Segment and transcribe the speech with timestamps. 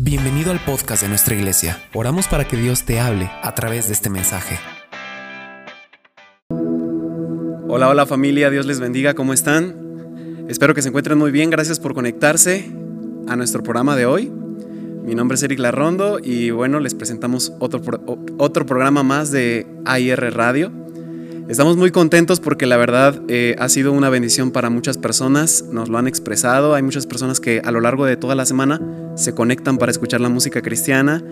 [0.00, 1.82] Bienvenido al podcast de nuestra iglesia.
[1.92, 4.56] Oramos para que Dios te hable a través de este mensaje.
[7.66, 10.46] Hola, hola familia, Dios les bendiga, ¿cómo están?
[10.48, 12.70] Espero que se encuentren muy bien, gracias por conectarse
[13.26, 14.30] a nuestro programa de hoy.
[15.02, 17.82] Mi nombre es Eric Larrondo y bueno, les presentamos otro,
[18.38, 20.70] otro programa más de AIR Radio.
[21.48, 25.88] Estamos muy contentos porque la verdad eh, ha sido una bendición para muchas personas, nos
[25.88, 28.82] lo han expresado, hay muchas personas que a lo largo de toda la semana
[29.14, 31.24] se conectan para escuchar la música cristiana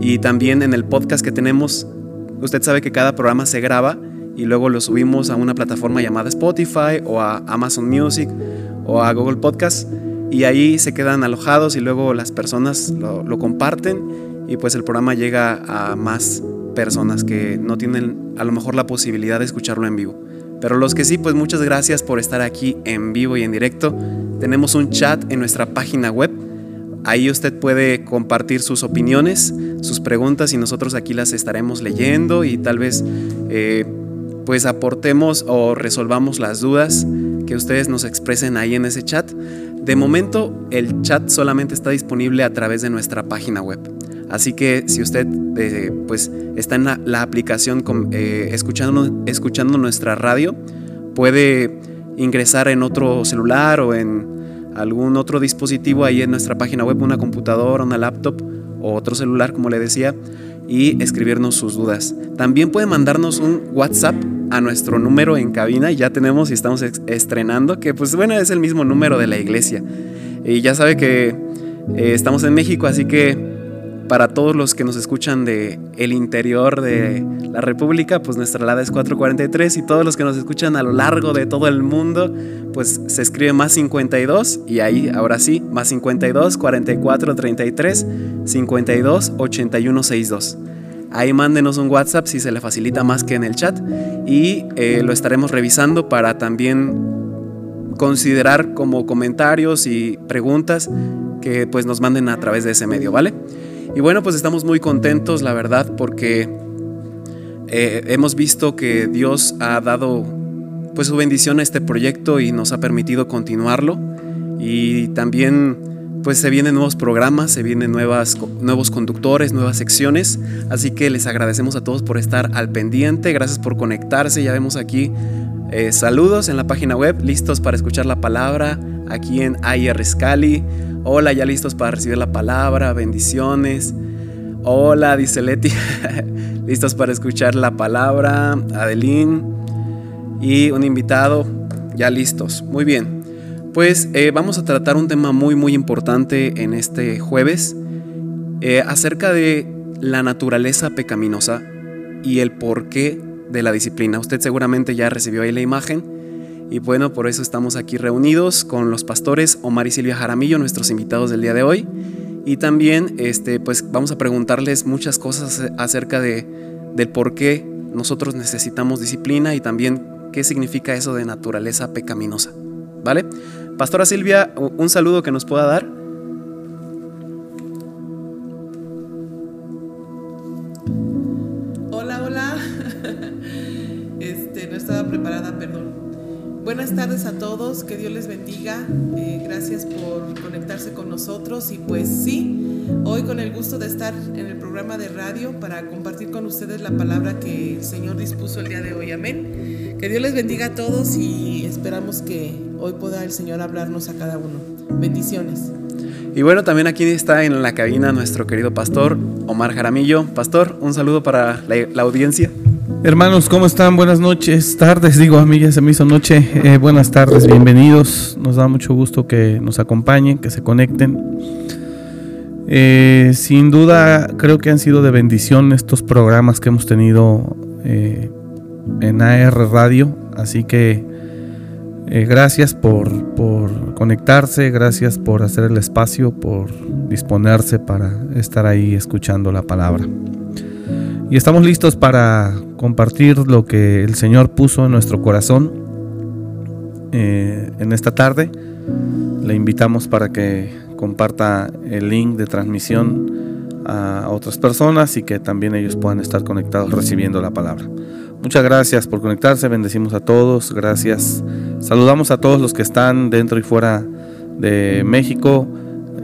[0.00, 1.88] y también en el podcast que tenemos,
[2.40, 3.98] usted sabe que cada programa se graba
[4.36, 8.30] y luego lo subimos a una plataforma llamada Spotify o a Amazon Music
[8.86, 9.92] o a Google Podcast
[10.30, 14.84] y ahí se quedan alojados y luego las personas lo, lo comparten y pues el
[14.84, 16.44] programa llega a más
[16.78, 20.14] personas que no tienen a lo mejor la posibilidad de escucharlo en vivo.
[20.60, 23.92] Pero los que sí, pues muchas gracias por estar aquí en vivo y en directo.
[24.38, 26.30] Tenemos un chat en nuestra página web.
[27.02, 32.56] Ahí usted puede compartir sus opiniones, sus preguntas y nosotros aquí las estaremos leyendo y
[32.58, 33.02] tal vez
[33.50, 33.84] eh,
[34.46, 37.04] pues aportemos o resolvamos las dudas
[37.48, 39.28] que ustedes nos expresen ahí en ese chat.
[39.32, 43.80] De momento el chat solamente está disponible a través de nuestra página web.
[44.30, 45.26] Así que si usted
[45.56, 50.54] eh, pues está en la, aplicación eh, escuchando, escuchando nuestra radio,
[51.14, 51.80] puede
[52.16, 57.16] ingresar en otro celular o en algún otro dispositivo ahí en nuestra página web, una
[57.16, 58.42] computadora, una laptop
[58.80, 60.14] o otro celular, como le decía,
[60.68, 62.14] y escribirnos sus dudas.
[62.36, 64.14] También puede mandarnos un WhatsApp
[64.50, 68.60] a nuestro número en cabina, ya tenemos y estamos estrenando, que pues bueno, es el
[68.60, 69.82] mismo número de la iglesia.
[70.44, 71.28] Y ya sabe que
[71.96, 73.57] eh, estamos en México, así que
[74.08, 78.82] para todos los que nos escuchan de el interior de la República, pues nuestra alada
[78.82, 82.34] es 443 y todos los que nos escuchan a lo largo de todo el mundo,
[82.72, 88.06] pues se escribe más 52 y ahí ahora sí, más 52 44 33
[88.44, 90.58] 52 81 62.
[91.10, 93.78] Ahí mándenos un WhatsApp si se le facilita más que en el chat
[94.26, 97.18] y eh, lo estaremos revisando para también
[97.96, 100.90] considerar como comentarios y preguntas
[101.40, 103.32] que pues nos manden a través de ese medio, ¿vale?
[103.98, 106.48] Y bueno, pues estamos muy contentos, la verdad, porque
[107.66, 110.24] eh, hemos visto que Dios ha dado
[110.94, 113.98] pues su bendición a este proyecto y nos ha permitido continuarlo.
[114.60, 120.38] Y también pues se vienen nuevos programas, se vienen nuevas, nuevos conductores, nuevas secciones.
[120.70, 123.32] Así que les agradecemos a todos por estar al pendiente.
[123.32, 124.44] Gracias por conectarse.
[124.44, 125.10] Ya vemos aquí
[125.72, 128.78] eh, saludos en la página web, listos para escuchar la palabra
[129.10, 130.62] aquí en AIR Scali.
[131.04, 133.94] Hola, ya listos para recibir la palabra, bendiciones.
[134.64, 135.72] Hola, dice Leti,
[136.66, 139.44] listos para escuchar la palabra, Adelín
[140.40, 141.46] y un invitado,
[141.94, 142.62] ya listos.
[142.62, 143.22] Muy bien,
[143.72, 147.76] pues eh, vamos a tratar un tema muy, muy importante en este jueves
[148.60, 149.66] eh, acerca de
[150.00, 151.62] la naturaleza pecaminosa
[152.22, 153.20] y el porqué
[153.50, 154.18] de la disciplina.
[154.18, 156.17] Usted seguramente ya recibió ahí la imagen
[156.70, 160.90] y bueno, por eso estamos aquí reunidos con los pastores Omar y Silvia Jaramillo, nuestros
[160.90, 161.86] invitados del día de hoy.
[162.44, 166.46] Y también este, pues vamos a preguntarles muchas cosas acerca de,
[166.94, 172.50] del por qué nosotros necesitamos disciplina y también qué significa eso de naturaleza pecaminosa.
[173.02, 173.24] ¿Vale?
[173.78, 175.97] Pastora Silvia, un saludo que nos pueda dar.
[186.68, 188.86] Buenas tardes a todos, que Dios les bendiga.
[189.16, 194.12] Eh, gracias por conectarse con nosotros y pues sí, hoy con el gusto de estar
[194.12, 198.60] en el programa de radio para compartir con ustedes la palabra que el Señor dispuso
[198.60, 199.12] el día de hoy.
[199.12, 199.96] Amén.
[199.98, 204.18] Que Dios les bendiga a todos y esperamos que hoy pueda el Señor hablarnos a
[204.18, 204.60] cada uno.
[204.90, 205.72] Bendiciones.
[206.34, 210.26] Y bueno, también aquí está en la cabina nuestro querido pastor Omar Jaramillo.
[210.34, 212.50] Pastor, un saludo para la audiencia.
[213.04, 213.94] Hermanos, ¿cómo están?
[213.94, 216.50] Buenas noches, tardes, digo, a mí ya se me hizo noche.
[216.64, 218.36] Eh, buenas tardes, bienvenidos.
[218.40, 221.38] Nos da mucho gusto que nos acompañen, que se conecten.
[222.66, 228.32] Eh, sin duda, creo que han sido de bendición estos programas que hemos tenido eh,
[229.00, 230.16] en AR Radio.
[230.36, 231.04] Así que
[232.06, 236.70] gracias por, por conectarse, gracias por hacer el espacio, por
[237.08, 240.04] disponerse para estar ahí escuchando la palabra.
[241.30, 245.70] Y estamos listos para compartir lo que el Señor puso en nuestro corazón
[247.12, 248.50] eh, en esta tarde.
[249.42, 255.74] Le invitamos para que comparta el link de transmisión a otras personas y que también
[255.74, 257.86] ellos puedan estar conectados recibiendo la palabra.
[258.42, 261.44] Muchas gracias por conectarse, bendecimos a todos, gracias.
[261.80, 264.02] Saludamos a todos los que están dentro y fuera
[264.58, 265.68] de México,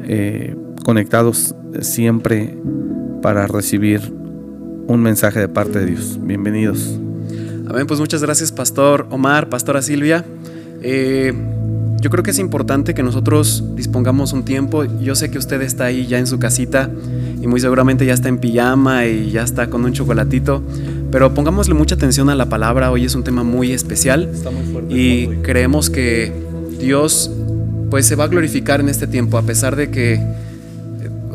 [0.04, 2.56] eh, conectados siempre
[3.20, 4.23] para recibir
[4.86, 6.18] un mensaje de parte de Dios.
[6.20, 6.98] Bienvenidos.
[7.66, 10.24] Amén, pues muchas gracias Pastor Omar, Pastora Silvia.
[10.82, 11.32] Eh,
[12.00, 14.84] yo creo que es importante que nosotros dispongamos un tiempo.
[14.84, 16.90] Yo sé que usted está ahí ya en su casita
[17.40, 20.62] y muy seguramente ya está en pijama y ya está con un chocolatito.
[21.10, 22.90] Pero pongámosle mucha atención a la palabra.
[22.90, 24.30] Hoy es un tema muy especial
[24.90, 26.32] y creemos que
[26.78, 27.30] Dios
[27.88, 30.14] pues se va a glorificar en este tiempo a pesar de que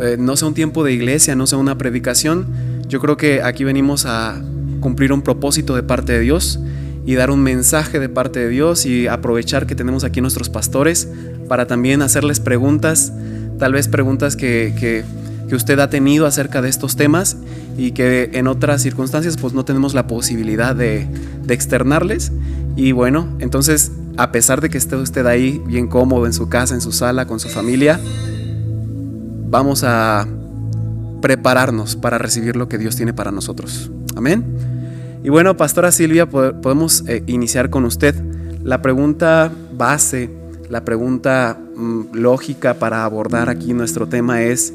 [0.01, 2.45] eh, no sea un tiempo de iglesia, no sea una predicación.
[2.89, 4.41] Yo creo que aquí venimos a
[4.79, 6.59] cumplir un propósito de parte de Dios
[7.05, 11.07] y dar un mensaje de parte de Dios y aprovechar que tenemos aquí nuestros pastores
[11.47, 13.13] para también hacerles preguntas,
[13.59, 17.37] tal vez preguntas que, que, usted ha tenido acerca de estos temas
[17.75, 21.07] y que en otras circunstancias pues no tenemos la posibilidad de,
[21.43, 22.31] de externarles.
[22.75, 26.75] Y bueno, entonces a pesar de que esté usted ahí bien cómodo en su casa,
[26.75, 27.99] en su sala, con su familia,
[29.49, 30.27] vamos a
[31.21, 33.91] prepararnos para recibir lo que Dios tiene para nosotros.
[34.15, 34.45] Amén.
[35.23, 38.15] Y bueno, Pastora Silvia, podemos eh, iniciar con usted.
[38.63, 40.29] La pregunta base,
[40.69, 44.73] la pregunta mm, lógica para abordar aquí nuestro tema es,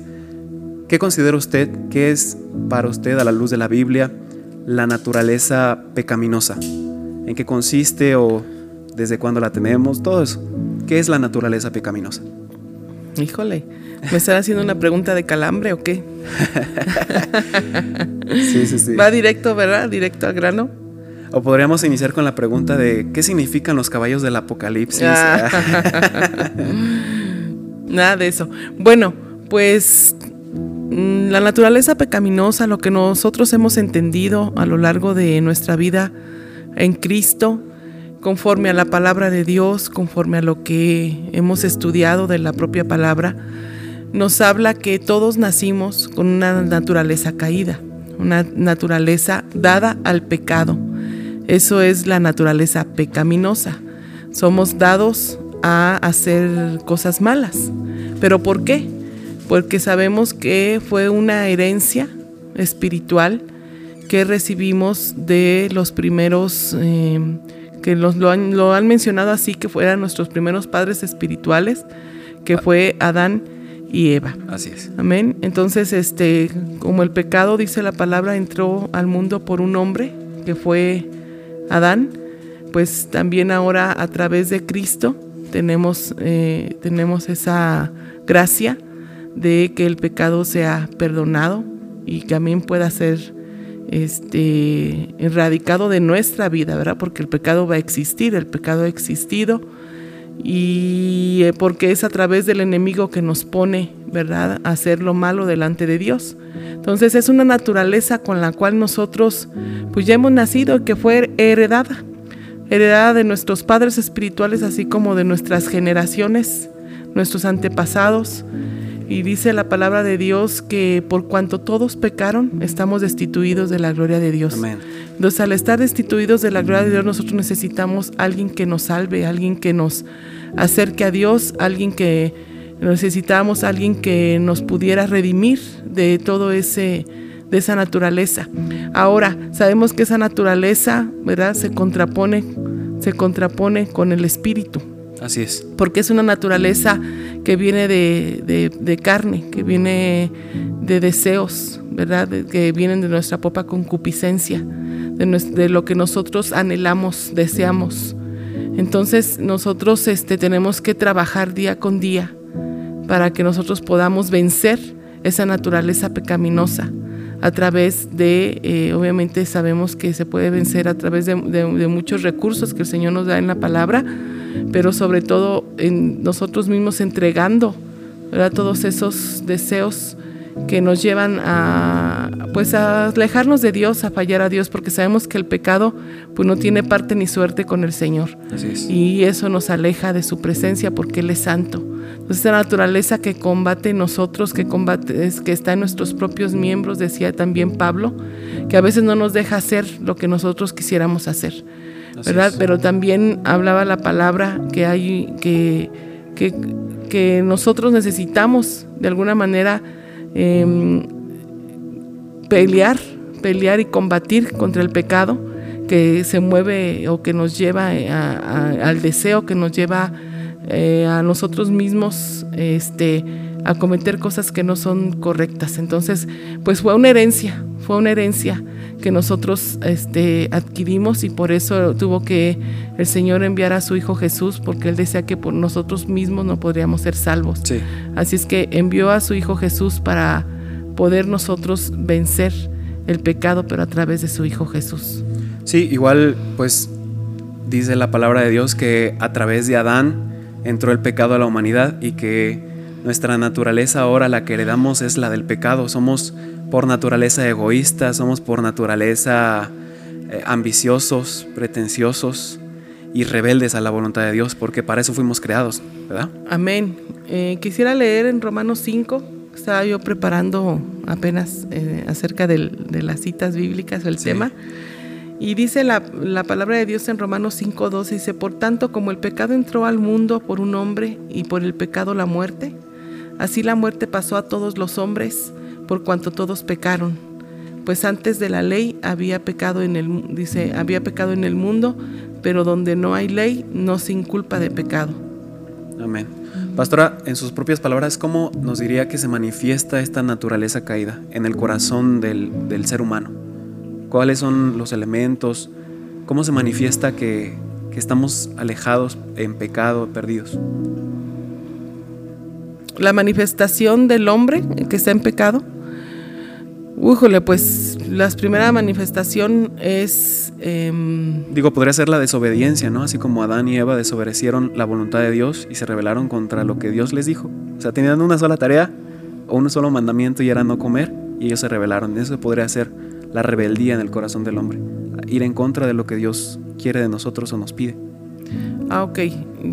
[0.89, 2.37] ¿qué considera usted, qué es
[2.69, 4.11] para usted a la luz de la Biblia
[4.67, 6.57] la naturaleza pecaminosa?
[6.61, 8.43] ¿En qué consiste o
[8.95, 10.03] desde cuándo la tenemos?
[10.03, 10.43] Todo eso.
[10.87, 12.23] ¿Qué es la naturaleza pecaminosa?
[13.17, 13.65] Híjole,
[14.11, 16.03] ¿me están haciendo una pregunta de calambre o qué?
[18.31, 18.97] sí, sí, sí.
[18.97, 19.89] Va directo, ¿verdad?
[19.89, 20.71] Directo al grano.
[21.33, 25.03] O podríamos iniciar con la pregunta de ¿qué significan los caballos del apocalipsis?
[25.05, 25.51] Ah.
[27.89, 28.49] Nada de eso.
[28.79, 29.15] Bueno,
[29.51, 30.15] pues
[30.55, 36.13] mm, la naturaleza pecaminosa, lo que nosotros hemos entendido a lo largo de nuestra vida
[36.77, 37.61] en Cristo,
[38.21, 42.85] conforme a la palabra de Dios, conforme a lo que hemos estudiado de la propia
[42.85, 43.37] palabra,
[44.15, 47.81] nos habla que todos nacimos con una naturaleza caída,
[48.17, 50.79] una naturaleza dada al pecado.
[51.49, 53.81] Eso es la naturaleza pecaminosa.
[54.31, 57.73] Somos dados a hacer cosas malas.
[58.21, 58.89] ¿Pero por qué?
[59.49, 62.09] Porque sabemos que fue una herencia
[62.55, 63.43] espiritual
[64.09, 67.19] que recibimos de los primeros, eh,
[67.83, 71.85] que lo, han, lo, han, mencionado así, que fueran nuestros primeros padres espirituales,
[72.45, 73.43] que fue Adán
[73.95, 74.37] y Eva.
[74.49, 74.91] Así es.
[74.97, 75.37] Amén.
[75.41, 76.51] Entonces, este,
[76.81, 80.13] como el pecado, dice la palabra, entró al mundo por un hombre,
[80.45, 81.09] que fue
[81.71, 82.11] Adán,
[82.73, 85.15] pues también ahora a través de Cristo
[85.53, 87.93] tenemos, eh, tenemos esa
[88.27, 88.77] gracia
[89.37, 91.63] de que el pecado sea perdonado
[92.05, 93.33] y también pueda ser
[93.91, 96.97] este, erradicado de nuestra vida, ¿verdad?
[96.99, 99.61] Porque el pecado va a existir, el pecado ha existido
[100.43, 105.15] y eh, porque es a través del enemigo que nos pone, ¿verdad?, a hacer lo
[105.15, 106.37] malo delante de Dios.
[106.73, 109.49] Entonces es una naturaleza con la cual nosotros
[109.93, 112.05] pues ya hemos nacido que fue heredada,
[112.69, 116.69] heredada de nuestros padres espirituales así como de nuestras generaciones,
[117.15, 118.45] nuestros antepasados.
[119.09, 123.93] Y dice la palabra de Dios que por cuanto todos pecaron, estamos destituidos de la
[123.93, 124.57] gloria de Dios.
[125.17, 129.27] Entonces, al estar destituidos de la gloria de Dios, nosotros necesitamos alguien que nos salve,
[129.27, 130.05] alguien que nos
[130.57, 132.35] acerque a Dios, alguien que
[132.81, 137.05] necesitamos, alguien que nos pudiera redimir de todo ese
[137.51, 138.49] de esa naturaleza.
[138.95, 141.55] Ahora, sabemos que esa naturaleza, ¿verdad?
[141.55, 142.43] Se contrapone
[143.05, 144.81] se contrapone con el espíritu.
[145.25, 145.67] Así es.
[145.79, 147.01] Porque es una naturaleza
[147.45, 150.31] que viene de, carne, que viene
[150.83, 152.29] de deseos, ¿verdad?
[152.29, 158.15] que vienen de nuestra popa concupiscencia, de, lo que nosotros anhelamos, deseamos.
[158.77, 162.37] Entonces nosotros este, tenemos que trabajar día con día
[163.09, 164.79] para que nosotros podamos vencer
[165.23, 166.93] esa naturaleza pecaminosa
[167.41, 172.75] a través de, eh, obviamente sabemos que se puede vencer a través de, muchos recursos
[172.75, 174.05] que el Señor nos da en la palabra,
[174.73, 177.75] pero sobre todo en nosotros mismos entregando
[178.55, 180.17] todos esos deseos
[180.69, 185.27] que nos llevan a pues a alejarnos de Dios, a fallar a Dios, porque sabemos
[185.27, 185.95] que el pecado
[186.35, 188.39] pues no tiene parte ni suerte con el Señor.
[188.89, 191.85] Y eso nos aleja de su presencia porque Él es santo.
[192.13, 197.33] Entonces esa naturaleza que combate nosotros, que combate, que está en nuestros propios miembros, decía
[197.33, 198.15] también Pablo,
[198.69, 201.65] que a veces no nos deja hacer lo que nosotros quisiéramos hacer.
[202.25, 202.53] ¿Verdad?
[202.59, 205.91] Pero también hablaba la palabra que hay que,
[206.35, 206.55] que,
[207.09, 209.83] que nosotros necesitamos de alguna manera
[210.35, 211.07] Em,
[212.49, 212.99] pelear,
[213.41, 215.39] pelear y combatir contra el pecado
[215.87, 220.13] que se mueve o que nos lleva al deseo, que nos lleva
[220.69, 223.25] eh, a nosotros mismos este,
[223.65, 225.79] a cometer cosas que no son correctas.
[225.79, 226.27] Entonces,
[226.65, 228.63] pues fue una herencia, fue una herencia
[229.01, 232.59] que nosotros este, adquirimos y por eso tuvo que
[232.97, 236.59] el Señor enviar a su Hijo Jesús, porque Él decía que por nosotros mismos no
[236.59, 237.63] podríamos ser salvos.
[238.17, 240.47] Así es que envió a su Hijo Jesús para
[240.97, 242.53] poder nosotros vencer
[243.07, 245.23] el pecado, pero a través de su Hijo Jesús.
[245.65, 246.89] Sí, igual pues
[247.69, 250.33] dice la palabra de Dios que a través de Adán
[250.65, 252.63] entró el pecado a la humanidad y que
[253.05, 255.89] nuestra naturaleza ahora la que heredamos es la del pecado.
[255.89, 256.35] Somos
[256.75, 259.71] por naturaleza egoístas, somos por naturaleza
[260.29, 262.59] eh, ambiciosos, pretenciosos
[263.15, 266.31] y rebeldes a la voluntad de Dios, porque para eso fuimos creados, ¿verdad?
[266.51, 266.97] Amén.
[267.29, 269.23] Eh, quisiera leer en Romanos 5,
[269.55, 274.51] estaba yo preparando apenas eh, acerca de las citas bíblicas o el tema.
[275.39, 279.19] Y dice la, la, palabra de Dios en Romanos 5.12, dice, por tanto como el
[279.19, 282.75] pecado entró al mundo por un hombre y por el pecado la muerte,
[283.39, 285.53] Así la muerte pasó a todos los hombres,
[285.87, 287.17] por cuanto todos pecaron.
[287.85, 291.97] Pues antes de la ley había pecado en el dice, había pecado en el mundo,
[292.43, 295.13] pero donde no hay ley no se inculpa de pecado.
[296.01, 296.27] Amén.
[296.77, 301.47] Pastora, en sus propias palabras, ¿cómo nos diría que se manifiesta esta naturaleza caída en
[301.47, 303.31] el corazón del, del ser humano?
[304.09, 305.71] ¿Cuáles son los elementos?
[306.27, 307.55] ¿Cómo se manifiesta que,
[307.91, 310.59] que estamos alejados en pecado, perdidos?
[312.99, 315.63] la manifestación del hombre que está en pecado.
[316.97, 320.53] Újole, pues la primera manifestación es...
[320.61, 323.03] Em, Digo, podría ser la desobediencia, ¿no?
[323.03, 326.79] Así como Adán y Eva desobedecieron la voluntad de Dios y se rebelaron contra lo
[326.79, 327.51] que Dios les dijo.
[327.77, 328.91] O sea, tenían una sola tarea
[329.49, 332.17] o un solo mandamiento y era no comer y ellos se rebelaron.
[332.17, 332.93] Eso podría ser
[333.33, 334.79] la rebeldía en el corazón del hombre.
[335.27, 337.97] Ir en contra de lo que Dios quiere de nosotros o nos pide.
[338.91, 339.19] Ah, ok,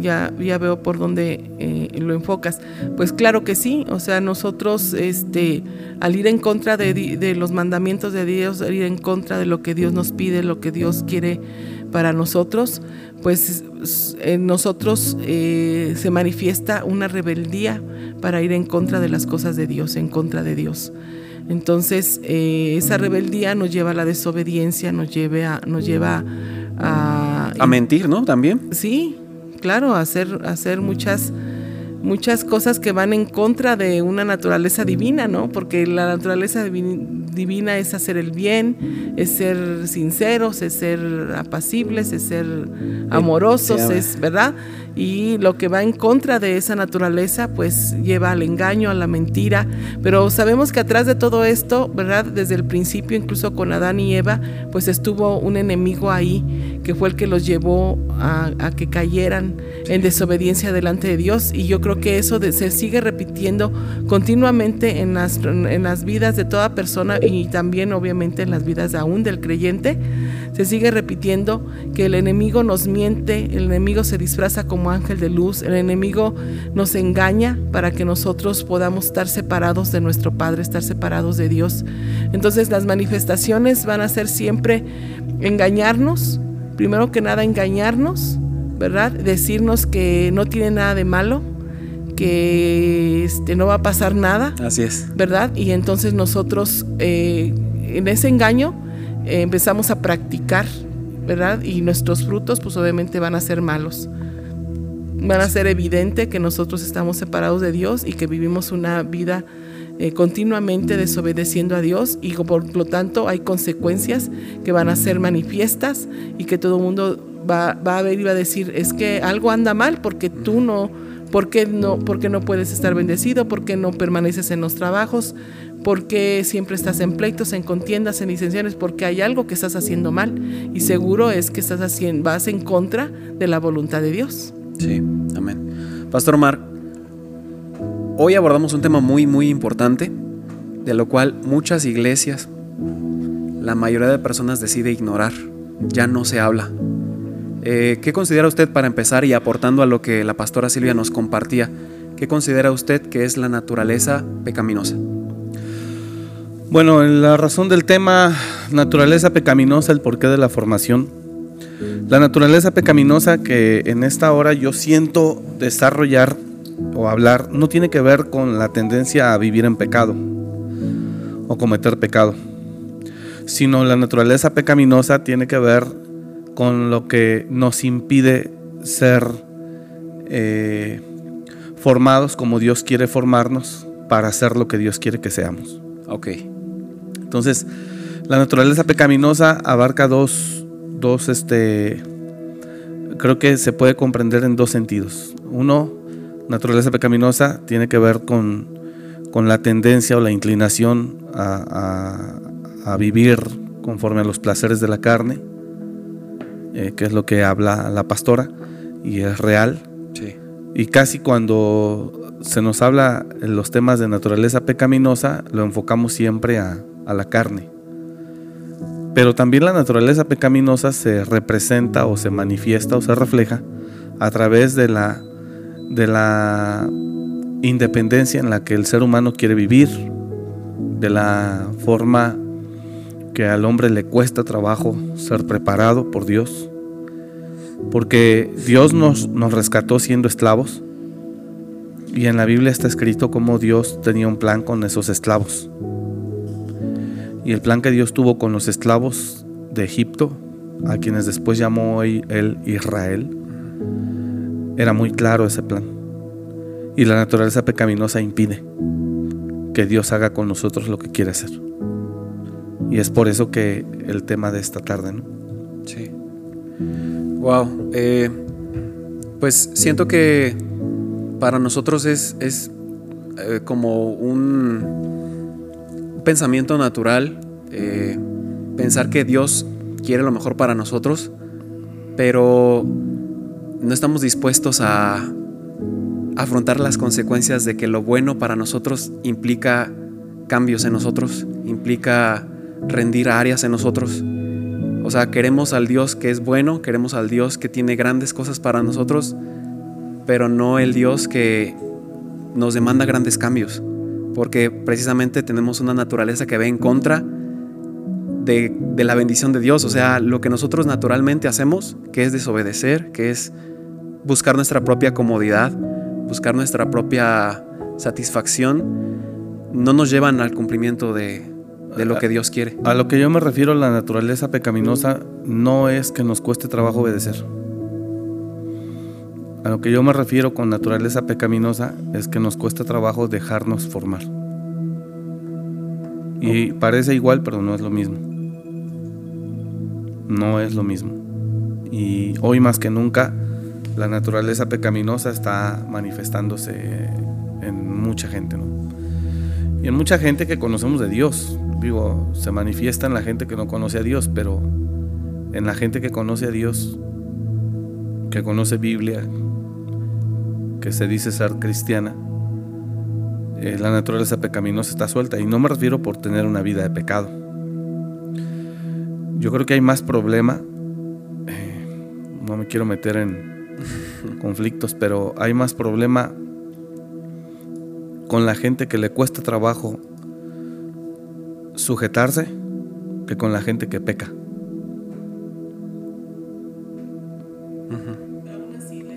[0.02, 2.62] ya, ya veo por dónde eh, lo enfocas.
[2.96, 5.64] Pues claro que sí, o sea, nosotros este,
[6.00, 9.62] al ir en contra de, los mandamientos de Dios, al ir en contra de lo
[9.62, 11.40] que Dios nos pide, lo que Dios quiere
[11.92, 12.82] para nosotros,
[13.22, 13.66] pues
[14.22, 17.82] en nosotros eh, se manifiesta una rebeldía
[18.22, 20.94] para ir en contra de las cosas de Dios, en contra de Dios.
[21.50, 26.26] Entonces, eh, esa rebeldía nos lleva a la desobediencia, nos, lleve a, nos lleva a...
[26.80, 28.24] A mentir, ¿no?
[28.24, 28.70] También.
[28.72, 29.18] Sí,
[29.62, 31.32] claro, hacer, hacer muchas
[32.02, 35.50] muchas cosas que van en contra de una naturaleza divina, ¿no?
[35.50, 42.24] Porque la naturaleza divina es hacer el bien, es ser sinceros, es ser apacibles, es
[42.24, 42.46] ser
[43.10, 44.54] amorosos, es, ¿verdad?
[44.96, 49.08] Y lo que va en contra de esa naturaleza, pues lleva al engaño, a la
[49.08, 49.68] mentira.
[50.04, 52.26] Pero sabemos que atrás de todo esto, ¿verdad?
[52.26, 54.42] Desde el principio, incluso con Adán y Eva,
[54.72, 56.44] pues estuvo un enemigo ahí
[56.84, 59.56] que fue el que los llevó a, que cayeran
[59.88, 61.52] en desobediencia delante de Dios.
[61.54, 63.72] Y yo creo que eso se sigue repitiendo
[64.08, 68.96] continuamente en las, en las vidas de toda persona y también obviamente en las vidas
[68.96, 69.98] aún del creyente.
[70.54, 75.30] Se sigue repitiendo que el enemigo nos miente, el enemigo se disfraza como ángel de
[75.30, 76.36] luz, el enemigo
[76.74, 81.86] nos engaña para que nosotros podamos estar separados de nuestro Padre, estar separados de Dios.
[82.34, 84.84] Entonces las manifestaciones van a ser siempre
[85.40, 86.40] engañarnos,
[86.76, 88.38] primero que nada engañarnos,
[88.78, 89.12] ¿verdad?
[89.12, 91.42] Decirnos que no tiene nada de malo,
[92.16, 94.54] que este, no va a pasar nada.
[94.64, 95.08] Así es.
[95.16, 95.56] ¿Verdad?
[95.56, 98.74] Y entonces nosotros eh, en ese engaño
[99.26, 100.66] eh, empezamos a practicar,
[101.26, 101.62] ¿verdad?
[101.64, 104.10] Y nuestros frutos pues obviamente van a ser malos.
[105.16, 109.46] Van a ser evidente que nosotros estamos separados de Dios y que vivimos una vida
[110.02, 114.32] eh, continuamente desobedeciendo a Dios y por lo tanto hay consecuencias
[114.66, 116.08] que van a ser manifiestas
[116.40, 119.22] y que todo el mundo va, va, a ver y va a decir, es que
[119.22, 120.90] algo anda mal porque tú no,
[121.32, 123.48] ¿por qué no, porque no puedes estar bendecido?
[123.48, 125.36] ¿Por qué no permaneces en los trabajos?
[125.84, 128.74] ¿Por qué siempre estás en pleitos, en contiendas, en licenciaciones?
[128.74, 130.34] Porque hay algo que estás haciendo mal
[130.74, 134.52] y seguro es que estás haciendo, vas en contra de la voluntad de Dios.
[134.80, 135.00] Sí,
[135.36, 136.08] amén.
[136.10, 136.71] Pastor Omar,
[138.18, 140.12] Hoy abordamos un tema muy muy importante,
[140.84, 142.50] de lo cual muchas iglesias,
[143.62, 145.32] la mayoría de personas decide ignorar,
[145.88, 146.70] ya no se habla.
[147.64, 151.10] Eh, ¿Qué considera usted para empezar y aportando a lo que la pastora Silvia nos
[151.10, 151.70] compartía?
[152.18, 154.96] ¿Qué considera usted que es la naturaleza pecaminosa?
[156.70, 158.36] Bueno, la razón del tema
[158.72, 161.08] naturaleza pecaminosa, el porqué de la formación.
[162.10, 166.36] La naturaleza pecaminosa que en esta hora yo siento desarrollar
[166.96, 170.16] o hablar no tiene que ver con la tendencia a vivir en pecado
[171.48, 172.34] o cometer pecado,
[173.46, 175.86] sino la naturaleza pecaminosa tiene que ver
[176.56, 178.52] con lo que nos impide
[178.84, 179.28] ser
[180.28, 181.02] eh,
[181.76, 185.82] formados como Dios quiere formarnos para hacer lo que Dios quiere que seamos.
[186.08, 186.28] Ok.
[187.20, 187.66] Entonces,
[188.28, 190.66] la naturaleza pecaminosa abarca dos,
[191.00, 192.04] dos, este,
[193.18, 195.34] creo que se puede comprender en dos sentidos.
[195.50, 195.92] Uno,
[196.50, 198.68] naturaleza pecaminosa tiene que ver con,
[199.32, 202.40] con la tendencia o la inclinación a,
[202.86, 203.40] a, a vivir
[203.82, 205.40] conforme a los placeres de la carne,
[206.74, 208.50] eh, que es lo que habla la pastora,
[209.04, 209.80] y es real.
[210.14, 210.36] Sí.
[210.76, 216.60] Y casi cuando se nos habla en los temas de naturaleza pecaminosa, lo enfocamos siempre
[216.60, 217.70] a, a la carne.
[219.14, 223.62] Pero también la naturaleza pecaminosa se representa o se manifiesta o se refleja
[224.20, 225.22] a través de la,
[225.92, 226.90] de la
[227.62, 229.90] independencia en la que el ser humano quiere vivir,
[231.00, 232.38] de la forma
[233.34, 236.70] que al hombre le cuesta trabajo ser preparado por Dios,
[237.92, 240.82] porque Dios nos, nos rescató siendo esclavos
[242.14, 245.70] y en la Biblia está escrito cómo Dios tenía un plan con esos esclavos.
[247.46, 250.38] Y el plan que Dios tuvo con los esclavos de Egipto,
[250.86, 253.38] a quienes después llamó él Israel,
[254.78, 255.84] era muy claro ese plan.
[256.96, 258.64] Y la naturaleza pecaminosa impide
[259.74, 261.50] que Dios haga con nosotros lo que quiere hacer.
[262.90, 265.24] Y es por eso que el tema de esta tarde, ¿no?
[265.86, 266.12] Sí.
[267.40, 267.92] Wow.
[267.94, 268.30] eh,
[269.40, 270.56] pues siento que
[271.40, 272.70] para nosotros es, es
[273.40, 275.02] eh, como un,
[276.24, 277.40] pensamiento natural
[277.72, 278.16] eh,
[278.78, 279.66] pensar que Dios
[280.06, 281.32] quiere lo mejor para nosotros,
[282.16, 282.86] pero
[283.82, 285.28] no estamos dispuestos a
[286.38, 289.92] afrontar las consecuencias de que lo bueno para nosotros implica
[290.48, 292.48] cambios en nosotros, implica
[292.88, 294.24] rendir áreas en nosotros.
[295.04, 298.60] O sea, queremos al Dios que es bueno, queremos al Dios que tiene grandes cosas
[298.60, 299.36] para nosotros,
[300.26, 301.76] pero no el Dios que
[302.54, 303.82] nos demanda grandes cambios,
[304.36, 307.24] porque precisamente tenemos una naturaleza que ve en contra
[308.44, 312.32] de, de, la bendición de Dios, o sea, lo que nosotros naturalmente hacemos, que es
[312.32, 313.54] desobedecer, que es
[314.24, 315.72] buscar nuestra propia comodidad,
[316.28, 317.64] buscar nuestra propia
[317.98, 321.52] satisfacción, no nos llevan al cumplimiento de,
[321.96, 322.78] de lo que Dios quiere.
[322.84, 327.02] A lo que yo me refiero, la naturaleza pecaminosa no es que nos cueste trabajo
[327.02, 327.36] obedecer.
[329.64, 333.88] A lo que yo me refiero con naturaleza pecaminosa es que nos cuesta trabajo dejarnos
[333.88, 334.24] formar.
[336.40, 338.18] Y parece igual, pero no es lo mismo.
[340.28, 341.12] No es lo mismo.
[341.92, 343.32] Y hoy más que nunca,
[343.96, 347.10] la naturaleza pecaminosa está manifestándose
[347.62, 348.58] en mucha gente.
[349.84, 351.58] Y en mucha gente que conocemos de Dios.
[351.80, 354.62] Digo, se manifiesta en la gente que no conoce a Dios, pero
[355.54, 356.98] en la gente que conoce a Dios,
[358.30, 359.24] que conoce Biblia,
[360.80, 362.16] que se dice ser cristiana,
[363.60, 365.40] eh, la naturaleza pecaminosa está suelta.
[365.40, 367.30] Y no me refiero por tener una vida de pecado.
[369.40, 370.62] Yo creo que hay más problema.
[371.48, 373.61] Eh, no me quiero meter en
[374.42, 376.32] conflictos, pero hay más problema
[378.28, 380.00] con la gente que le cuesta trabajo
[381.76, 382.48] sujetarse
[383.28, 384.32] que con la gente que peca.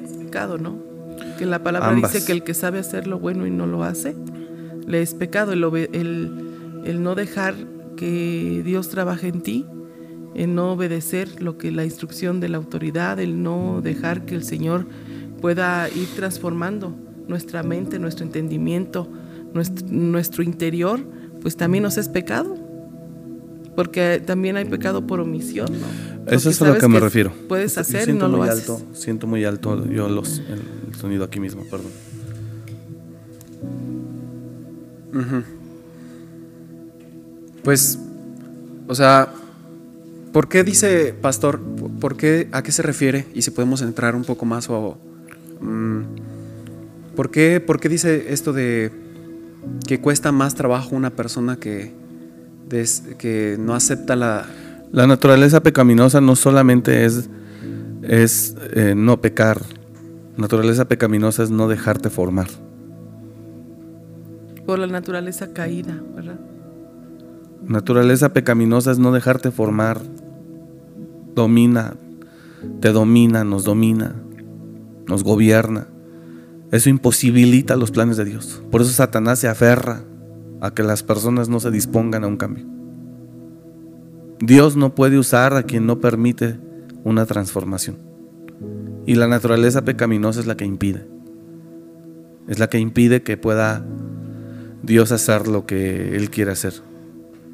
[0.04, 0.76] Es pecado, ¿no?
[1.38, 2.12] Que la palabra Ambas.
[2.12, 4.14] dice que el que sabe hacer lo bueno y no lo hace,
[4.86, 5.52] le es pecado.
[5.52, 7.54] El, obe- el- el no dejar
[7.96, 9.66] que Dios trabaje en ti,
[10.34, 14.44] el no obedecer lo que la instrucción de la autoridad, el no dejar que el
[14.44, 14.86] Señor
[15.40, 16.94] pueda ir transformando
[17.28, 19.08] nuestra mente, nuestro entendimiento,
[19.52, 21.00] nuestro, nuestro interior,
[21.40, 22.56] pues también nos es pecado.
[23.76, 26.32] Porque también hay pecado por omisión, ¿no?
[26.32, 27.32] Eso es a lo que me refiero.
[27.48, 28.70] Puedes hacer y siento no lo muy haces.
[28.70, 31.90] alto, siento muy alto yo los, el, el sonido aquí mismo, perdón.
[37.62, 37.98] Pues,
[38.86, 39.32] o sea,
[40.34, 41.60] ¿por qué dice pastor?
[42.00, 43.24] ¿Por qué, ¿A qué se refiere?
[43.34, 44.98] Y si podemos entrar un poco más o...
[45.62, 46.00] mm,
[47.16, 48.90] ¿por, qué, ¿Por qué dice esto de
[49.86, 51.92] que cuesta más trabajo una persona que,
[52.68, 54.44] des- que no acepta la...
[54.92, 57.28] La naturaleza pecaminosa no solamente es,
[58.02, 59.62] es eh, no pecar.
[60.36, 62.48] Naturaleza pecaminosa es no dejarte formar.
[64.66, 66.40] Por la naturaleza caída, ¿verdad?
[67.66, 70.00] Naturaleza pecaminosa es no dejarte formar.
[71.34, 71.96] Domina,
[72.80, 74.14] te domina, nos domina,
[75.06, 75.88] nos gobierna.
[76.70, 78.62] Eso imposibilita los planes de Dios.
[78.70, 80.02] Por eso Satanás se aferra
[80.60, 82.66] a que las personas no se dispongan a un cambio.
[84.40, 86.58] Dios no puede usar a quien no permite
[87.04, 87.96] una transformación.
[89.06, 91.06] Y la naturaleza pecaminosa es la que impide.
[92.48, 93.84] Es la que impide que pueda
[94.82, 96.74] Dios hacer lo que Él quiere hacer.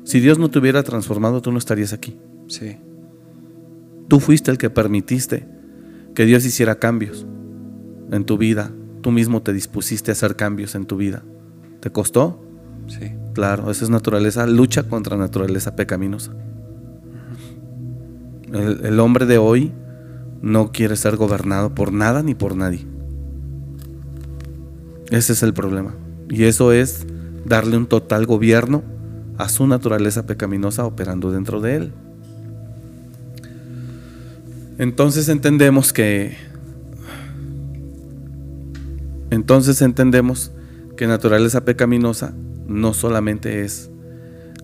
[0.04, 2.16] Si Dios no te hubiera transformado, tú no estarías aquí.
[2.48, 2.76] Sí.
[4.10, 5.46] Tú fuiste el que permitiste
[6.16, 7.28] que Dios hiciera cambios
[8.10, 8.72] en tu vida.
[9.02, 11.22] Tú mismo te dispusiste a hacer cambios en tu vida.
[11.78, 12.44] ¿Te costó?
[12.88, 13.12] Sí.
[13.34, 16.32] Claro, esa es naturaleza, lucha contra naturaleza pecaminosa.
[18.52, 19.72] El, el hombre de hoy
[20.42, 22.84] no quiere ser gobernado por nada ni por nadie.
[25.10, 25.94] Ese es el problema.
[26.28, 27.06] Y eso es
[27.44, 28.82] darle un total gobierno
[29.38, 31.92] a su naturaleza pecaminosa operando dentro de él.
[34.80, 36.38] Entonces entendemos que
[39.30, 40.52] entonces entendemos
[40.96, 42.32] que naturaleza pecaminosa
[42.66, 43.90] no solamente es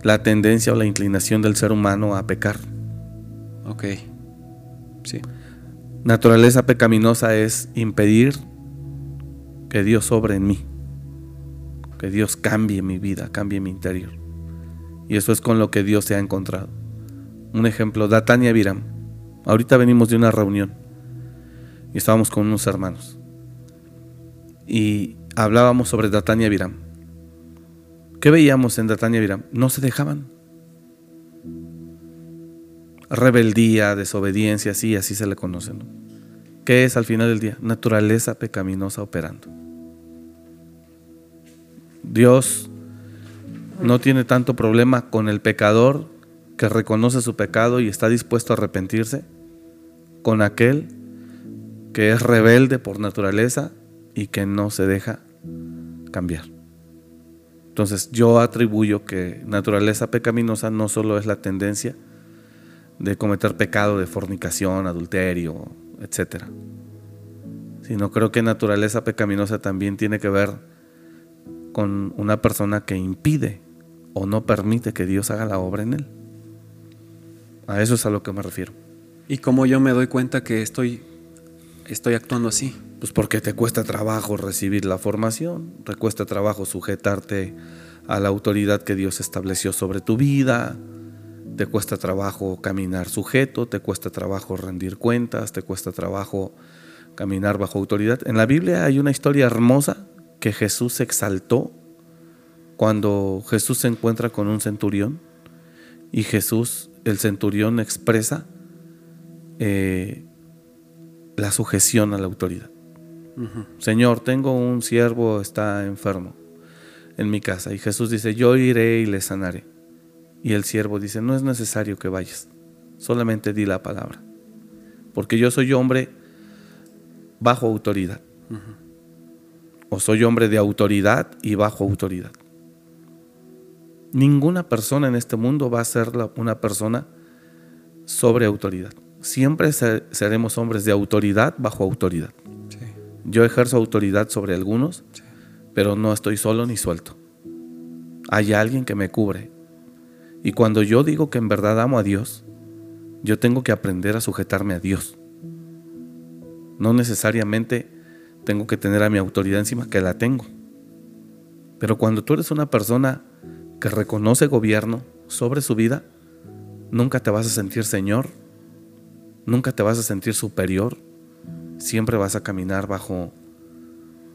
[0.02, 2.57] la tendencia o la inclinación del ser humano a pecar.
[3.66, 3.85] Ok.
[5.05, 5.20] Sí.
[6.02, 8.37] Naturaleza pecaminosa es impedir
[9.68, 10.64] que Dios sobre en mí,
[11.98, 14.12] que Dios cambie mi vida, cambie mi interior.
[15.11, 16.70] Y eso es con lo que Dios se ha encontrado.
[17.52, 18.95] Un ejemplo, Datania Viram.
[19.46, 20.74] Ahorita venimos de una reunión
[21.94, 23.18] y estábamos con unos hermanos.
[24.66, 26.74] Y hablábamos sobre Datania Viram.
[28.20, 29.44] ¿Qué veíamos en Datania Viram?
[29.52, 30.26] No se dejaban.
[33.09, 35.72] Rebeldía, desobediencia, sí, así se le conoce.
[35.74, 35.87] ¿no?
[36.64, 37.56] ¿Qué es al final del día?
[37.61, 39.46] Naturaleza pecaminosa operando.
[42.02, 42.68] Dios
[43.80, 46.09] no tiene tanto problema con el pecador
[46.56, 49.24] que reconoce su pecado y está dispuesto a arrepentirse,
[50.26, 50.88] con aquel
[51.92, 53.70] que es rebelde por naturaleza
[54.12, 55.20] y que no se deja
[56.10, 56.46] cambiar.
[57.68, 61.94] Entonces yo atribuyo que naturaleza pecaminosa no solo es la tendencia
[62.98, 66.42] de cometer pecado de fornicación, adulterio, etc.
[67.82, 70.54] Sino creo que naturaleza pecaminosa también tiene que ver
[71.72, 73.60] con una persona que impide
[74.12, 76.08] o no permite que Dios haga la obra en él.
[77.68, 78.86] A eso es a lo que me refiero.
[79.28, 81.02] ¿Y cómo yo me doy cuenta que estoy,
[81.88, 82.76] estoy actuando así?
[83.00, 87.52] Pues porque te cuesta trabajo recibir la formación, te cuesta trabajo sujetarte
[88.06, 90.76] a la autoridad que Dios estableció sobre tu vida,
[91.56, 96.54] te cuesta trabajo caminar sujeto, te cuesta trabajo rendir cuentas, te cuesta trabajo
[97.16, 98.20] caminar bajo autoridad.
[98.26, 100.06] En la Biblia hay una historia hermosa
[100.38, 101.72] que Jesús exaltó
[102.76, 105.18] cuando Jesús se encuentra con un centurión
[106.12, 108.46] y Jesús, el centurión, expresa
[109.59, 110.25] eh,
[111.37, 112.71] la sujeción a la autoridad.
[113.79, 116.35] Señor, tengo un siervo, está enfermo
[117.19, 117.75] en mi casa.
[117.75, 119.64] Y Jesús dice, yo iré y le sanaré.
[120.42, 122.49] Y el siervo dice, no es necesario que vayas,
[122.97, 124.23] solamente di la palabra.
[125.12, 126.09] Porque yo soy hombre
[127.40, 128.21] bajo autoridad.
[129.88, 132.33] O soy hombre de autoridad y bajo autoridad.
[134.12, 137.07] Ninguna persona en este mundo va a ser una persona
[138.05, 138.92] sobre autoridad.
[139.26, 142.30] Siempre seremos hombres de autoridad bajo autoridad.
[143.24, 145.02] Yo ejerzo autoridad sobre algunos,
[145.74, 147.16] pero no estoy solo ni suelto.
[148.30, 149.50] Hay alguien que me cubre.
[150.44, 152.44] Y cuando yo digo que en verdad amo a Dios,
[153.24, 155.18] yo tengo que aprender a sujetarme a Dios.
[156.78, 157.90] No necesariamente
[158.44, 160.46] tengo que tener a mi autoridad encima, que la tengo.
[161.80, 163.24] Pero cuando tú eres una persona
[163.80, 166.04] que reconoce gobierno sobre su vida,
[166.92, 168.28] nunca te vas a sentir Señor,
[169.46, 170.96] nunca te vas a sentir superior,
[171.78, 173.32] siempre vas a caminar bajo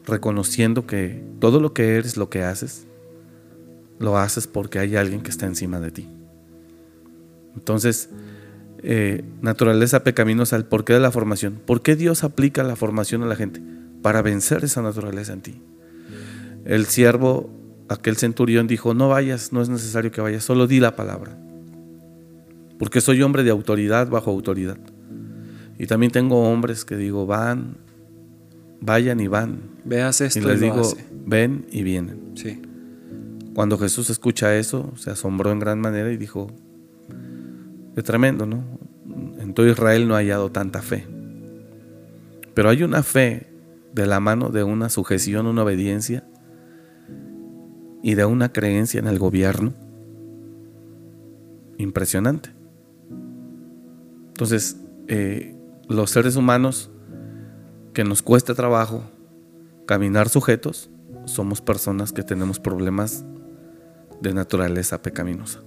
[0.04, 2.86] reconociendo que todo lo que eres, lo que haces,
[3.98, 6.08] lo haces porque hay alguien que está encima de ti.
[7.54, 8.10] Entonces,
[8.82, 11.60] eh, naturaleza pecaminosa, el porqué de la formación.
[11.64, 13.62] ¿Por qué Dios aplica la formación a la gente?
[14.02, 15.62] Para vencer esa naturaleza en ti.
[16.64, 17.50] El siervo
[17.88, 21.38] aquel centurión dijo, no vayas, no es necesario que vayas, solo di la palabra.
[22.78, 24.78] Porque soy hombre de autoridad bajo autoridad.
[25.82, 27.76] Y también tengo hombres que digo, van,
[28.80, 29.62] vayan y van.
[29.84, 30.38] Veas esto.
[30.38, 30.80] Y les digo,
[31.26, 32.20] ven y vienen.
[32.36, 32.62] Sí.
[33.52, 36.52] Cuando Jesús escucha eso, se asombró en gran manera y dijo,
[37.96, 38.62] qué tremendo, ¿no?
[39.40, 41.04] En todo Israel no ha hallado tanta fe.
[42.54, 43.48] Pero hay una fe
[43.92, 46.24] de la mano de una sujeción, una obediencia
[48.04, 49.74] y de una creencia en el gobierno
[51.76, 52.50] impresionante.
[54.28, 54.76] Entonces,
[55.08, 55.56] eh,
[55.92, 56.90] los seres humanos
[57.92, 59.04] que nos cuesta trabajo
[59.86, 60.90] caminar sujetos,
[61.26, 63.24] somos personas que tenemos problemas
[64.20, 65.60] de naturaleza pecaminosa.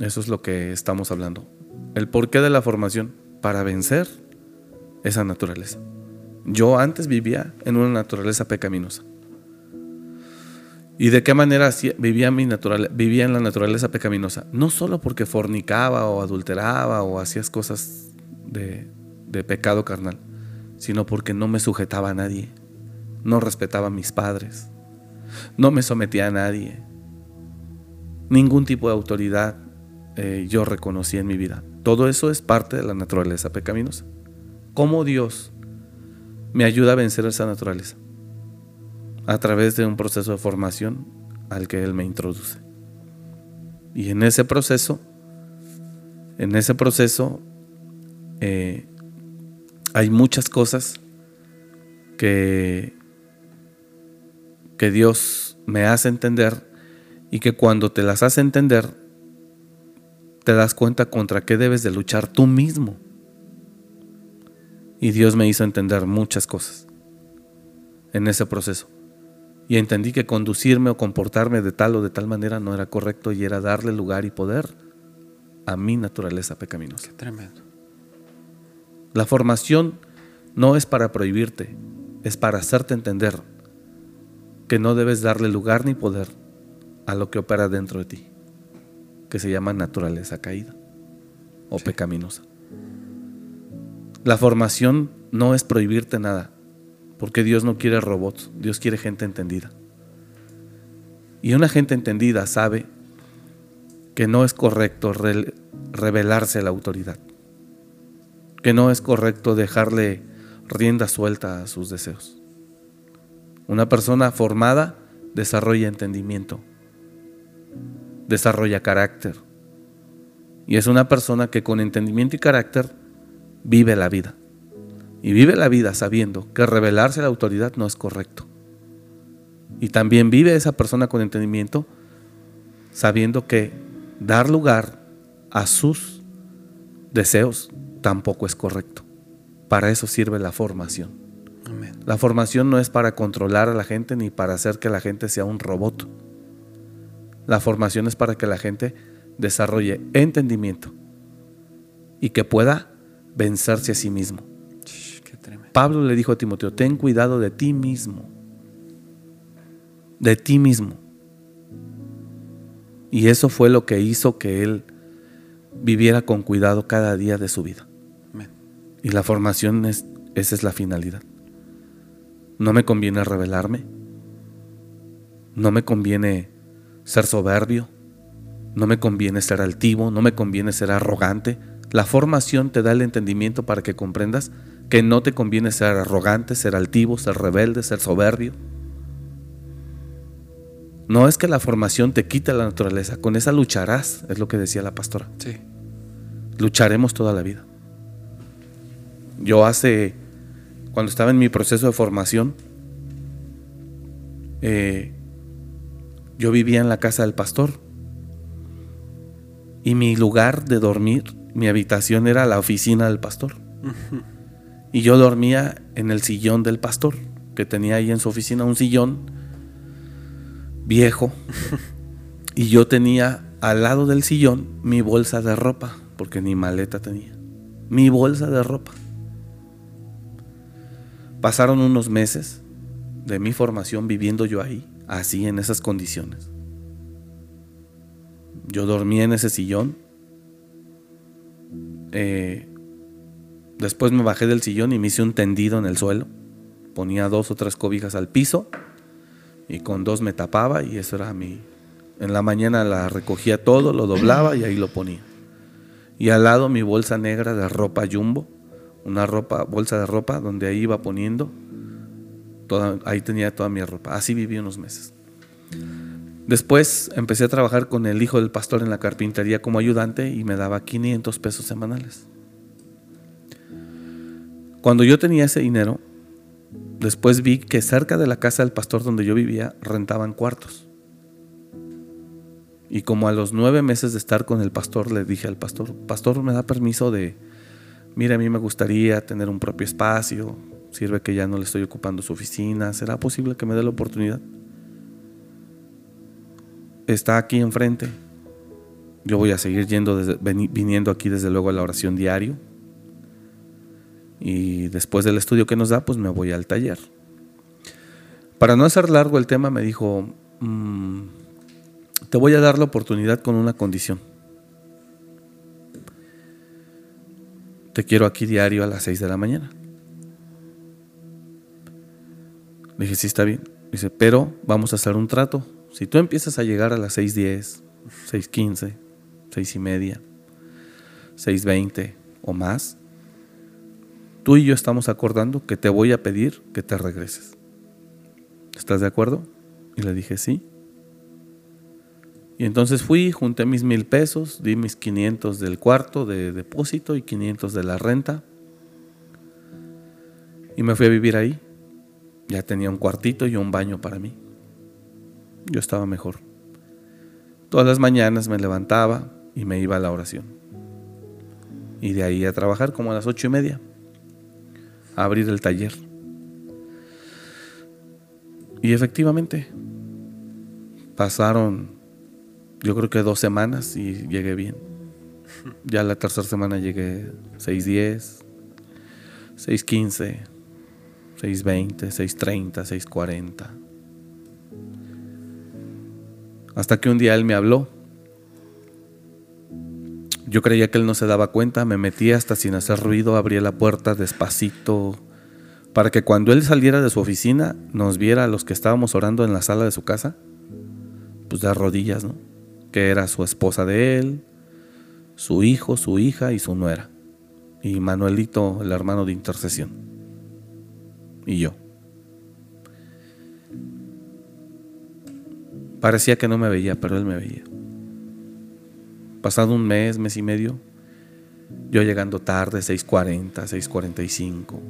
[0.00, 1.46] Eso es lo que estamos hablando.
[1.94, 4.08] El porqué de la formación para vencer
[5.02, 5.78] esa naturaleza.
[6.44, 9.02] Yo antes vivía en una naturaleza pecaminosa.
[10.98, 12.46] ¿Y de qué manera vivía, mi
[12.92, 14.46] vivía en la naturaleza pecaminosa?
[14.52, 18.13] No solo porque fornicaba o adulteraba o hacías cosas
[18.46, 18.90] de,
[19.26, 20.18] de pecado carnal,
[20.76, 22.50] sino porque no me sujetaba a nadie,
[23.22, 24.70] no respetaba a mis padres,
[25.56, 26.82] no me sometía a nadie,
[28.28, 29.56] ningún tipo de autoridad
[30.16, 31.64] eh, yo reconocí en mi vida.
[31.82, 34.04] Todo eso es parte de la naturaleza pecaminosa.
[34.72, 35.52] ¿Cómo Dios
[36.52, 37.96] me ayuda a vencer esa naturaleza?
[39.26, 41.06] A través de un proceso de formación
[41.50, 42.58] al que Él me introduce.
[43.94, 45.00] Y en ese proceso,
[46.38, 47.40] en ese proceso,
[48.40, 48.86] eh,
[49.92, 51.00] hay muchas cosas
[52.16, 52.94] que,
[54.76, 56.70] que Dios me hace entender
[57.30, 58.94] y que cuando te las hace entender,
[60.44, 62.96] te das cuenta contra qué debes de luchar tú mismo.
[65.00, 66.86] Y Dios me hizo entender muchas cosas
[68.12, 68.88] en ese proceso.
[69.66, 73.32] Y entendí que conducirme o comportarme de tal o de tal manera no era correcto
[73.32, 74.76] y era darle lugar y poder
[75.66, 77.10] a mi naturaleza pecaminosa.
[77.16, 77.63] tremendo.
[79.14, 80.00] La formación
[80.56, 81.76] no es para prohibirte,
[82.24, 83.42] es para hacerte entender
[84.66, 86.26] que no debes darle lugar ni poder
[87.06, 88.26] a lo que opera dentro de ti,
[89.30, 90.74] que se llama naturaleza caída
[91.70, 92.42] o pecaminosa.
[94.24, 96.50] La formación no es prohibirte nada,
[97.16, 99.70] porque Dios no quiere robots, Dios quiere gente entendida.
[101.40, 102.86] Y una gente entendida sabe
[104.16, 105.12] que no es correcto
[105.92, 107.18] revelarse a la autoridad,
[108.64, 110.22] que no es correcto dejarle
[110.66, 112.40] rienda suelta a sus deseos.
[113.68, 114.96] Una persona formada
[115.34, 116.60] desarrolla entendimiento,
[118.26, 119.36] desarrolla carácter,
[120.66, 122.88] y es una persona que con entendimiento y carácter
[123.64, 124.34] vive la vida.
[125.20, 128.46] Y vive la vida sabiendo que revelarse a la autoridad no es correcto.
[129.78, 131.84] Y también vive esa persona con entendimiento
[132.92, 133.72] sabiendo que
[134.20, 135.00] dar lugar
[135.50, 136.22] a sus
[137.12, 137.70] deseos
[138.04, 139.02] tampoco es correcto.
[139.66, 141.12] Para eso sirve la formación.
[142.04, 145.30] La formación no es para controlar a la gente ni para hacer que la gente
[145.30, 146.06] sea un robot.
[147.46, 148.94] La formación es para que la gente
[149.38, 150.92] desarrolle entendimiento
[152.20, 152.90] y que pueda
[153.34, 154.42] vencerse a sí mismo.
[155.72, 158.28] Pablo le dijo a Timoteo, ten cuidado de ti mismo,
[160.20, 160.98] de ti mismo.
[163.10, 164.84] Y eso fue lo que hizo que él
[165.72, 167.88] viviera con cuidado cada día de su vida.
[169.04, 171.22] Y la formación, es, esa es la finalidad.
[172.58, 173.84] No me conviene rebelarme,
[175.54, 176.48] no me conviene
[177.04, 177.90] ser soberbio,
[178.74, 181.58] no me conviene ser altivo, no me conviene ser arrogante.
[181.92, 184.50] La formación te da el entendimiento para que comprendas
[184.88, 188.52] que no te conviene ser arrogante, ser altivo, ser rebelde, ser soberbio.
[191.08, 194.56] No es que la formación te quite la naturaleza, con esa lucharás, es lo que
[194.56, 195.28] decía la pastora.
[195.36, 195.58] Sí.
[196.56, 197.66] Lucharemos toda la vida.
[199.40, 200.14] Yo hace,
[200.92, 202.54] cuando estaba en mi proceso de formación,
[204.62, 205.12] eh,
[206.38, 207.84] yo vivía en la casa del pastor
[209.84, 213.56] y mi lugar de dormir, mi habitación era la oficina del pastor.
[214.92, 217.14] Y yo dormía en el sillón del pastor,
[217.54, 219.30] que tenía ahí en su oficina un sillón
[220.86, 221.32] viejo.
[222.54, 227.36] y yo tenía al lado del sillón mi bolsa de ropa, porque ni maleta tenía.
[227.90, 228.92] Mi bolsa de ropa.
[231.44, 232.62] Pasaron unos meses
[233.26, 236.48] de mi formación viviendo yo ahí, así en esas condiciones.
[238.66, 239.94] Yo dormía en ese sillón.
[242.12, 242.66] Eh,
[243.76, 246.26] después me bajé del sillón y me hice un tendido en el suelo.
[246.94, 248.70] Ponía dos o tres cobijas al piso
[249.68, 251.60] y con dos me tapaba y eso era mi...
[252.20, 255.20] En la mañana la recogía todo, lo doblaba y ahí lo ponía.
[256.18, 258.48] Y al lado mi bolsa negra de ropa jumbo,
[259.04, 261.50] una ropa, bolsa de ropa donde ahí iba poniendo,
[262.66, 264.14] toda, ahí tenía toda mi ropa.
[264.14, 265.12] Así viví unos meses.
[266.46, 270.44] Después empecé a trabajar con el hijo del pastor en la carpintería como ayudante y
[270.44, 272.26] me daba 500 pesos semanales.
[274.82, 276.00] Cuando yo tenía ese dinero,
[277.00, 280.86] después vi que cerca de la casa del pastor donde yo vivía rentaban cuartos.
[282.90, 285.94] Y como a los nueve meses de estar con el pastor, le dije al pastor,
[286.06, 287.34] pastor, ¿me da permiso de,
[288.14, 290.56] mira, a mí me gustaría tener un propio espacio,
[290.90, 293.90] sirve que ya no le estoy ocupando su oficina, ¿será posible que me dé la
[293.90, 294.40] oportunidad?
[297.06, 298.08] está aquí enfrente.
[299.24, 302.56] Yo voy a seguir yendo viniendo aquí desde luego a la oración diario.
[304.40, 306.98] Y después del estudio que nos da, pues me voy al taller.
[308.58, 310.28] Para no hacer largo el tema, me dijo,
[310.60, 311.20] mm,
[312.28, 314.18] te voy a dar la oportunidad con una condición.
[317.94, 319.70] Te quiero aquí diario a las 6 de la mañana.
[322.98, 323.60] Le dije, sí, está bien.
[323.92, 325.64] Dice, pero vamos a hacer un trato.
[325.92, 327.82] Si tú empiezas a llegar a las 6.10,
[328.30, 328.94] 6.15,
[329.50, 330.20] 6 y media,
[331.36, 332.98] 6.20 o más,
[334.42, 337.56] tú y yo estamos acordando que te voy a pedir que te regreses.
[338.76, 339.46] ¿Estás de acuerdo?
[339.94, 340.66] Y le dije, sí.
[342.56, 347.22] Y entonces fui, junté mis mil pesos, di mis 500 del cuarto de depósito y
[347.22, 348.44] 500 de la renta.
[350.76, 351.58] Y me fui a vivir ahí.
[352.48, 354.36] Ya tenía un cuartito y un baño para mí.
[355.66, 356.36] Yo estaba mejor.
[357.70, 360.44] Todas las mañanas me levantaba y me iba a la oración.
[362.00, 363.80] Y de ahí a trabajar como a las ocho y media.
[365.16, 365.92] A abrir el taller.
[368.82, 369.66] Y efectivamente,
[371.16, 371.93] pasaron
[372.84, 374.76] yo creo que dos semanas y llegué bien.
[375.84, 378.44] Ya la tercera semana llegué 6.10,
[379.56, 380.40] 6.15,
[381.40, 383.70] 6.20, 6.30, 6.40.
[386.74, 387.88] Hasta que un día él me habló.
[390.46, 393.58] Yo creía que él no se daba cuenta, me metí hasta sin hacer ruido, abrí
[393.60, 395.16] la puerta despacito,
[395.94, 399.44] para que cuando él saliera de su oficina nos viera a los que estábamos orando
[399.44, 400.36] en la sala de su casa,
[401.48, 402.53] pues de rodillas, ¿no?
[402.94, 404.44] Que era su esposa de él,
[405.34, 407.10] su hijo, su hija y su nuera.
[407.82, 409.90] Y Manuelito, el hermano de intercesión.
[411.44, 411.74] Y yo.
[416.00, 417.64] Parecía que no me veía, pero él me veía.
[419.42, 420.78] Pasado un mes, mes y medio,
[421.90, 424.80] yo llegando tarde, 6.40, 6.45.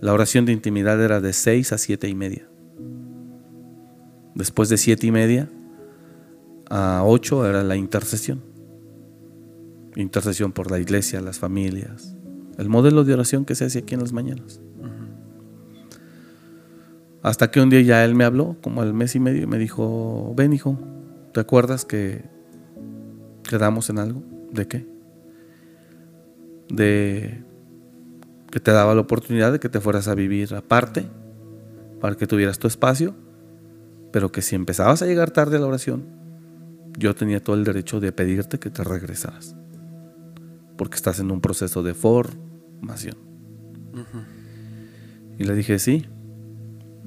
[0.00, 2.48] La oración de intimidad era de 6 a 7 y media.
[4.34, 5.50] Después de 7 y media,
[6.70, 8.42] a 8 era la intercesión.
[9.96, 12.16] Intercesión por la iglesia, las familias.
[12.56, 14.60] El modelo de oración que se hace aquí en las mañanas.
[17.22, 19.58] Hasta que un día ya él me habló, como al mes y medio, y me
[19.58, 20.78] dijo, ven hijo,
[21.34, 22.24] ¿te acuerdas que
[23.42, 24.22] quedamos en algo?
[24.52, 24.86] ¿De qué?
[26.70, 27.44] De
[28.50, 31.06] que te daba la oportunidad de que te fueras a vivir aparte,
[32.00, 33.14] para que tuvieras tu espacio,
[34.12, 36.19] pero que si empezabas a llegar tarde a la oración,
[37.00, 39.56] yo tenía todo el derecho de pedirte que te regresaras.
[40.76, 43.16] Porque estás en un proceso de formación.
[45.38, 46.06] Y le dije, sí.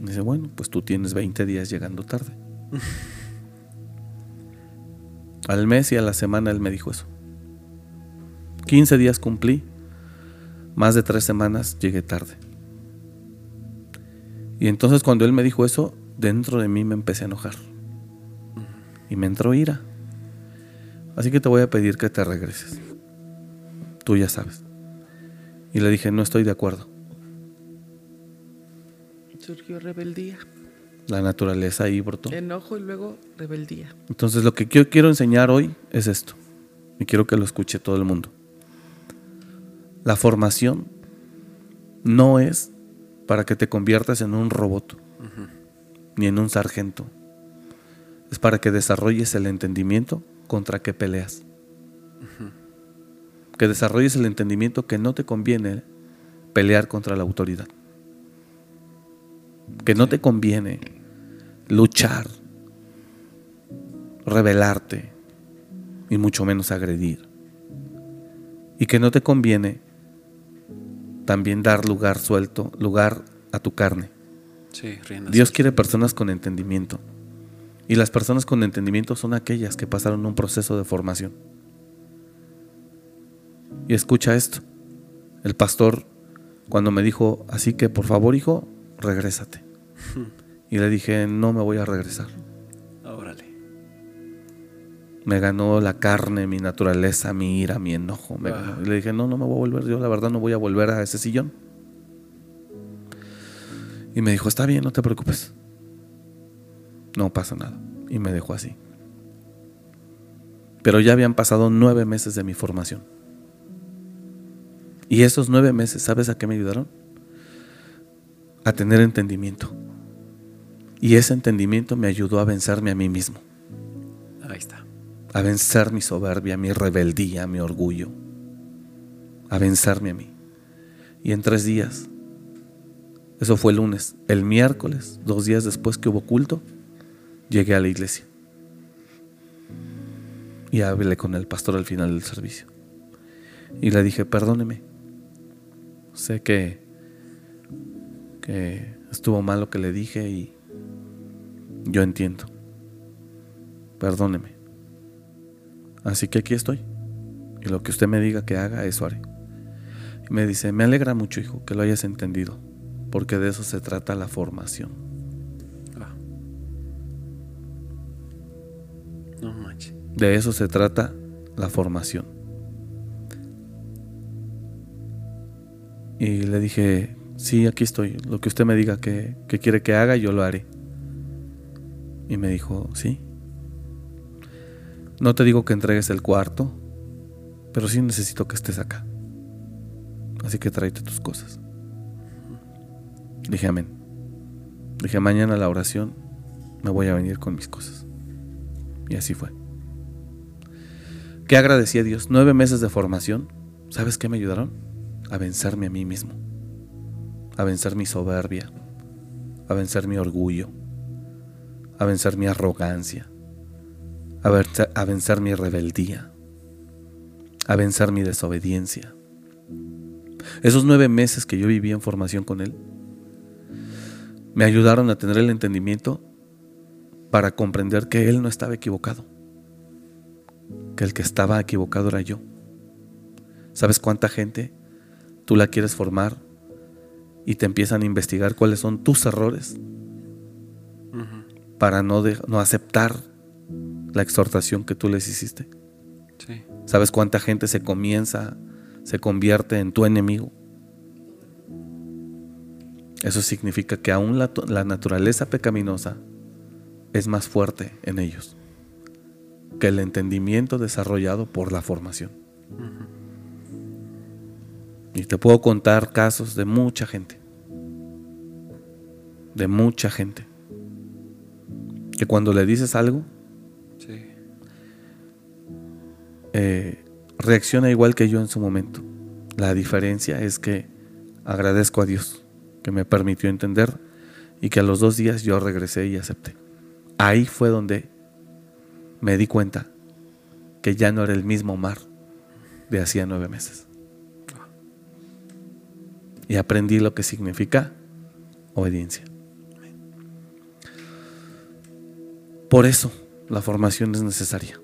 [0.02, 2.36] Y dice, bueno, pues tú tienes 20 días llegando tarde.
[5.48, 7.06] Al mes y a la semana él me dijo eso.
[8.66, 9.62] 15 días cumplí,
[10.74, 12.36] más de tres semanas llegué tarde.
[14.58, 17.56] Y entonces cuando él me dijo eso, dentro de mí me empecé a enojar
[19.14, 19.80] y me entró ira.
[21.16, 22.80] Así que te voy a pedir que te regreses.
[24.04, 24.64] Tú ya sabes.
[25.72, 26.90] Y le dije, no estoy de acuerdo.
[29.38, 30.40] Surgió rebeldía.
[31.10, 32.34] La naturaleza ahí brotó.
[32.34, 33.96] Enojo y luego rebeldía.
[34.10, 36.34] Entonces lo que yo quiero enseñar hoy es esto.
[37.00, 38.30] Y quiero que lo escuche todo el mundo.
[40.04, 40.88] La formación
[42.04, 42.72] no es
[43.28, 44.98] para que te conviertas en un robot,
[46.16, 47.06] ni en un sargento,
[48.34, 51.44] es para que desarrolles el entendimiento contra qué peleas.
[53.60, 55.84] Que desarrolles el entendimiento que no te conviene
[56.52, 57.68] pelear contra la autoridad.
[59.86, 60.80] Que no te conviene
[61.68, 62.26] luchar,
[64.26, 65.12] rebelarte
[66.10, 67.30] y mucho menos agredir.
[68.80, 69.80] Y que no te conviene
[71.26, 74.10] también dar lugar suelto, lugar a tu carne.
[75.30, 77.00] Dios quiere personas con entendimiento.
[77.88, 81.34] Y las personas con entendimiento son aquellas que pasaron un proceso de formación.
[83.88, 84.60] Y escucha esto.
[85.44, 86.06] El pastor,
[86.70, 88.68] cuando me dijo, así que por favor, hijo,
[88.98, 89.64] regrésate.
[90.70, 92.26] Y le dije, no me voy a regresar.
[93.06, 93.46] Órale.
[95.24, 98.40] Me ganó la carne, mi naturaleza, mi ira, mi enojo.
[98.82, 99.86] Y le dije, no, no me voy a volver.
[99.86, 101.54] Yo la verdad no voy a volver a ese sillón.
[104.16, 105.54] Y me dijo, está bien, no te preocupes
[107.16, 107.80] no pasa nada.
[108.10, 108.76] Y me dejó así.
[110.82, 113.04] Pero ya habían pasado nueve meses de mi formación.
[115.10, 116.88] Y esos nueve meses, ¿sabes a qué me ayudaron?
[118.66, 119.74] A tener entendimiento.
[121.00, 123.40] Y ese entendimiento me ayudó a vencerme a mí mismo.
[124.50, 124.86] Ahí está.
[125.34, 128.10] A vencer mi soberbia, mi rebeldía, mi orgullo.
[129.50, 130.32] a vencerme a mí.
[131.24, 132.10] Y en tres días,
[133.40, 136.62] eso fue el lunes, el miércoles, dos días después que hubo culto,
[137.50, 138.26] llegué a la iglesia.
[140.72, 142.68] Y hablé con el pastor al final del servicio.
[143.82, 144.82] Y le dije, perdóneme.
[146.14, 146.80] Sé que,
[148.42, 150.54] que estuvo mal lo que le dije y
[151.86, 152.46] yo entiendo.
[154.00, 154.54] Perdóneme.
[156.04, 156.82] Así que aquí estoy.
[157.62, 159.22] Y lo que usted me diga que haga, eso haré.
[160.30, 162.60] Y me dice, me alegra mucho, hijo, que lo hayas entendido,
[163.12, 165.13] porque de eso se trata la formación.
[170.16, 171.14] De eso se trata
[171.58, 172.26] la formación.
[176.20, 178.18] Y le dije, sí, aquí estoy.
[178.28, 180.66] Lo que usted me diga que, que quiere que haga, yo lo haré.
[182.30, 183.20] Y me dijo, sí.
[185.20, 186.72] No te digo que entregues el cuarto,
[187.74, 189.06] pero sí necesito que estés acá.
[190.44, 191.60] Así que tráete tus cosas.
[193.50, 193.88] Dije amén.
[195.02, 196.16] Dije mañana la oración
[196.84, 198.06] me voy a venir con mis cosas.
[199.10, 199.63] Y así fue.
[201.48, 202.30] ¿Qué agradecí a Dios?
[202.30, 203.52] Nueve meses de formación.
[203.90, 204.72] ¿Sabes qué me ayudaron?
[205.30, 206.34] A vencerme a mí mismo.
[207.58, 208.72] A vencer mi soberbia.
[209.68, 210.70] A vencer mi orgullo.
[212.00, 213.30] A vencer mi arrogancia.
[214.42, 216.32] A, vencer, a vencer mi rebeldía.
[217.68, 219.14] A vencer mi desobediencia.
[220.62, 222.76] Esos nueve meses que yo viví en formación con Él
[224.56, 226.22] me ayudaron a tener el entendimiento
[227.32, 229.26] para comprender que Él no estaba equivocado,
[230.96, 232.40] que el que estaba equivocado era yo.
[233.74, 234.74] ¿Sabes cuánta gente
[235.46, 236.38] tú la quieres formar
[237.46, 239.80] y te empiezan a investigar cuáles son tus errores
[241.80, 243.16] para no, de, no aceptar
[244.14, 245.68] la exhortación que tú les hiciste?
[246.46, 246.64] Sí.
[246.86, 248.58] ¿Sabes cuánta gente se comienza,
[249.04, 250.52] se convierte en tu enemigo?
[253.24, 256.18] Eso significa que aún la, la, naturaleza pecaminosa
[257.14, 258.58] es más fuerte en ellos
[259.80, 262.32] que el entendimiento desarrollado por la formación.
[262.72, 263.08] Uh -huh.
[265.16, 267.38] Y te puedo contar casos de mucha gente,
[269.56, 270.46] de mucha gente,
[272.18, 273.24] que cuando le dices algo,
[274.00, 274.22] Sí.
[276.54, 277.04] eh,
[277.38, 279.02] reacciona igual que yo en su momento.
[279.58, 280.88] La diferencia es que
[281.46, 282.44] agradezco a Dios
[282.82, 284.00] que me permitió entender
[284.62, 286.56] y que a los dos días yo regresé y acepté.
[287.18, 288.10] Ahí fue donde
[289.24, 289.88] me di cuenta
[290.82, 291.98] que ya no era el mismo mar
[292.90, 293.88] de hacía nueve meses.
[296.50, 297.94] Y aprendí lo que significa
[298.74, 299.24] obediencia.
[302.70, 303.14] Por eso
[303.48, 304.82] la formación es necesaria.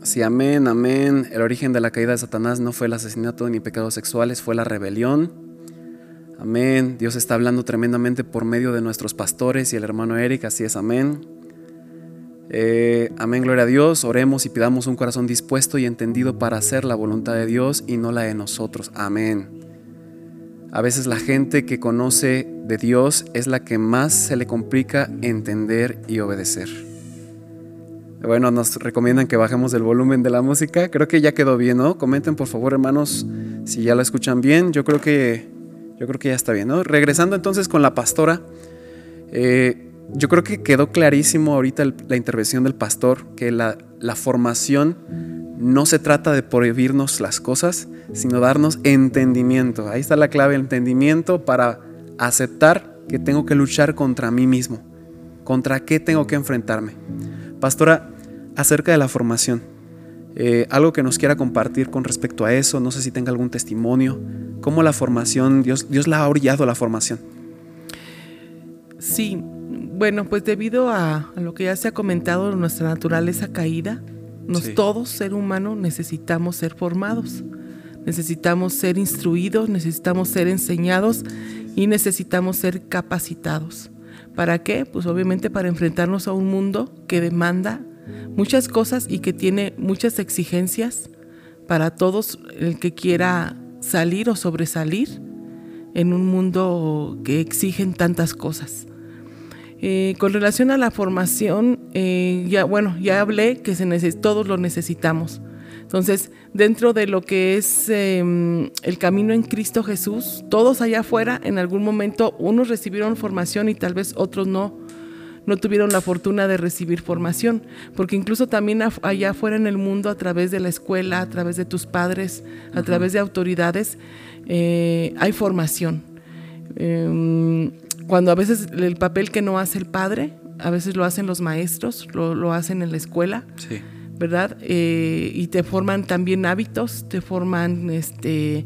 [0.01, 1.27] sí, amén, amén.
[1.31, 4.55] El origen de la caída de Satanás no fue el asesinato ni pecados sexuales, fue
[4.55, 5.31] la rebelión.
[6.39, 6.97] Amén.
[6.97, 10.75] Dios está hablando tremendamente por medio de nuestros pastores y el hermano Eric, así es,
[10.75, 11.27] amén.
[12.49, 14.03] Eh, amén, gloria a Dios.
[14.03, 17.97] Oremos y pidamos un corazón dispuesto y entendido para hacer la voluntad de Dios y
[17.97, 18.89] no la de nosotros.
[18.95, 19.47] Amén.
[20.71, 25.07] A veces la gente que conoce de Dios es la que más se le complica
[25.21, 26.90] entender y obedecer.
[28.23, 30.89] Bueno, nos recomiendan que bajemos el volumen de la música.
[30.89, 31.97] Creo que ya quedó bien, ¿no?
[31.97, 33.25] Comenten por favor, hermanos,
[33.65, 34.71] si ya la escuchan bien.
[34.73, 35.49] Yo creo que,
[35.99, 36.83] yo creo que ya está bien, ¿no?
[36.83, 38.41] Regresando entonces con la pastora.
[39.31, 43.77] Eh, yo creo que quedó clarísimo ahorita la intervención del pastor, que la,
[44.15, 44.97] formación
[45.57, 49.89] no se trata de prohibirnos las cosas, sino darnos entendimiento.
[49.89, 51.79] Ahí está la clave, entendimiento para
[52.17, 54.81] aceptar que tengo que luchar contra mí mismo,
[55.43, 56.93] contra qué tengo que enfrentarme.
[57.59, 58.10] Pastora,
[58.55, 59.61] acerca de la formación,
[60.35, 63.49] eh, algo que nos quiera compartir con respecto a eso, no sé si tenga algún
[63.49, 64.19] testimonio,
[64.61, 67.19] cómo la formación, Dios, Dios la ha orillado la formación.
[68.99, 74.01] Sí, bueno, pues debido a, a, lo que ya se ha comentado, nuestra naturaleza caída,
[74.47, 74.73] nos, sí.
[74.73, 77.43] todos, ser humano, necesitamos ser formados,
[78.05, 81.23] necesitamos ser instruidos, necesitamos ser enseñados
[81.75, 83.91] y necesitamos ser capacitados.
[84.35, 84.85] ¿Para qué?
[84.85, 87.81] Pues obviamente para enfrentarnos a un mundo que demanda
[88.35, 91.09] muchas cosas y que tiene muchas exigencias
[91.67, 95.21] para todos el que quiera salir o sobresalir
[95.93, 98.87] en un mundo que exigen tantas cosas.
[99.83, 104.57] Eh, con relación a la formación, eh, ya bueno, ya hablé que se todos lo
[104.57, 105.41] necesitamos.
[105.81, 108.19] Entonces, dentro de lo que es eh,
[108.83, 113.75] el camino en Cristo Jesús, todos allá afuera, en algún momento, unos recibieron formación y
[113.75, 114.77] tal vez otros no,
[115.45, 117.63] no tuvieron la fortuna de recibir formación,
[117.95, 121.55] porque incluso también allá afuera en el mundo, a través de la escuela, a través
[121.55, 123.97] de tus padres, a través de autoridades,
[124.47, 126.03] eh, hay formación.
[126.75, 127.71] Em,
[128.07, 131.41] cuando a veces el papel que no hace el padre, a veces lo hacen los
[131.41, 133.45] maestros, lo, hacen en la escuela,
[134.17, 134.57] ¿verdad?
[134.61, 138.65] Eh, y te forman también hábitos, te forman, este,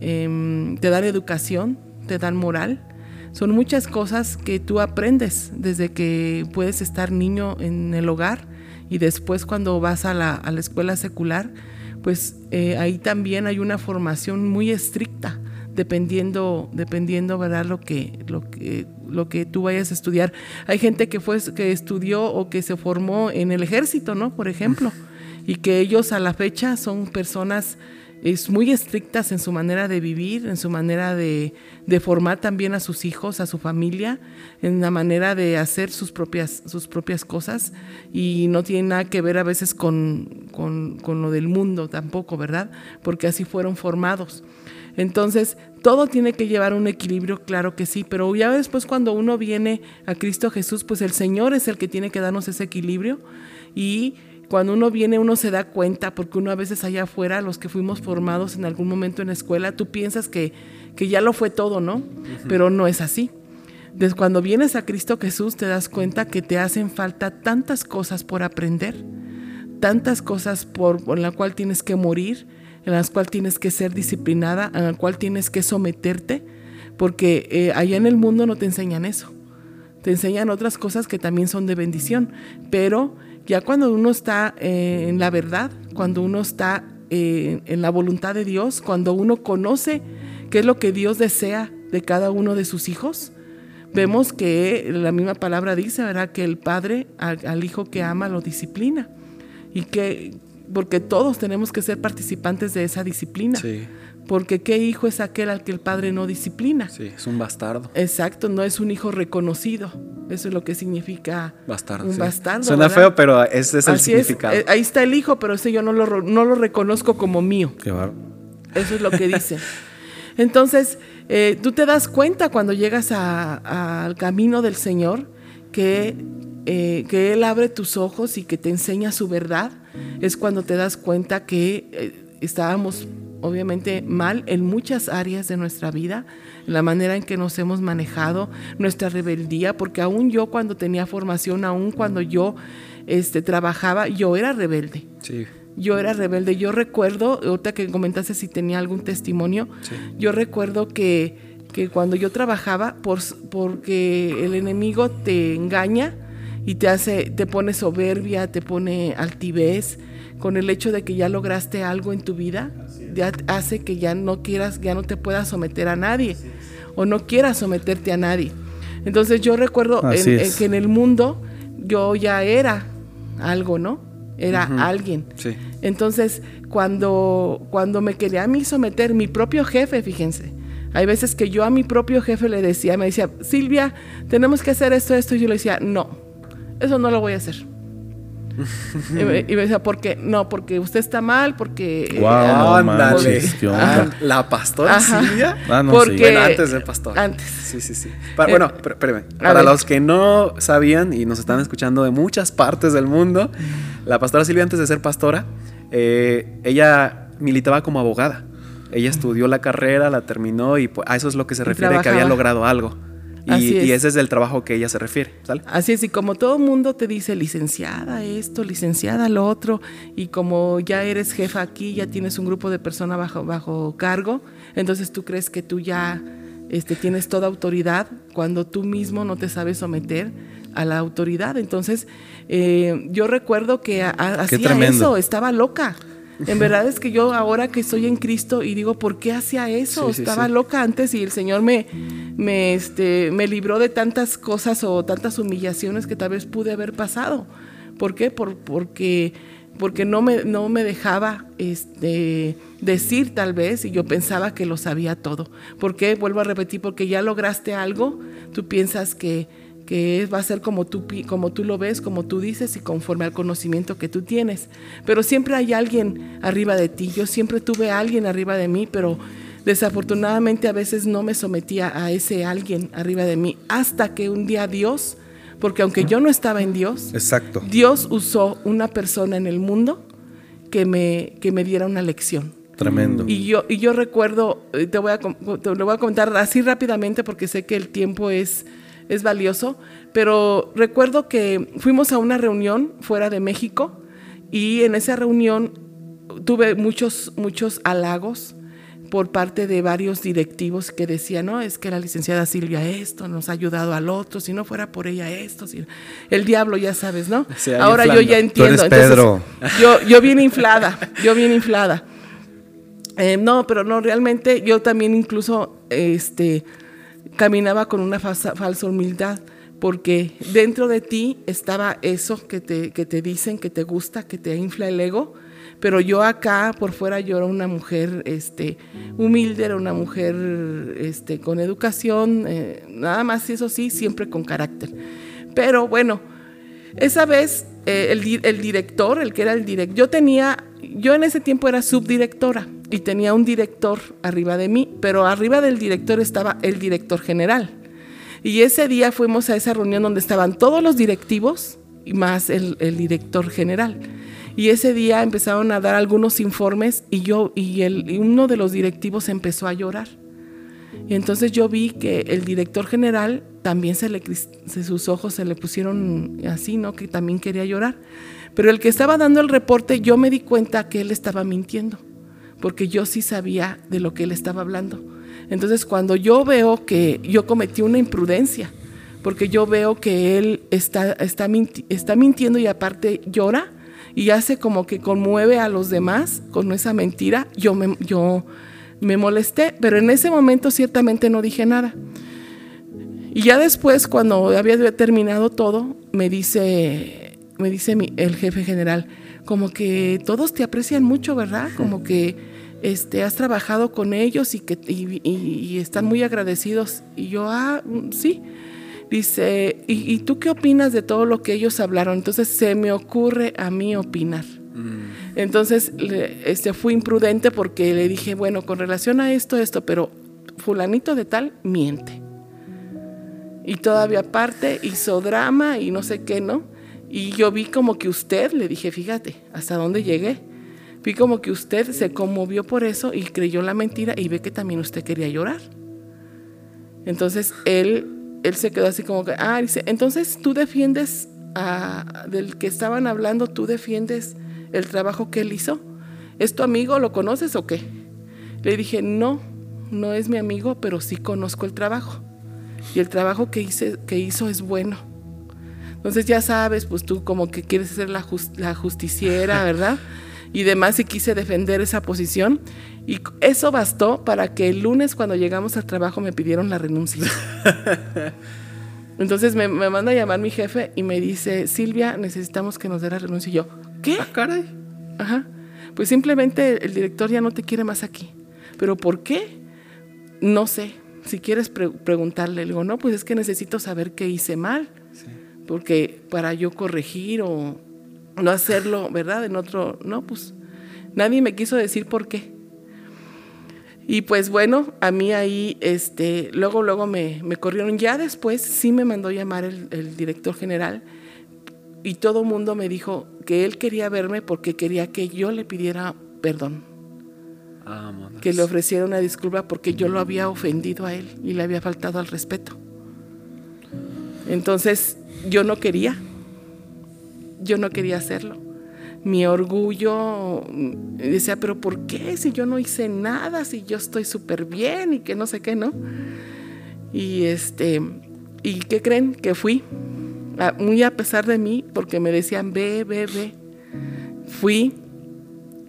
[0.00, 2.82] em, te dan educación, te dan moral
[3.36, 8.48] son muchas cosas que tú aprendes desde que puedes estar niño en el hogar
[8.88, 11.50] y después cuando vas a la, escuela secular,
[12.02, 15.38] pues eh, ahí también hay una formación muy estricta
[15.74, 17.66] dependiendo, dependiendo ¿verdad?
[17.66, 20.32] Lo que, lo que, lo que tú vayas a estudiar.
[20.66, 24.34] Hay gente que fue, que estudió o que se formó en el ejército, ¿no?
[24.34, 24.92] Por ejemplo,
[25.46, 27.76] y que ellos a la fecha son personas
[28.32, 31.52] es muy estrictas en su manera de vivir, en su manera de,
[32.00, 34.18] formar también a sus hijos, a su familia,
[34.62, 37.72] en la manera de hacer sus propias, sus propias cosas
[38.12, 42.36] y no tiene nada que ver a veces con, con, con lo del mundo tampoco,
[42.36, 42.72] ¿verdad?
[43.00, 44.42] Porque así fueron formados.
[44.96, 49.38] Entonces, todo tiene que llevar un equilibrio, claro que sí, pero ya después cuando uno
[49.38, 53.20] viene a Cristo Jesús, pues el Señor es el que tiene que darnos ese equilibrio
[53.76, 54.14] y
[54.48, 57.68] cuando uno viene uno se da cuenta, porque uno a veces allá afuera, los que
[57.68, 60.52] fuimos formados en algún momento en la escuela, tú piensas que,
[60.94, 62.02] que ya lo fue todo, ¿no?
[62.48, 63.30] Pero no es así.
[63.92, 68.24] Desde cuando vienes a Cristo Jesús te das cuenta que te hacen falta tantas cosas
[68.24, 68.94] por aprender,
[69.80, 72.46] tantas cosas por, por la cual tienes que morir,
[72.84, 76.44] en las cuales tienes que ser disciplinada, en la cual tienes que someterte,
[76.96, 79.32] porque eh, allá en el mundo no te enseñan eso.
[80.02, 82.30] Te enseñan otras cosas que también son de bendición,
[82.70, 83.16] pero
[83.46, 88.34] ya cuando uno está eh, en la verdad, cuando uno está eh, en la voluntad
[88.34, 90.02] de Dios, cuando uno conoce
[90.50, 93.32] qué es lo que Dios desea de cada uno de sus hijos,
[93.94, 96.32] vemos que la misma palabra dice, ¿verdad?
[96.32, 99.08] Que el padre al, hijo que ama lo disciplina.
[99.72, 100.34] Y que,
[100.72, 103.60] porque todos tenemos que ser participantes de esa disciplina.
[104.26, 106.88] Porque qué hijo es aquel al que el padre no disciplina.
[106.88, 107.90] Sí, es un bastardo.
[107.94, 109.92] Exacto, no es un hijo reconocido.
[110.28, 112.64] Eso es lo que significa bastardo, un bastardo.
[112.64, 114.54] Suena feo, pero ese es el significado.
[114.54, 117.72] Eh, ahí está el hijo, pero ese yo no lo, no lo reconozco como mío.
[117.82, 117.90] Qué
[118.74, 119.58] Eso es lo que dice.
[120.36, 120.98] Entonces,
[121.28, 125.30] eh, tú te das cuenta cuando llegas al camino del Señor
[125.70, 126.16] que,
[126.66, 129.70] eh, que Él abre tus ojos y que te enseña su verdad.
[130.20, 133.06] Es cuando te das cuenta que estábamos
[133.40, 136.26] obviamente mal en muchas áreas de nuestra vida,
[136.66, 141.64] la manera en que nos hemos manejado, nuestra rebeldía, porque aún yo cuando tenía formación,
[141.64, 142.56] aún cuando yo
[143.06, 145.06] este, trabajaba, yo era rebelde.
[145.20, 145.46] Sí.
[145.76, 146.56] Yo era rebelde.
[146.56, 149.68] Yo recuerdo, ahorita que comentaste si tenía algún testimonio,
[150.18, 151.36] yo recuerdo que,
[151.72, 153.20] que, cuando yo trabajaba, por,
[153.50, 156.14] porque el enemigo te engaña
[156.64, 159.98] y te hace, te pone soberbia, te pone altivez,
[160.38, 162.70] con el hecho de que ya lograste algo en tu vida,
[163.14, 166.36] ya hace que ya no quieras, ya no te puedas someter a nadie
[166.94, 168.52] o no quieras someterte a nadie.
[169.04, 171.40] Entonces yo recuerdo que en el mundo
[171.78, 172.86] yo ya era
[173.40, 174.00] algo, ¿no?
[174.38, 175.24] Era alguien.
[175.82, 180.52] Entonces cuando, cuando me quería a mí someter, mi propio jefe, fíjense,
[180.92, 183.94] hay veces que yo a mi propio jefe le decía, me decía, Silvia,
[184.28, 186.08] tenemos que hacer esto, esto, y yo le decía, no,
[186.80, 187.75] eso no lo voy a hacer
[189.10, 190.16] y, me, decía, ¿por qué?
[190.16, 192.16] No, porque usted está mal, porque...
[192.18, 195.56] Wow, ah, la pastora Silvia.
[195.68, 197.18] Ah, porque, antes del pastor.
[197.18, 197.46] Antes.
[197.46, 198.10] Sí, sí, sí.
[198.36, 199.24] bueno, espérame.
[199.38, 203.50] Para los que no sabían y nos están escuchando de muchas partes del mundo,
[204.04, 205.46] la pastora Silvia antes de ser pastora,
[205.90, 208.44] eh, ella militaba como abogada.
[208.92, 212.00] Ella estudió la carrera, la terminó y pues, a eso es lo que se refiere
[212.00, 212.96] que había logrado algo.
[213.46, 215.32] Y, ese es el trabajo que ella se refiere.
[215.66, 219.80] Así es, y como todo mundo te dice licenciada esto, licenciada lo otro,
[220.16, 224.42] y como ya eres jefa aquí, ya tienes un grupo de personas bajo, bajo cargo,
[224.74, 226.20] entonces tú crees que tú ya
[226.68, 230.32] este, tienes toda autoridad cuando tú mismo no te sabes someter
[230.74, 231.56] a la autoridad.
[231.56, 232.06] Entonces,
[232.48, 235.96] eh, yo recuerdo que hacía eso, estaba loca.
[236.46, 239.68] En verdad es que yo ahora que estoy en Cristo y digo, ¿por qué hacía
[239.70, 240.10] eso?
[240.10, 241.86] Estaba loca antes y el Señor me,
[242.36, 246.92] me, este, me libró de tantas cosas o tantas humillaciones que tal vez pude haber
[246.92, 247.46] pasado.
[247.98, 248.30] ¿Por qué?
[248.30, 249.32] Por, porque
[249.78, 254.76] porque no me, no me dejaba este, decir tal vez y yo pensaba que lo
[254.76, 255.50] sabía todo.
[255.78, 256.14] ¿Por qué?
[256.14, 258.18] Vuelvo a repetir, porque ya lograste algo,
[258.52, 259.48] tú piensas que
[259.86, 263.24] que va a ser como tú, como tú lo ves, como tú dices y conforme
[263.24, 264.68] al conocimiento que tú tienes.
[265.04, 267.12] Pero siempre hay alguien arriba de ti.
[267.14, 269.16] Yo siempre tuve a alguien arriba de mí, pero
[269.64, 274.46] desafortunadamente a veces no me sometía a ese alguien arriba de mí hasta que un
[274.46, 275.16] día Dios
[275.58, 277.62] Porque aunque yo no estaba en Dios, Exacto.
[277.68, 280.06] Dios usó una persona en el mundo
[280.70, 282.52] que me, que me diera una lección.
[282.76, 283.24] Tremendo.
[283.26, 286.60] Y yo, y yo recuerdo, eh, te voy, a, te lo voy a comentar así
[286.60, 288.66] rápidamente porque sé que el tiempo es,
[289.08, 289.78] es valioso,
[290.12, 294.00] pero recuerdo que fuimos a una reunión fuera de México
[294.50, 295.72] y en esa reunión
[296.44, 298.54] tuve muchos, muchos halagos
[299.10, 303.48] por parte de varios directivos que decían, no, es que la licenciada Silvia esto nos
[303.48, 305.86] ha ayudado al otro, si no fuera por ella esto, si-
[306.28, 307.46] el diablo ya sabes, ¿no?
[307.78, 308.84] Ahora yo ya Tú entiendo.
[308.84, 309.40] eres Pedro.
[309.80, 312.04] Yo, yo bien inflada, yo bien inflada.
[313.16, 316.64] Eh, no, pero no, realmente yo también incluso este,
[317.36, 319.40] caminaba con una falsa, falsa humildad,
[319.78, 324.38] porque dentro de ti estaba eso que te, que te dicen, que te gusta, que
[324.38, 325.34] te infla el ego,
[325.80, 328.78] pero yo acá por fuera yo era una mujer este,
[329.18, 330.34] humilde, era una mujer
[330.98, 334.90] este, con educación, eh, nada más eso sí, siempre con carácter.
[335.54, 336.20] Pero bueno,
[336.96, 340.56] esa vez eh, el, el director, el que era el director, yo tenía,
[340.98, 345.60] yo en ese tiempo era subdirectora y tenía un director arriba de mí, pero arriba
[345.60, 347.70] del director estaba el director general.
[348.42, 352.76] Y ese día fuimos a esa reunión donde estaban todos los directivos y más el,
[352.96, 353.98] director general.
[354.56, 358.56] Y ese día empezaron a dar algunos informes y yo y, el, y uno de
[358.56, 360.08] los directivos empezó a llorar.
[361.08, 364.22] Y entonces yo vi que el director general también se le
[364.66, 366.94] sus ojos se le pusieron así, ¿no?
[366.94, 367.96] Que también quería llorar.
[368.56, 371.98] Pero el que estaba dando el reporte, yo me di cuenta que él estaba mintiendo,
[372.60, 375.00] porque yo sí sabía de lo que él estaba hablando.
[375.50, 378.72] Entonces, cuando yo veo que yo cometí una imprudencia,
[379.22, 383.72] porque yo veo que él está, está, minti- está mintiendo y aparte llora
[384.14, 388.46] y hace como que conmueve a los demás con esa mentira, yo me, yo
[389.00, 391.94] me molesté, pero en ese momento ciertamente no dije nada.
[393.34, 397.25] Y ya después, cuando había terminado todo, me dice,
[397.58, 399.06] me dice mi- el jefe general,
[399.44, 401.68] como que todos te aprecian mucho, ¿verdad?
[401.76, 402.36] Como que
[402.82, 405.30] este, has trabajado con ellos y que y, y-
[405.70, 407.02] y están muy agradecidos.
[407.16, 408.42] Y yo, ah, mm, sí.
[409.10, 412.18] Dice, ¿y, y tú qué opinas de todo lo que ellos hablaron?
[412.18, 414.44] Entonces se me ocurre a mí opinar.
[415.36, 420.10] Entonces le- este, fui imprudente porque le dije, bueno, con relación a esto, esto, pero
[420.58, 422.20] fulanito de tal miente.
[423.64, 426.62] Y todavía aparte hizo drama y no sé qué, ¿no?
[427.08, 430.40] Y yo vi como que usted, le dije, fíjate, hasta dónde llegué.
[431.02, 434.50] Vi como que usted se conmovió por eso y creyó la mentira y ve que
[434.50, 435.60] también usted quería llorar.
[437.04, 442.56] Entonces él, él se quedó así como que, ah, dice, entonces tú defiendes a- del
[442.58, 444.36] que estaban hablando, tú defiendes
[444.72, 445.80] el trabajo que él hizo.
[446.38, 446.98] ¿Es tu amigo?
[446.98, 447.80] ¿Lo conoces o qué?
[448.62, 449.40] Le dije, no,
[449.90, 452.20] no es mi amigo, pero sí conozco el trabajo.
[452.94, 454.96] Y el trabajo que, hice, que hizo es bueno.
[456.06, 459.98] Entonces ya sabes, pues tú como que quieres ser la, jus- la justiciera, ¿verdad?
[460.52, 462.60] Y demás, y quise defender esa posición.
[463.08, 467.24] Y eso bastó para que el lunes cuando llegamos al trabajo me pidieron la renuncia.
[469.18, 473.00] Entonces me, me manda a llamar mi jefe y me dice, Silvia, necesitamos que nos
[473.02, 473.50] dé la renuncia.
[473.50, 473.66] Y yo,
[474.02, 474.18] ¿qué?
[474.20, 474.64] Ah, caray.
[475.18, 475.46] Ajá.
[475.94, 478.30] Pues simplemente el director ya no te quiere más aquí.
[478.78, 479.58] ¿Pero por qué?
[480.40, 480.92] No sé.
[481.24, 484.88] Si quieres pre- preguntarle, le digo, no, pues es que necesito saber qué hice mal.
[485.66, 487.76] Porque para yo corregir o
[488.40, 489.44] no hacerlo, ¿verdad?
[489.44, 490.54] En otro, no, pues
[491.14, 492.52] nadie me quiso decir por qué.
[494.08, 497.98] Y pues bueno, a mí ahí, este, luego, luego me, me corrieron.
[497.98, 501.02] Ya después sí me mandó llamar el, el director general
[502.04, 505.64] y todo el mundo me dijo que él quería verme porque quería que yo le
[505.64, 506.84] pidiera perdón,
[507.84, 508.40] Vámonos.
[508.40, 511.80] que le ofreciera una disculpa porque yo lo había ofendido a él y le había
[511.80, 512.76] faltado al respeto.
[514.48, 515.18] Entonces
[515.48, 516.16] yo no quería,
[517.62, 518.56] yo no quería hacerlo.
[519.24, 522.36] Mi orgullo mm, decía, pero ¿por qué?
[522.36, 525.74] Si yo no hice nada, si yo estoy súper bien y que no sé qué,
[525.74, 525.92] ¿no?
[527.12, 528.00] Y este,
[528.62, 529.34] ¿y qué creen?
[529.34, 529.82] Que fui,
[530.58, 533.52] a- muy a pesar de mí, porque me decían, ve, ve, ve.
[534.46, 534.92] Fui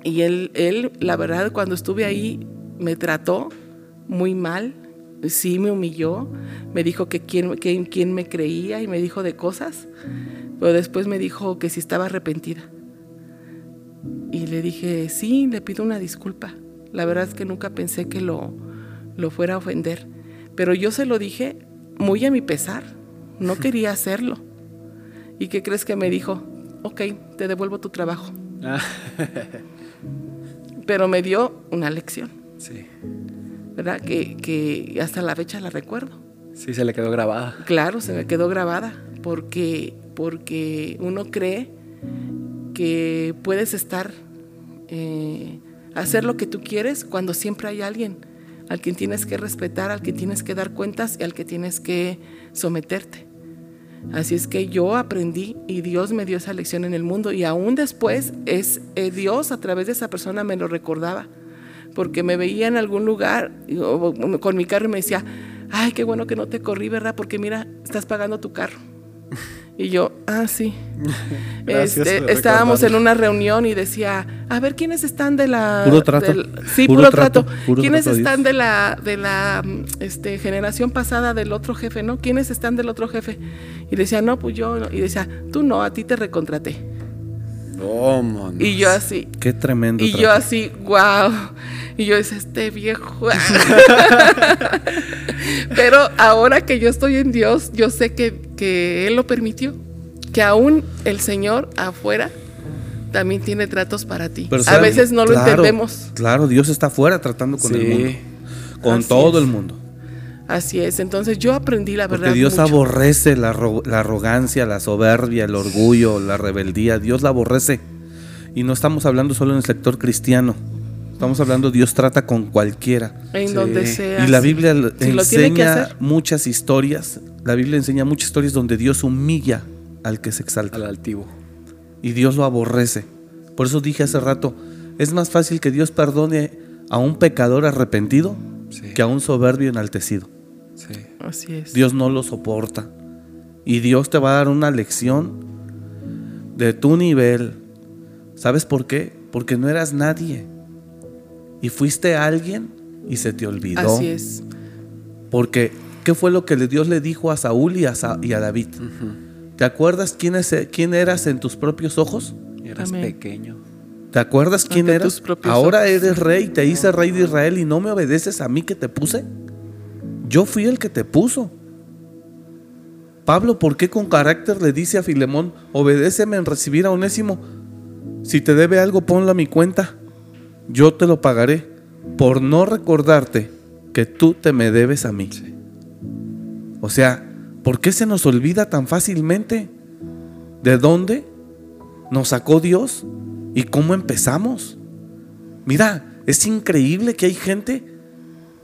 [0.03, 2.39] y él, él, la verdad, cuando estuve ahí,
[2.79, 3.49] me trató
[4.07, 4.73] muy mal,
[5.27, 6.29] sí me humilló,
[6.73, 9.87] me dijo que quién, que quién me creía y me dijo de cosas,
[10.59, 12.69] pero después me dijo que si estaba arrepentida.
[14.31, 16.53] Y le dije, sí, le pido una disculpa.
[16.91, 18.53] La verdad es que nunca pensé que lo,
[19.15, 20.07] lo fuera a ofender,
[20.55, 21.59] pero yo se lo dije
[21.97, 22.83] muy a mi pesar,
[23.39, 24.37] no quería hacerlo.
[25.39, 26.43] ¿Y qué crees que me dijo?
[26.83, 27.01] Ok,
[27.37, 28.31] te devuelvo tu trabajo.
[28.63, 28.81] Ah,
[30.87, 32.87] Pero me dio una lección, sí.
[33.77, 34.01] ¿Verdad?
[34.01, 36.19] Que, que hasta la fecha la recuerdo.
[36.53, 37.55] Sí, se le quedó grabada.
[37.65, 41.69] Claro, se me quedó grabada, porque, porque uno cree
[42.73, 44.11] que puedes estar,
[44.87, 45.59] eh,
[45.93, 48.17] hacer lo que tú quieres cuando siempre hay alguien
[48.67, 51.79] al que tienes que respetar, al que tienes que dar cuentas y al que tienes
[51.79, 52.19] que
[52.53, 53.27] someterte.
[54.11, 57.43] Así es que yo aprendí y Dios me dio esa lección en el mundo y
[57.43, 61.27] aún después es eh, Dios a través de esa persona me lo recordaba,
[61.97, 63.51] porque me veía en algún lugar
[64.39, 65.25] con mi carro y me decía,
[65.71, 67.15] ay, qué bueno que no te corrí, ¿verdad?
[67.15, 68.77] Porque mira, estás pagando tu carro.
[69.79, 70.75] Y yo, ah, sí.
[71.65, 75.81] Este, estábamos en una reunión y decía, a ver, ¿quiénes están de la...
[75.85, 76.33] Puro trato.
[76.67, 77.47] sí, puro, trato.
[77.75, 79.63] ¿Quiénes están de la, de la
[79.99, 82.19] este, generación pasada del otro jefe, no?
[82.19, 83.39] ¿Quiénes están del otro jefe?
[83.89, 84.77] Y decía, no, pues yo.
[84.91, 86.96] Y decía, tú no, a ti te recontraté.
[87.81, 89.27] Oh, y yo así.
[89.39, 90.03] Qué tremendo.
[90.03, 91.31] Y yo así, wow.
[91.97, 93.29] Y yo decía, este viejo.
[95.75, 99.75] Pero ahora que yo estoy en Dios, yo sé que, que Él lo permitió.
[100.33, 102.29] Que aún el Señor afuera
[103.11, 104.49] también tiene tratos para ti.
[104.67, 106.11] a veces no lo entendemos.
[106.13, 108.09] Claro, Dios está afuera tratando con el mundo.
[108.81, 109.79] Con todo el mundo.
[110.47, 112.27] Así es, entonces yo aprendí la verdad.
[112.27, 113.53] Porque Dios aborrece la,
[113.85, 116.99] la, arrogancia, la soberbia, el orgullo, la rebeldía.
[116.99, 117.81] Dios la aborrece.
[118.55, 120.55] Y no estamos hablando solo en el sector cristiano.
[121.11, 123.21] Estamos hablando, Dios trata con cualquiera.
[123.33, 124.25] En donde sea.
[124.25, 127.19] Y la Biblia enseña muchas historias.
[127.43, 129.63] La Biblia enseña muchas historias donde Dios humilla
[130.03, 130.77] al que se exalta.
[130.77, 131.27] Al altivo.
[132.01, 133.03] Y Dios lo aborrece.
[133.55, 134.55] Por eso dije hace rato,
[134.97, 136.51] es más fácil que Dios perdone
[136.89, 138.35] a un pecador arrepentido
[138.95, 140.29] que a un soberbio enaltecido.
[141.19, 141.73] Así es.
[141.73, 142.89] Dios no lo soporta.
[143.65, 145.45] Y Dios te va a dar una lección
[146.55, 147.53] de tu nivel.
[148.35, 149.13] ¿Sabes por qué?
[149.31, 150.45] Porque no eras nadie.
[151.61, 152.69] Y fuiste alguien
[153.09, 153.95] y se te olvidó.
[153.95, 154.43] Así es.
[155.29, 155.71] Porque,
[156.03, 158.67] ¿qué fue lo que Dios le dijo a Saúl y a, y a David?
[159.57, 162.35] ¿Te acuerdas quién, es, quién eras en tus propios ojos?
[162.63, 163.57] Eras pequeño.
[164.11, 165.21] ¿Te acuerdas quién eras?
[165.43, 168.75] Ahora eres rey, te hice rey de Israel y no me obedeces a mí que
[168.75, 169.25] te puse.
[170.27, 171.51] Yo fui el que te puso.
[173.25, 177.39] Pablo, ¿por qué con carácter le dice a Filemón, obedéceme en recibir a Onésimo?
[178.23, 179.95] Si te debe algo, ponlo a mi cuenta.
[180.69, 181.69] Yo te lo pagaré
[182.17, 183.51] por no recordarte
[183.93, 185.29] que tú te me debes a mí.
[186.81, 187.27] O sea,
[187.63, 189.69] ¿por qué se nos olvida tan fácilmente?
[190.63, 191.25] ¿De dónde
[192.11, 193.05] nos sacó Dios?
[193.53, 194.77] ¿Y cómo empezamos?
[195.65, 197.96] Mira, es increíble que hay gente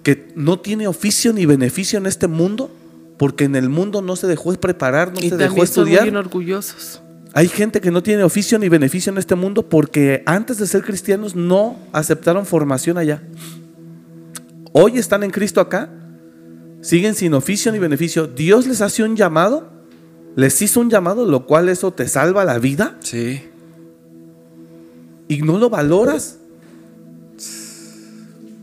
[0.04, 2.70] que no tiene oficio ni beneficio en este mundo,
[3.18, 6.04] porque en el mundo no se dejó preparar, no se dejó estudiar.
[6.04, 7.02] Son muy orgullosos.
[7.34, 10.84] Hay gente que no tiene oficio ni beneficio en este mundo porque antes de ser
[10.84, 13.24] cristianos no aceptaron formación allá.
[14.72, 15.90] Hoy están en Cristo acá,
[16.82, 18.28] siguen sin oficio ni beneficio.
[18.28, 19.72] Dios les hace un llamado,
[20.36, 22.98] les hizo un llamado, lo cual eso te salva la vida.
[23.00, 23.42] Sí.
[25.28, 26.40] Y no lo valoras.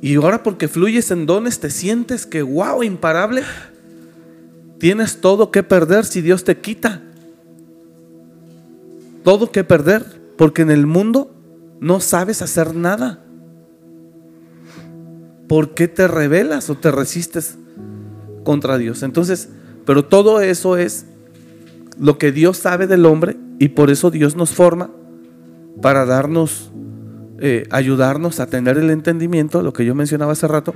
[0.02, 3.42] Y ahora porque fluyes en dones, te sientes que, wow, imparable.
[4.78, 7.02] Tienes todo que perder si Dios te quita.
[9.22, 10.04] Todo que perder,
[10.38, 11.34] porque en el mundo
[11.80, 13.22] no sabes hacer nada.
[15.48, 17.56] ¿Por qué te rebelas o te resistes
[18.44, 19.02] contra Dios?
[19.02, 19.50] Entonces,
[19.84, 21.04] pero todo eso es
[21.98, 24.90] lo que Dios sabe del hombre y por eso Dios nos forma
[25.82, 26.70] para darnos
[27.42, 30.74] eh, ayudarnos a tener el entendimiento, lo que yo mencionaba hace rato,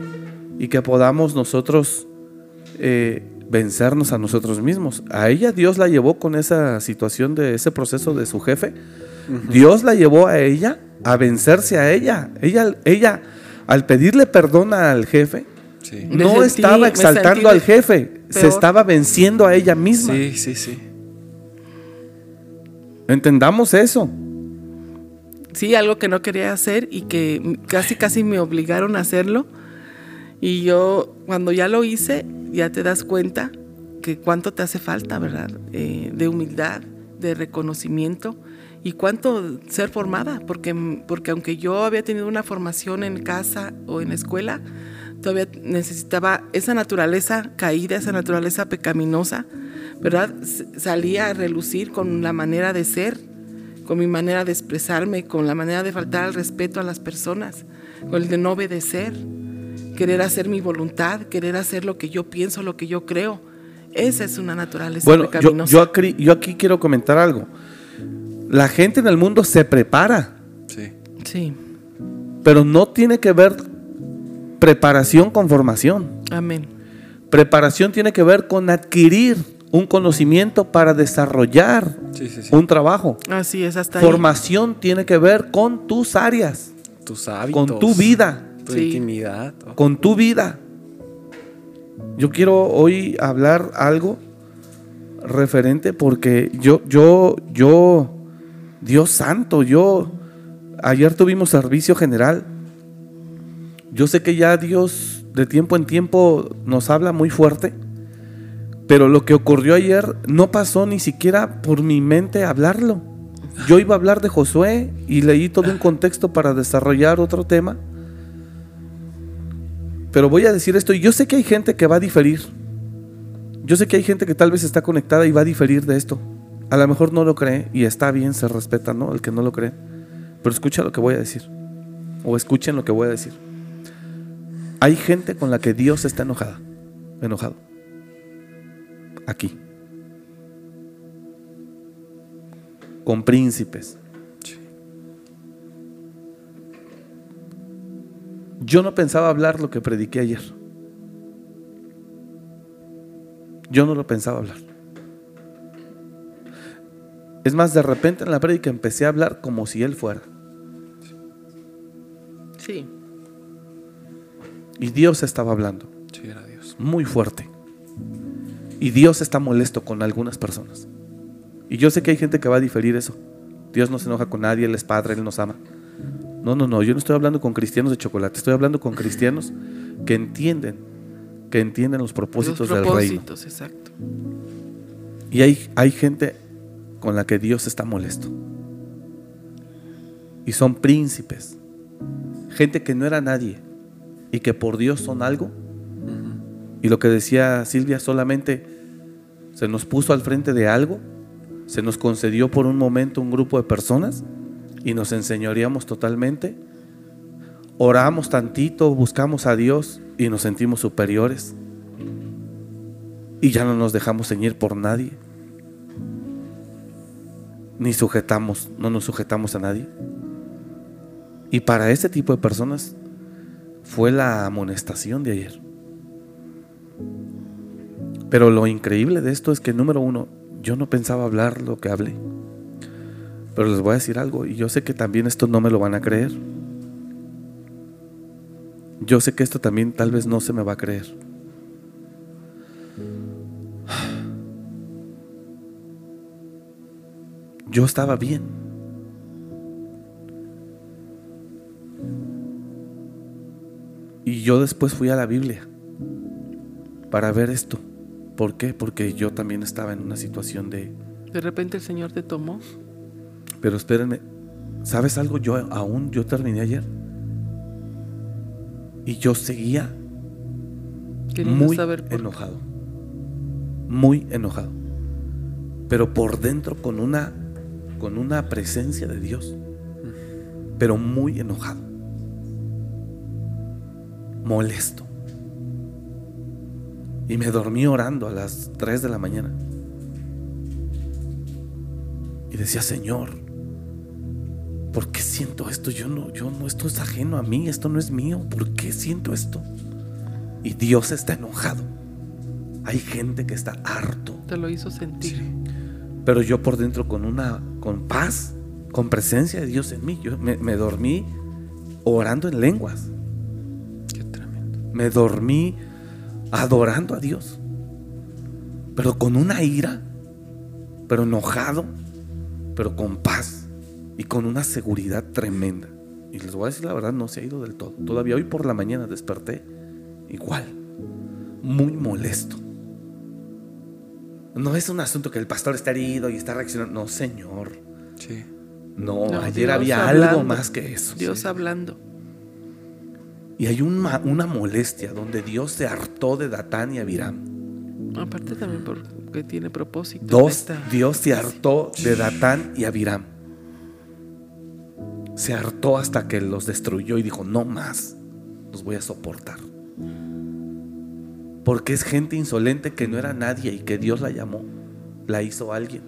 [0.59, 2.07] y que podamos nosotros
[2.79, 5.03] eh, vencernos a nosotros mismos.
[5.11, 8.73] A ella Dios la llevó con esa situación de ese proceso de su jefe.
[9.51, 12.31] Dios la llevó a ella a vencerse a ella.
[12.41, 13.21] Ella, ella
[13.67, 15.45] al pedirle perdón al jefe,
[16.09, 20.15] no estaba exaltando al jefe, se estaba venciendo a ella misma.
[20.15, 20.79] Sí, sí, sí.
[23.07, 24.09] Entendamos eso
[25.55, 29.47] sí, algo que no quería hacer y que casi, casi me obligaron a hacerlo.
[30.41, 33.51] Y yo, cuando ya lo hice, ya te das cuenta
[34.03, 35.51] que cuánto te hace falta, ¿verdad?
[35.73, 36.83] Eh, de humildad,
[37.19, 38.37] de reconocimiento
[38.83, 40.75] y cuánto ser formada, porque,
[41.09, 44.61] porque aunque yo había tenido una formación en casa o en escuela,
[45.23, 49.47] todavía necesitaba esa naturaleza caída, esa naturaleza pecaminosa,
[50.03, 50.35] ¿verdad?
[50.77, 53.34] Salía a relucir con la manera de ser
[53.85, 57.65] con mi manera de expresarme, con la manera de faltar al respeto a las personas,
[58.01, 59.13] con el de no obedecer,
[59.97, 63.41] querer hacer mi voluntad, querer hacer lo que yo pienso, lo que yo creo.
[63.93, 67.47] Esa es una naturaleza bueno, Yo, yo, aquí, yo aquí quiero comentar algo.
[68.51, 70.37] La gente en el mundo se prepara.
[70.67, 70.93] Sí.
[71.25, 71.53] Sí.
[72.43, 73.57] Pero no tiene que ver
[74.59, 76.23] preparación con formación.
[76.31, 76.67] Amén.
[77.31, 79.37] Preparación tiene que ver con adquirir
[79.75, 82.55] un conocimiento para desarrollar Sí, sí, sí.
[82.55, 83.19] un trabajo.
[83.29, 84.05] Así es, hasta ahí.
[84.05, 86.71] Formación tiene que ver con tus áreas,
[87.05, 87.67] Tus hábitos.
[87.67, 88.85] con tu vida, Tu Sí.
[88.87, 89.53] intimidad.
[89.67, 90.59] Oh, con tu vida.
[92.17, 94.17] Yo quiero hoy hablar algo
[95.27, 98.11] referente porque yo, yo, yo,
[98.81, 100.13] Dios santo, yo,
[100.85, 102.45] ayer tuvimos servicio general.
[103.93, 107.75] Yo sé que ya Dios de tiempo en tiempo nos habla muy fuerte,
[108.87, 113.01] pero lo que ocurrió ayer no pasó ni siquiera por mi mente hablarlo.
[113.67, 117.77] Yo iba a hablar de Josué y leí todo un contexto para desarrollar otro tema.
[120.13, 122.41] Pero voy a decir esto, y yo sé que hay gente que va a diferir.
[123.65, 125.97] Yo sé que hay gente que tal vez está conectada y va a diferir de
[125.97, 126.21] esto.
[126.71, 129.13] A lo mejor no lo cree y está bien, se respeta, ¿no?
[129.13, 129.73] El que no lo cree.
[130.43, 131.43] Pero escucha lo que voy a decir.
[132.23, 133.33] O escuchen lo que voy a decir.
[134.81, 136.61] Hay gente con la que Dios está enojada.
[137.23, 137.55] Enojado.
[139.27, 139.59] Aquí.
[143.05, 143.99] Con príncipes.
[148.61, 150.41] Yo no pensaba hablar lo que prediqué ayer.
[153.71, 154.57] Yo no lo pensaba hablar.
[157.45, 160.23] Es más, de repente en la prédica empecé a hablar como si él fuera.
[162.57, 162.87] Sí.
[164.79, 166.77] Y Dios estaba hablando Sí, era Dios.
[166.79, 167.44] muy fuerte.
[168.85, 170.87] Y Dios está molesto con algunas personas.
[171.71, 173.17] Y yo sé que hay gente que va a diferir eso.
[173.73, 175.55] Dios no se enoja con nadie, Él es Padre, Él nos ama.
[176.43, 179.55] No, no, no, yo no estoy hablando con cristianos de chocolate, estoy hablando con cristianos
[180.05, 180.77] que entienden,
[181.51, 183.23] que entienden los propósitos, Los del reino.
[183.23, 183.91] propósitos, exacto.
[185.31, 186.37] Y hay, hay gente
[187.01, 188.29] con la que Dios está molesto.
[190.45, 191.57] Y son príncipes.
[192.51, 193.57] Gente que no era nadie
[194.31, 195.51] y que por Dios son algo.
[196.83, 198.74] Y lo que decía Silvia, solamente
[199.55, 201.01] se nos puso al frente de algo,
[201.67, 204.25] se nos concedió por un momento un grupo de personas
[204.85, 206.57] y nos enseñoreamos totalmente.
[207.79, 211.55] Oramos tantito, buscamos a Dios y nos sentimos superiores.
[213.41, 215.13] Y ya no nos dejamos ceñir por nadie.
[217.79, 219.89] Ni sujetamos, no nos sujetamos a nadie.
[221.51, 222.97] Y para ese tipo de personas
[223.83, 225.61] fue la amonestación de ayer.
[228.35, 230.27] Pero lo increíble de esto es que, número uno,
[230.61, 232.17] yo no pensaba hablar lo que hablé.
[233.55, 235.79] Pero les voy a decir algo, y yo sé que también esto no me lo
[235.79, 236.33] van a creer.
[239.03, 241.15] Yo sé que esto también tal vez no se me va a creer.
[247.71, 248.43] Yo estaba bien.
[254.25, 255.69] Y yo después fui a la Biblia
[257.13, 257.79] para ver esto.
[258.37, 258.75] ¿Por qué?
[258.75, 260.93] Porque yo también estaba en una situación de...
[261.33, 262.59] De repente el Señor te tomó.
[263.61, 264.21] Pero espérenme,
[264.83, 265.39] ¿sabes algo?
[265.39, 266.85] Yo aún, yo terminé ayer.
[269.07, 269.91] Y yo seguía
[271.45, 272.59] muy saber enojado.
[273.89, 274.71] Muy enojado.
[275.89, 277.33] Pero por dentro con una
[277.99, 279.57] con una presencia de Dios.
[280.79, 281.81] Pero muy enojado.
[284.45, 285.04] Molesto.
[287.29, 289.53] Y me dormí orando a las 3 de la mañana.
[292.51, 293.31] Y decía, "Señor,
[294.93, 295.91] ¿por qué siento esto?
[295.91, 298.47] Yo no yo no esto es ajeno a mí, esto no es mío.
[298.49, 299.63] ¿Por qué siento esto?"
[300.63, 301.83] Y Dios está enojado.
[302.85, 304.35] Hay gente que está harto.
[304.47, 305.43] Te lo hizo sentir.
[306.25, 308.55] Pero yo por dentro con una, con paz,
[308.93, 310.19] con presencia de Dios en mí.
[310.23, 311.25] Yo me, me dormí
[312.05, 313.11] orando en lenguas.
[314.13, 314.79] Qué tremendo.
[314.93, 315.77] Me dormí
[316.63, 317.59] adorando a Dios.
[318.97, 320.03] Pero con una ira,
[321.09, 321.85] pero enojado,
[322.77, 323.69] pero con paz
[324.17, 325.89] y con una seguridad tremenda.
[326.31, 327.91] Y les voy a decir la verdad, no se ha ido del todo.
[327.91, 329.65] Todavía hoy por la mañana desperté
[330.29, 330.65] igual,
[331.63, 332.57] muy molesto.
[334.55, 337.01] No es un asunto que el pastor está herido y está reaccionando.
[337.01, 337.73] No, Señor.
[338.17, 338.45] Sí.
[338.97, 340.31] No, No, ayer Dios había hablando.
[340.39, 341.17] algo más que eso.
[341.17, 341.99] Dios hablando.
[343.59, 347.55] Y hay una, una molestia donde Dios se hartó de Datán y Abiram.
[348.17, 350.25] Aparte también porque tiene propósito.
[350.27, 353.25] Dos, Dios se hartó de Datán y Abiram.
[355.37, 358.17] Se hartó hasta que los destruyó y dijo, no más,
[358.73, 359.59] los voy a soportar.
[361.65, 364.65] Porque es gente insolente que no era nadie y que Dios la llamó,
[365.27, 366.03] la hizo alguien.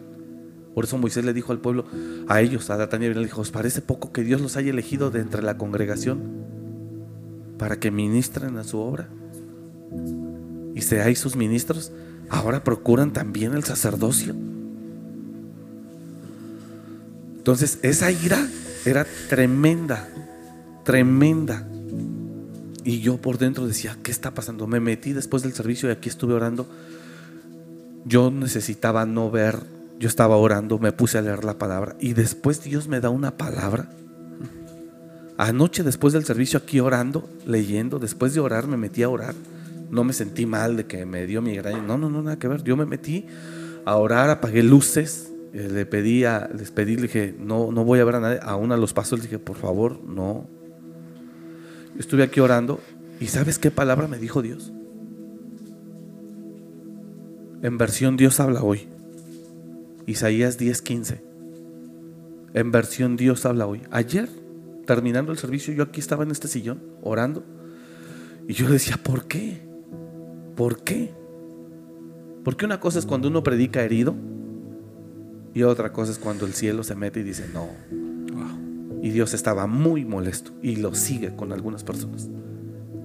[0.74, 1.86] Por eso Moisés le dijo al pueblo,
[2.28, 4.70] a ellos, a Datán y Abiram, le dijo, ¿os parece poco que Dios los haya
[4.70, 6.55] elegido de entre la congregación
[7.58, 9.08] para que ministren a su obra?
[10.74, 11.92] Y seáis sus ministros.
[12.28, 14.34] ahora procuran también el sacerdocio.
[17.36, 18.44] Entonces, esa ira
[18.84, 20.08] era tremenda,
[20.84, 21.66] tremenda.
[22.82, 24.66] Y yo por dentro decía, ¿qué está pasando?
[24.66, 26.66] Me metí después del servicio y aquí estuve orando.
[28.04, 29.60] Yo necesitaba no ver,
[29.98, 33.36] yo estaba orando, me puse a leer la palabra y después Dios me da una
[33.36, 33.90] palabra.
[35.38, 39.34] Anoche después del servicio aquí orando, leyendo, después de orar me metí a orar.
[39.90, 41.82] No me sentí mal de que me dio migraña.
[41.82, 42.62] No, no, no, nada que ver.
[42.64, 43.26] Yo me metí
[43.84, 48.00] a orar, apagué luces, eh, le pedí, a, les pedí, le dije, no, no voy
[48.00, 48.38] a ver a nadie.
[48.42, 50.48] Aún a los pasos le dije, por favor, no,
[51.98, 52.80] estuve aquí orando
[53.20, 54.72] y ¿sabes qué palabra me dijo Dios?
[57.62, 58.86] En versión Dios habla hoy.
[60.06, 61.20] Isaías 10:15.
[62.54, 63.82] En versión Dios habla hoy.
[63.90, 64.28] Ayer,
[64.86, 67.44] terminando el servicio, yo aquí estaba en este sillón orando.
[68.48, 69.66] Y yo decía, ¿por qué?
[70.54, 71.12] ¿Por qué?
[72.44, 74.14] Porque una cosa es cuando uno predica herido
[75.52, 77.68] y otra cosa es cuando el cielo se mete y dice, no,
[79.02, 82.28] y Dios estaba muy molesto y lo sigue con algunas personas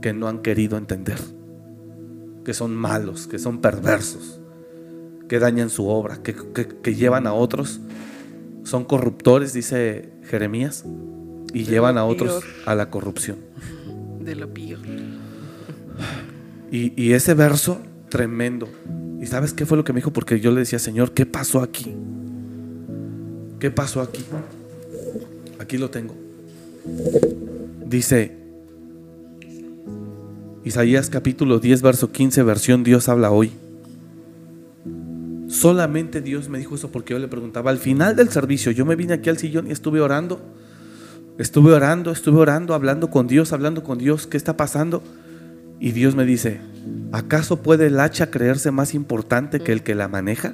[0.02, 1.20] que no han querido entender,
[2.44, 4.42] que son malos, que son perversos,
[5.30, 7.82] que dañan su obra, que, llevan a otros,
[8.64, 10.86] son corruptores, dice Jeremías,
[11.54, 13.38] y llevan a otros a la corrupción.
[14.20, 14.80] De lo peor.
[16.72, 18.68] Y, y ese verso tremendo.
[19.22, 20.12] ¿Y sabes qué fue lo que me dijo?
[20.12, 21.94] Porque yo le decía, Señor, ¿qué pasó aquí?
[23.60, 24.24] ¿Qué pasó aquí?
[25.60, 26.16] Aquí lo tengo.
[27.86, 28.42] Dice
[30.64, 33.52] Isaías capítulo 10, verso 15, versión Dios habla hoy.
[35.48, 38.96] Solamente Dios me dijo eso porque yo le preguntaba, al final del servicio, yo me
[38.96, 40.40] vine aquí al sillón y estuve orando.
[41.42, 45.02] Estuve orando, estuve orando, hablando con Dios, hablando con Dios, ¿qué está pasando?
[45.80, 46.62] Y Dios me dice,
[47.12, 50.54] ¿acaso puede el hacha creerse más importante que el que la maneja?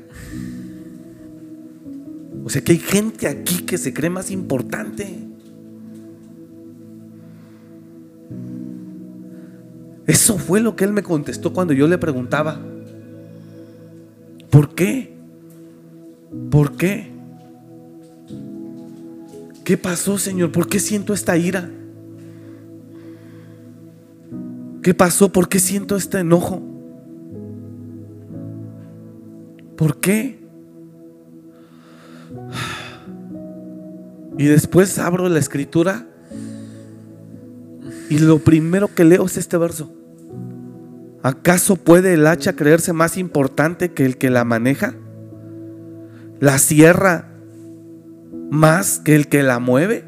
[2.46, 5.28] O sea que hay gente aquí que se cree más importante.
[10.06, 12.62] Eso fue lo que él me contestó cuando yo le preguntaba,
[14.50, 15.18] ¿por qué?
[16.50, 17.17] ¿Por qué?
[19.68, 20.54] ¿Qué pasó, Señor?
[20.54, 21.70] ¿Por qué siento esta ira?
[24.82, 25.30] ¿Qué pasó?
[25.30, 26.62] ¿Por qué siento este enojo?
[29.76, 30.40] ¿Por qué?
[34.38, 36.08] Y después abro la escritura
[38.10, 39.94] y lo primero que leo es este verso.
[41.24, 44.96] ¿Acaso puede el hacha creerse más importante que el que la maneja?
[46.40, 47.37] ¿La sierra
[48.50, 50.06] más que el que la mueve?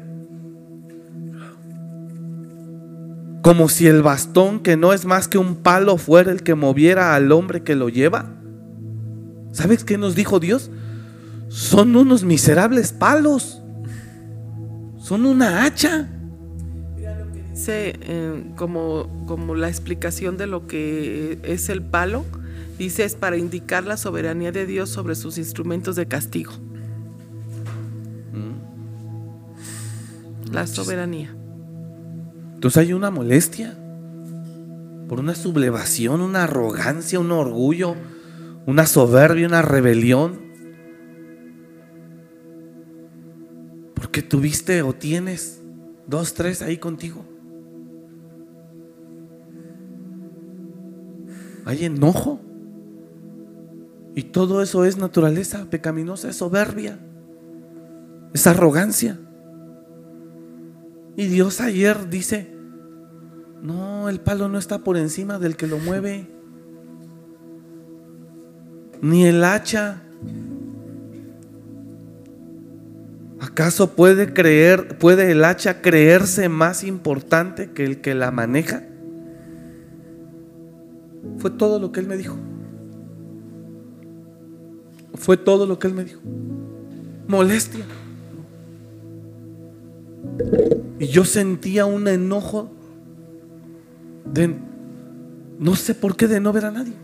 [3.42, 7.14] Como si el bastón que no es más que un palo fuera el que moviera
[7.14, 8.34] al hombre que lo lleva.
[9.52, 10.70] ¿Sabes qué nos dijo Dios?
[11.48, 13.62] Son unos miserables palos.
[14.98, 16.08] Son una hacha.
[17.50, 22.24] Dice eh, como, como la explicación de lo que es el palo,
[22.78, 26.52] dice es para indicar la soberanía de Dios sobre sus instrumentos de castigo.
[30.50, 31.34] La soberanía.
[32.54, 33.76] Entonces hay una molestia
[35.08, 37.94] por una sublevación, una arrogancia, un orgullo,
[38.66, 40.50] una soberbia, una rebelión
[44.10, 45.60] Porque tuviste o tienes
[46.08, 47.24] dos, tres ahí contigo.
[51.64, 52.40] Hay enojo.
[54.16, 56.98] Y todo eso es naturaleza pecaminosa, es soberbia,
[58.34, 59.20] es arrogancia.
[61.16, 62.54] Y Dios ayer dice,
[63.62, 66.26] no, el palo no está por encima del que lo mueve,
[69.02, 70.02] ni el hacha
[73.40, 78.84] ¿Acaso puede creer, puede el hacha creerse más importante que el que la maneja?
[81.38, 82.36] Fue todo lo que él me dijo.
[85.14, 86.20] Fue todo lo que él me dijo.
[87.28, 87.86] Molestia.
[90.98, 92.70] Y yo sentía un enojo
[94.24, 94.54] de
[95.58, 96.94] no sé por qué de no ver a nadie.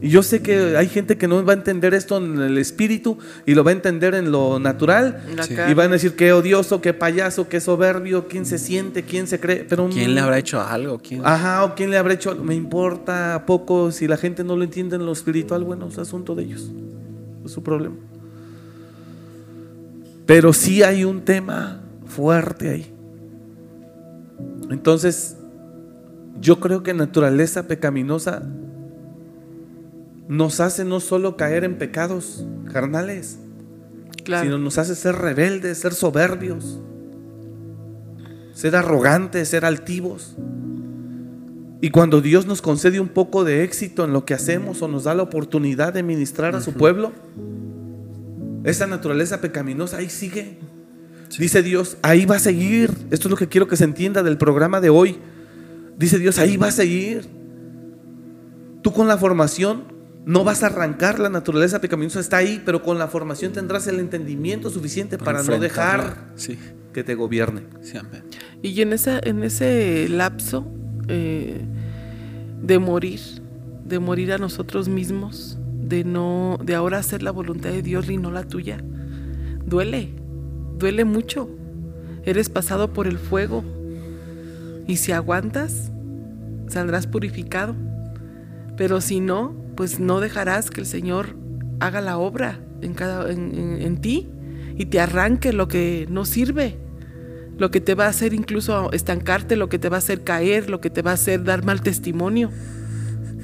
[0.00, 3.16] Y yo sé que hay gente que no va a entender esto en el espíritu
[3.46, 5.22] y lo va a entender en lo natural.
[5.66, 9.40] Y van a decir qué odioso, qué payaso, qué soberbio, quién se siente, quién se
[9.40, 9.64] cree.
[9.68, 10.98] Pero ¿Quién le habrá hecho algo?
[10.98, 11.22] ¿Quién?
[11.24, 12.44] Ajá, o quién le habrá hecho algo.
[12.44, 13.90] Me importa poco.
[13.92, 16.70] Si la gente no lo entiende en lo espiritual, bueno, es asunto de ellos.
[17.44, 17.96] Es su problema.
[20.26, 21.83] Pero sí hay un tema
[22.14, 22.94] fuerte ahí.
[24.70, 25.36] Entonces,
[26.40, 28.42] yo creo que naturaleza pecaminosa
[30.28, 33.38] nos hace no solo caer en pecados carnales,
[34.24, 34.44] Claro.
[34.44, 36.80] sino nos hace ser rebeldes, ser soberbios,
[38.54, 40.36] ser arrogantes, ser altivos.
[41.82, 45.04] Y cuando Dios nos concede un poco de éxito en lo que hacemos o nos
[45.04, 47.12] da la oportunidad de ministrar a su pueblo,
[48.64, 50.56] esa naturaleza pecaminosa ahí sigue.
[51.38, 52.90] Dice Dios, ahí va a seguir.
[53.10, 55.18] Esto es lo que quiero que se entienda del programa de hoy.
[55.96, 57.28] Dice Dios, ahí va a seguir.
[58.82, 59.94] Tú con la formación
[60.26, 64.00] no vas a arrancar la naturaleza pecaminosa, está ahí, pero con la formación tendrás el
[64.00, 66.58] entendimiento suficiente para, no dejar Sí,
[66.92, 67.62] que te gobierne.
[67.82, 67.98] sí.
[68.62, 70.66] Y en, esa, en ese lapso
[71.08, 71.60] eh,
[72.62, 73.20] de morir,
[73.84, 78.16] de morir a nosotros mismos, de no, de ahora hacer la voluntad de Dios y
[78.16, 78.82] no la tuya,
[79.66, 80.14] duele,
[80.78, 81.48] duele mucho.
[82.24, 83.64] Eres pasado por el fuego.
[84.86, 85.90] Y si aguantas,
[86.68, 87.74] saldrás purificado.
[88.76, 91.36] Pero si no, pues no dejarás que el Señor
[91.80, 94.28] haga la obra en, ti
[94.76, 96.78] y te arranque lo que no sirve
[97.58, 100.68] lo que te va a hacer incluso estancarte, lo que te va a hacer caer,
[100.68, 102.50] lo que te va a hacer dar mal testimonio,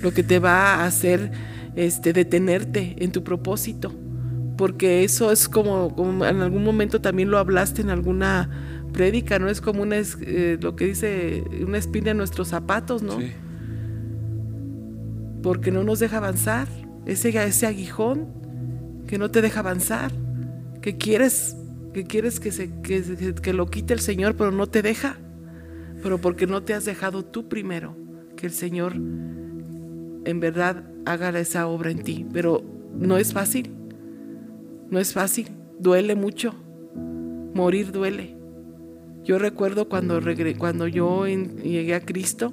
[0.02, 1.30] lo que te va a hacer
[1.76, 3.92] este, detenerte en tu propósito.
[4.60, 8.50] Porque eso es como, como en algún momento también lo hablaste en alguna
[8.92, 9.48] prédica, ¿no?
[9.48, 13.18] Es como una, eh, lo que dice, una espina en nuestros zapatos, ¿no?
[13.18, 13.32] Sí.
[15.42, 16.68] porque no nos deja avanzar.
[17.06, 18.26] Ese, ese aguijón
[19.06, 20.12] que no te deja avanzar,
[20.82, 21.56] que quieres,
[21.94, 25.16] que quieres que, se, que, se- que lo quite el Señor, pero no te deja.
[26.02, 27.96] Pero porque no te has dejado tú primero,
[28.36, 32.26] que el Señor en verdad haga esa obra en ti.
[32.32, 32.62] Pero
[32.94, 33.70] no es fácil,
[34.90, 35.48] no es fácil,
[35.78, 36.54] duele mucho.
[37.54, 38.36] Morir duele.
[39.24, 42.52] Yo recuerdo cuando, regre- cuando yo llegué a Cristo,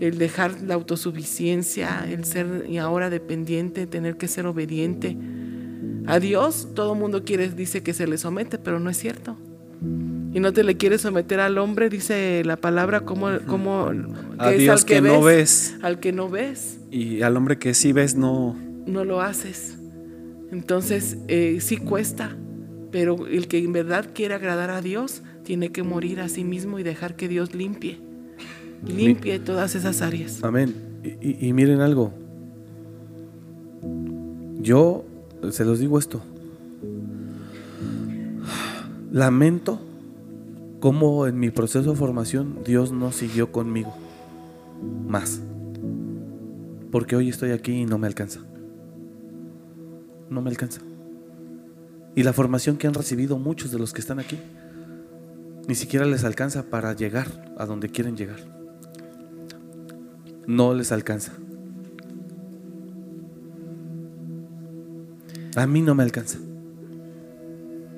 [0.00, 5.16] el dejar la autosuficiencia, el ser y ahora dependiente, tener que ser obediente.
[6.06, 9.36] A Dios todo mundo quiere, dice que se le somete, pero no es cierto.
[10.32, 13.90] Y no te le quieres someter al hombre, dice la palabra, como, como
[14.38, 15.76] A Dios al que, que ves, no ves.
[15.82, 18.56] Al que no ves, Y al hombre que sí ves, no.
[18.86, 19.77] no lo haces.
[20.50, 22.36] Entonces, eh, sí cuesta,
[22.90, 26.78] pero el que en verdad quiere agradar a Dios tiene que morir a sí mismo
[26.78, 27.98] y dejar que Dios limpie,
[28.86, 30.42] limpie todas esas áreas.
[30.42, 30.74] Amén.
[31.04, 32.12] Y, y- y miren algo.
[34.60, 35.04] Yo
[35.50, 36.20] se los digo esto.
[39.12, 39.80] Lamento
[40.80, 43.94] cómo en mi proceso de formación Dios no siguió conmigo
[45.08, 45.40] más.
[46.90, 48.40] Porque hoy estoy aquí y no me alcanza.
[50.30, 50.80] No me alcanza.
[52.14, 54.38] Y la formación que han recibido muchos de los que están aquí
[55.66, 58.38] ni siquiera les alcanza para llegar a donde quieren llegar
[60.46, 61.32] no les alcanza.
[65.56, 66.38] A mí no me alcanza.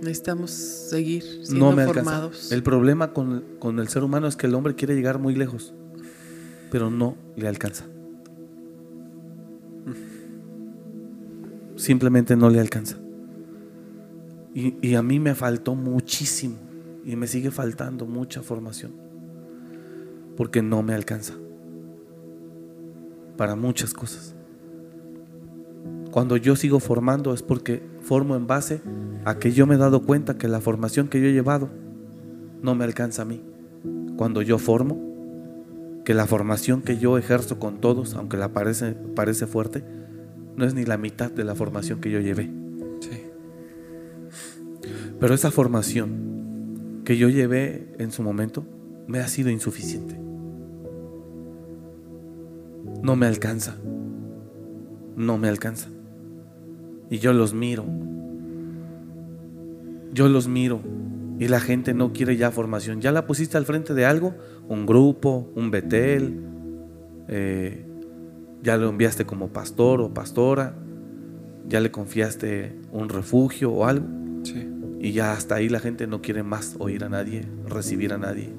[0.01, 2.03] Necesitamos seguir siendo No me alcanza.
[2.11, 2.53] formados.
[2.53, 5.75] El problema con, con el ser humano es que el hombre quiere llegar muy lejos,
[6.71, 7.85] pero no le alcanza.
[11.81, 12.99] Simplemente no le alcanza.
[14.53, 16.57] Y, a mí me faltó muchísimo
[17.07, 18.93] y me sigue faltando mucha formación,
[20.37, 21.33] porque no me alcanza
[23.39, 24.35] para muchas cosas.
[26.11, 28.83] Cuando yo sigo formando es porque formo en base
[29.25, 31.71] a que yo me he dado cuenta que la formación que yo he llevado
[32.61, 33.43] no me alcanza a mí.
[34.19, 35.01] Cuando yo formo,
[36.05, 40.00] que la formación que yo ejerzo con todos, aunque la parece, parece fuerte,
[40.57, 42.51] no es ni la mitad de la formación que yo llevé.
[43.01, 43.23] Sí.
[45.19, 48.65] Pero esa formación que yo llevé en su momento
[49.07, 50.19] me ha sido insuficiente.
[53.03, 53.77] No me alcanza.
[55.17, 55.89] No me alcanza.
[57.11, 57.85] Y yo los miro.
[60.13, 60.81] Yo los miro.
[61.39, 63.01] Y la gente no quiere ya formación.
[63.01, 64.35] Ya la pusiste al frente de algo,
[64.69, 66.41] un grupo, un Betel.
[67.29, 67.87] eh,
[68.63, 70.75] ya lo enviaste como pastor o pastora.
[71.69, 74.07] Ya le confiaste un refugio o algo.
[74.43, 74.69] Sí.
[75.01, 78.53] Y ya hasta ahí la gente no quiere más oír a nadie, recibir a nadie,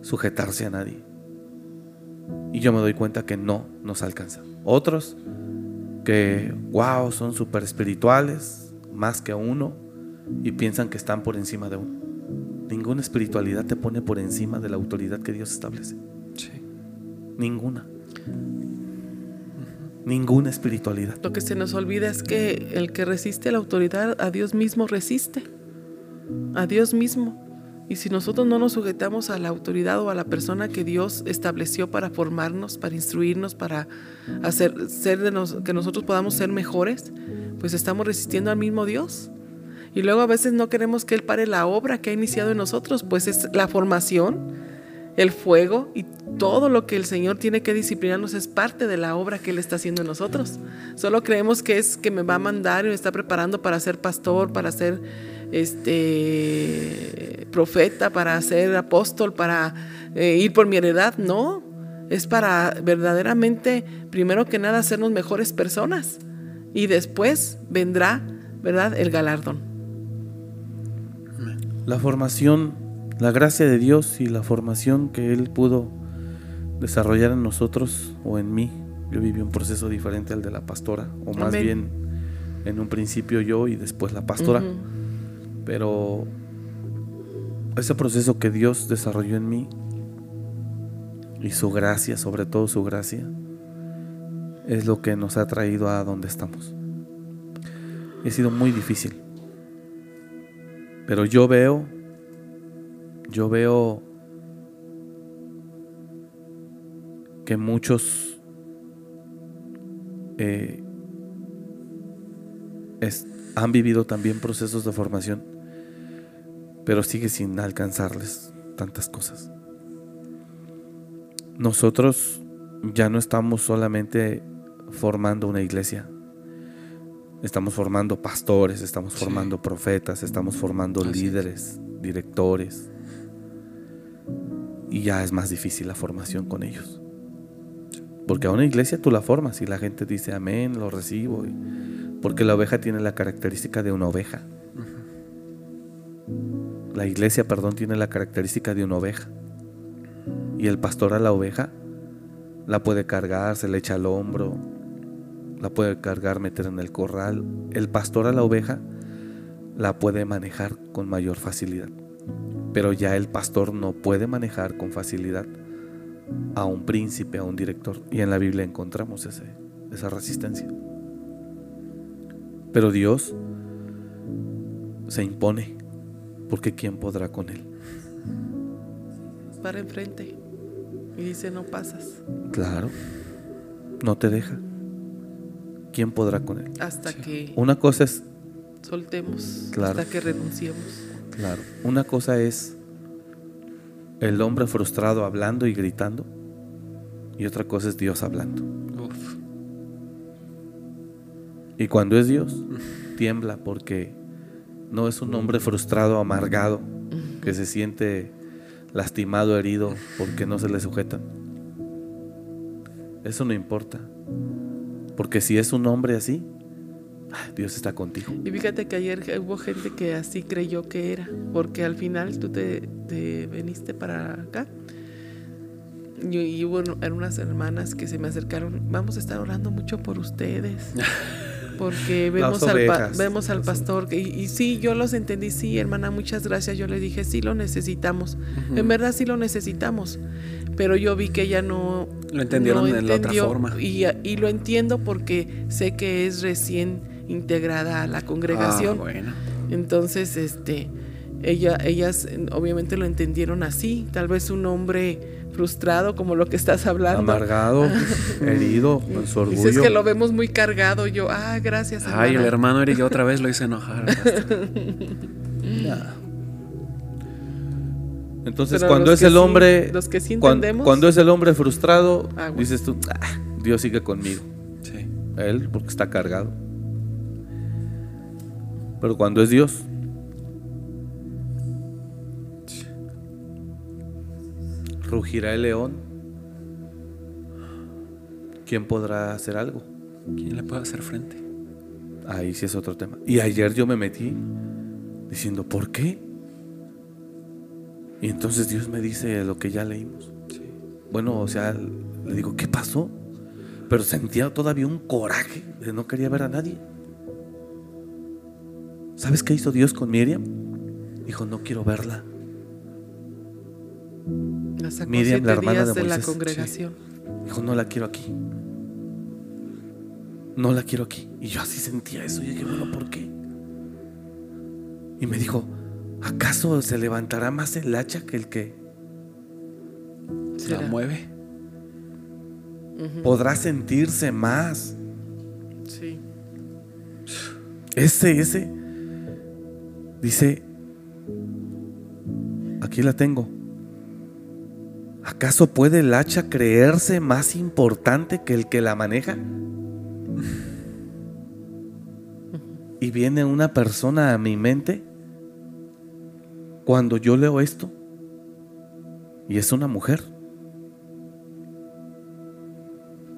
[0.00, 1.02] sujetarse a nadie.
[2.52, 4.42] Y yo me doy cuenta que no nos alcanza.
[4.64, 5.16] Otros
[6.04, 9.74] que, wow, son súper espirituales, más que uno,
[10.42, 12.00] y piensan que están por encima de uno.
[12.68, 15.96] Ninguna espiritualidad te pone por encima de la autoridad que Dios establece.
[16.34, 16.52] Sí.
[17.36, 17.86] Ninguna.
[20.04, 21.16] Ninguna espiritualidad.
[21.22, 24.86] Lo que se nos olvida es que el que resiste la autoridad a Dios mismo
[24.86, 25.42] resiste.
[26.54, 27.42] A Dios mismo.
[27.88, 31.22] Y si nosotros no nos sujetamos a la autoridad o a la persona que Dios
[31.26, 33.88] estableció para formarnos, para instruirnos, para
[34.42, 37.12] hacer ser de nos, que nosotros podamos ser mejores,
[37.58, 39.30] pues estamos resistiendo al mismo Dios.
[39.94, 42.56] Y luego a veces no queremos que Él pare la obra que ha iniciado en
[42.56, 44.54] nosotros, pues es la formación,
[45.16, 46.04] el fuego y
[46.38, 49.58] todo lo que el Señor tiene que disciplinarnos es parte de la obra que Él
[49.58, 50.58] está haciendo en nosotros.
[50.96, 54.00] Solo creemos que es que me va a mandar y me está preparando para ser
[54.00, 55.00] pastor, para ser
[55.52, 59.74] este profeta, para ser apóstol, para
[60.14, 61.16] eh, ir por mi heredad.
[61.16, 61.62] No,
[62.10, 66.18] es para verdaderamente, primero que nada, hacernos mejores personas
[66.74, 68.20] y después vendrá,
[68.62, 69.60] ¿verdad?, el galardón.
[71.86, 72.74] La formación,
[73.18, 75.90] la gracia de Dios y la formación que Él pudo
[76.80, 78.70] desarrollar en nosotros o en mí.
[79.10, 81.62] Yo viví un proceso diferente al de la pastora, o más Amén.
[81.62, 82.04] bien
[82.64, 84.62] en un principio yo y después la pastora.
[85.64, 86.26] Pero
[87.76, 89.68] ese proceso que Dios desarrolló en mí
[91.40, 93.28] y su gracia, sobre todo su gracia,
[94.66, 96.74] es lo que nos ha traído a donde estamos.
[98.24, 99.20] Ha sido muy difícil.
[101.06, 101.84] Pero yo veo,
[103.34, 104.00] yo veo
[107.44, 108.38] que muchos
[110.38, 110.82] eh,
[113.00, 115.42] es- han vivido también procesos de formación,
[116.84, 119.50] pero sigue sin alcanzarles tantas cosas.
[121.58, 122.40] Nosotros
[122.94, 124.42] ya no estamos solamente
[124.90, 126.08] formando una iglesia,
[127.42, 129.24] estamos formando pastores, estamos Sí.
[129.24, 131.16] formando profetas, estamos formando Así es.
[131.16, 132.90] líderes, directores,
[134.94, 137.00] y ya es más difícil la formación con ellos.
[138.28, 141.44] Porque a una iglesia tú la formas y la gente dice amén, lo recibo.
[141.44, 141.54] y-
[142.22, 144.42] porque la oveja tiene la característica de una oveja.
[146.94, 149.28] La iglesia, perdón, tiene la característica de una oveja.
[150.58, 151.70] Y el pastor a la oveja
[152.66, 154.56] la puede cargar, se le echa al hombro,
[155.60, 157.44] la puede cargar, meter en el corral.
[157.72, 158.78] El pastor a la oveja
[159.76, 161.88] la puede manejar con mayor facilidad.
[162.74, 165.46] Pero ya el pastor no puede manejar con facilidad
[166.54, 168.02] a un príncipe, a un director.
[168.10, 169.44] Y en la Biblia encontramos ese,
[169.92, 170.68] esa resistencia.
[172.72, 173.34] Pero Dios
[175.08, 175.76] se impone,
[176.50, 177.62] porque ¿quién podrá con él?
[179.62, 180.36] Para enfrente
[181.16, 182.90] y dice, no pasas Claro,
[184.04, 184.58] no te deja.
[185.92, 186.72] ¿Quién podrá con él?
[186.80, 188.24] hasta que Una cosa es,
[188.82, 190.00] soltemos, Claro.
[190.00, 190.82] hasta que renunciemos.
[191.36, 192.76] Claro, una cosa es
[194.20, 196.24] el hombre frustrado hablando y gritando,
[197.38, 198.62] y otra cosa es Dios hablando.
[199.02, 199.36] Uf.
[201.78, 202.64] Y cuando es Dios,
[203.16, 204.14] tiembla porque
[204.90, 206.80] no es un hombre frustrado, amargado,
[207.42, 208.30] que se siente
[208.92, 211.20] lastimado, herido, porque no se le sujetan.
[213.24, 213.98] Eso no importa.
[215.16, 216.42] Porque si es un hombre así,
[217.56, 218.32] Dios está contigo.
[218.44, 222.48] Y fíjate que ayer hubo gente que así creyó que era, porque al final tú
[222.50, 224.66] te, te viniste para acá
[226.30, 229.98] y, y hubo eran unas hermanas que se me acercaron, vamos a estar orando mucho
[229.98, 230.92] por ustedes.
[231.76, 236.12] Porque vemos al, pa- vemos al pastor y, y sí, yo los entendí, sí, hermana,
[236.12, 236.78] muchas gracias.
[236.78, 238.38] Yo le dije, sí lo necesitamos.
[238.76, 240.20] En verdad sí lo necesitamos.
[240.76, 243.74] Pero yo vi que ella no Lo entendieron de la otra forma.
[243.80, 248.96] Y, y lo entiendo porque sé que es recién integrada a la congregación.
[248.98, 249.32] Ah, bueno.
[249.70, 250.88] Entonces, este,
[251.42, 254.06] ella, ellas obviamente lo entendieron así.
[254.12, 257.20] Tal vez un hombre frustrado, como lo que estás hablando.
[257.20, 257.86] Amargado,
[258.44, 259.82] herido, con su Dices orgullo.
[259.82, 261.06] que lo vemos muy cargado.
[261.06, 262.04] Yo, ah, gracias.
[262.06, 262.46] Ay, el hermana".
[262.48, 264.06] hermano Eric otra vez lo hice enojar.
[268.46, 271.54] Entonces, Pero cuando es el sí- hombre, los que sí entendemos- cuando es el hombre
[271.54, 272.56] frustrado, Aguas.
[272.58, 274.42] dices tú, "Ah, Dios sigue conmigo.
[274.82, 275.06] Sí.
[275.38, 276.52] Él, porque está cargado.
[279.04, 279.82] Pero cuando es Dios,
[285.02, 285.92] rugirá el león.
[288.64, 289.82] ¿Quién podrá hacer algo?
[290.34, 291.36] ¿Quién le puede hacer frente?
[292.26, 293.18] Ahí sí es otro tema.
[293.26, 294.34] Y ayer yo me metí
[295.28, 296.18] diciendo, ¿por qué?
[298.22, 300.32] Y entonces Dios me dice lo que ya leímos.
[301.12, 303.10] Bueno, o sea, le digo, ¿qué pasó?
[303.86, 306.78] Pero sentía todavía un coraje de no quería ver a nadie.
[309.16, 310.42] ¿Sabes qué hizo Dios con Miriam?
[311.26, 312.24] Dijo, no quiero verla.
[314.78, 316.86] La Miriam, la hermana de de la Moisés, sí.
[317.44, 318.34] Dijo, no la quiero aquí.
[320.56, 321.28] No la quiero aquí.
[321.40, 322.42] Y yo así sentía eso.
[322.42, 323.28] Y dije, bueno, ¿por qué?
[325.20, 325.64] Y me dijo,
[326.24, 328.74] ¿Acaso se levantará más el hacha que el que
[330.70, 331.28] la mueve?
[333.22, 334.96] podrá sentirse más?
[335.86, 336.18] Sí.
[337.94, 338.72] Ese, ese,
[340.24, 340.62] dice,
[342.80, 343.46] aquí la tengo.
[345.22, 349.36] ¿Acaso puede el hacha creerse más importante que el que la maneja?
[353.00, 355.04] Y viene una persona a mi mente
[356.86, 357.92] cuando yo leo esto
[359.46, 360.22] y es una mujer.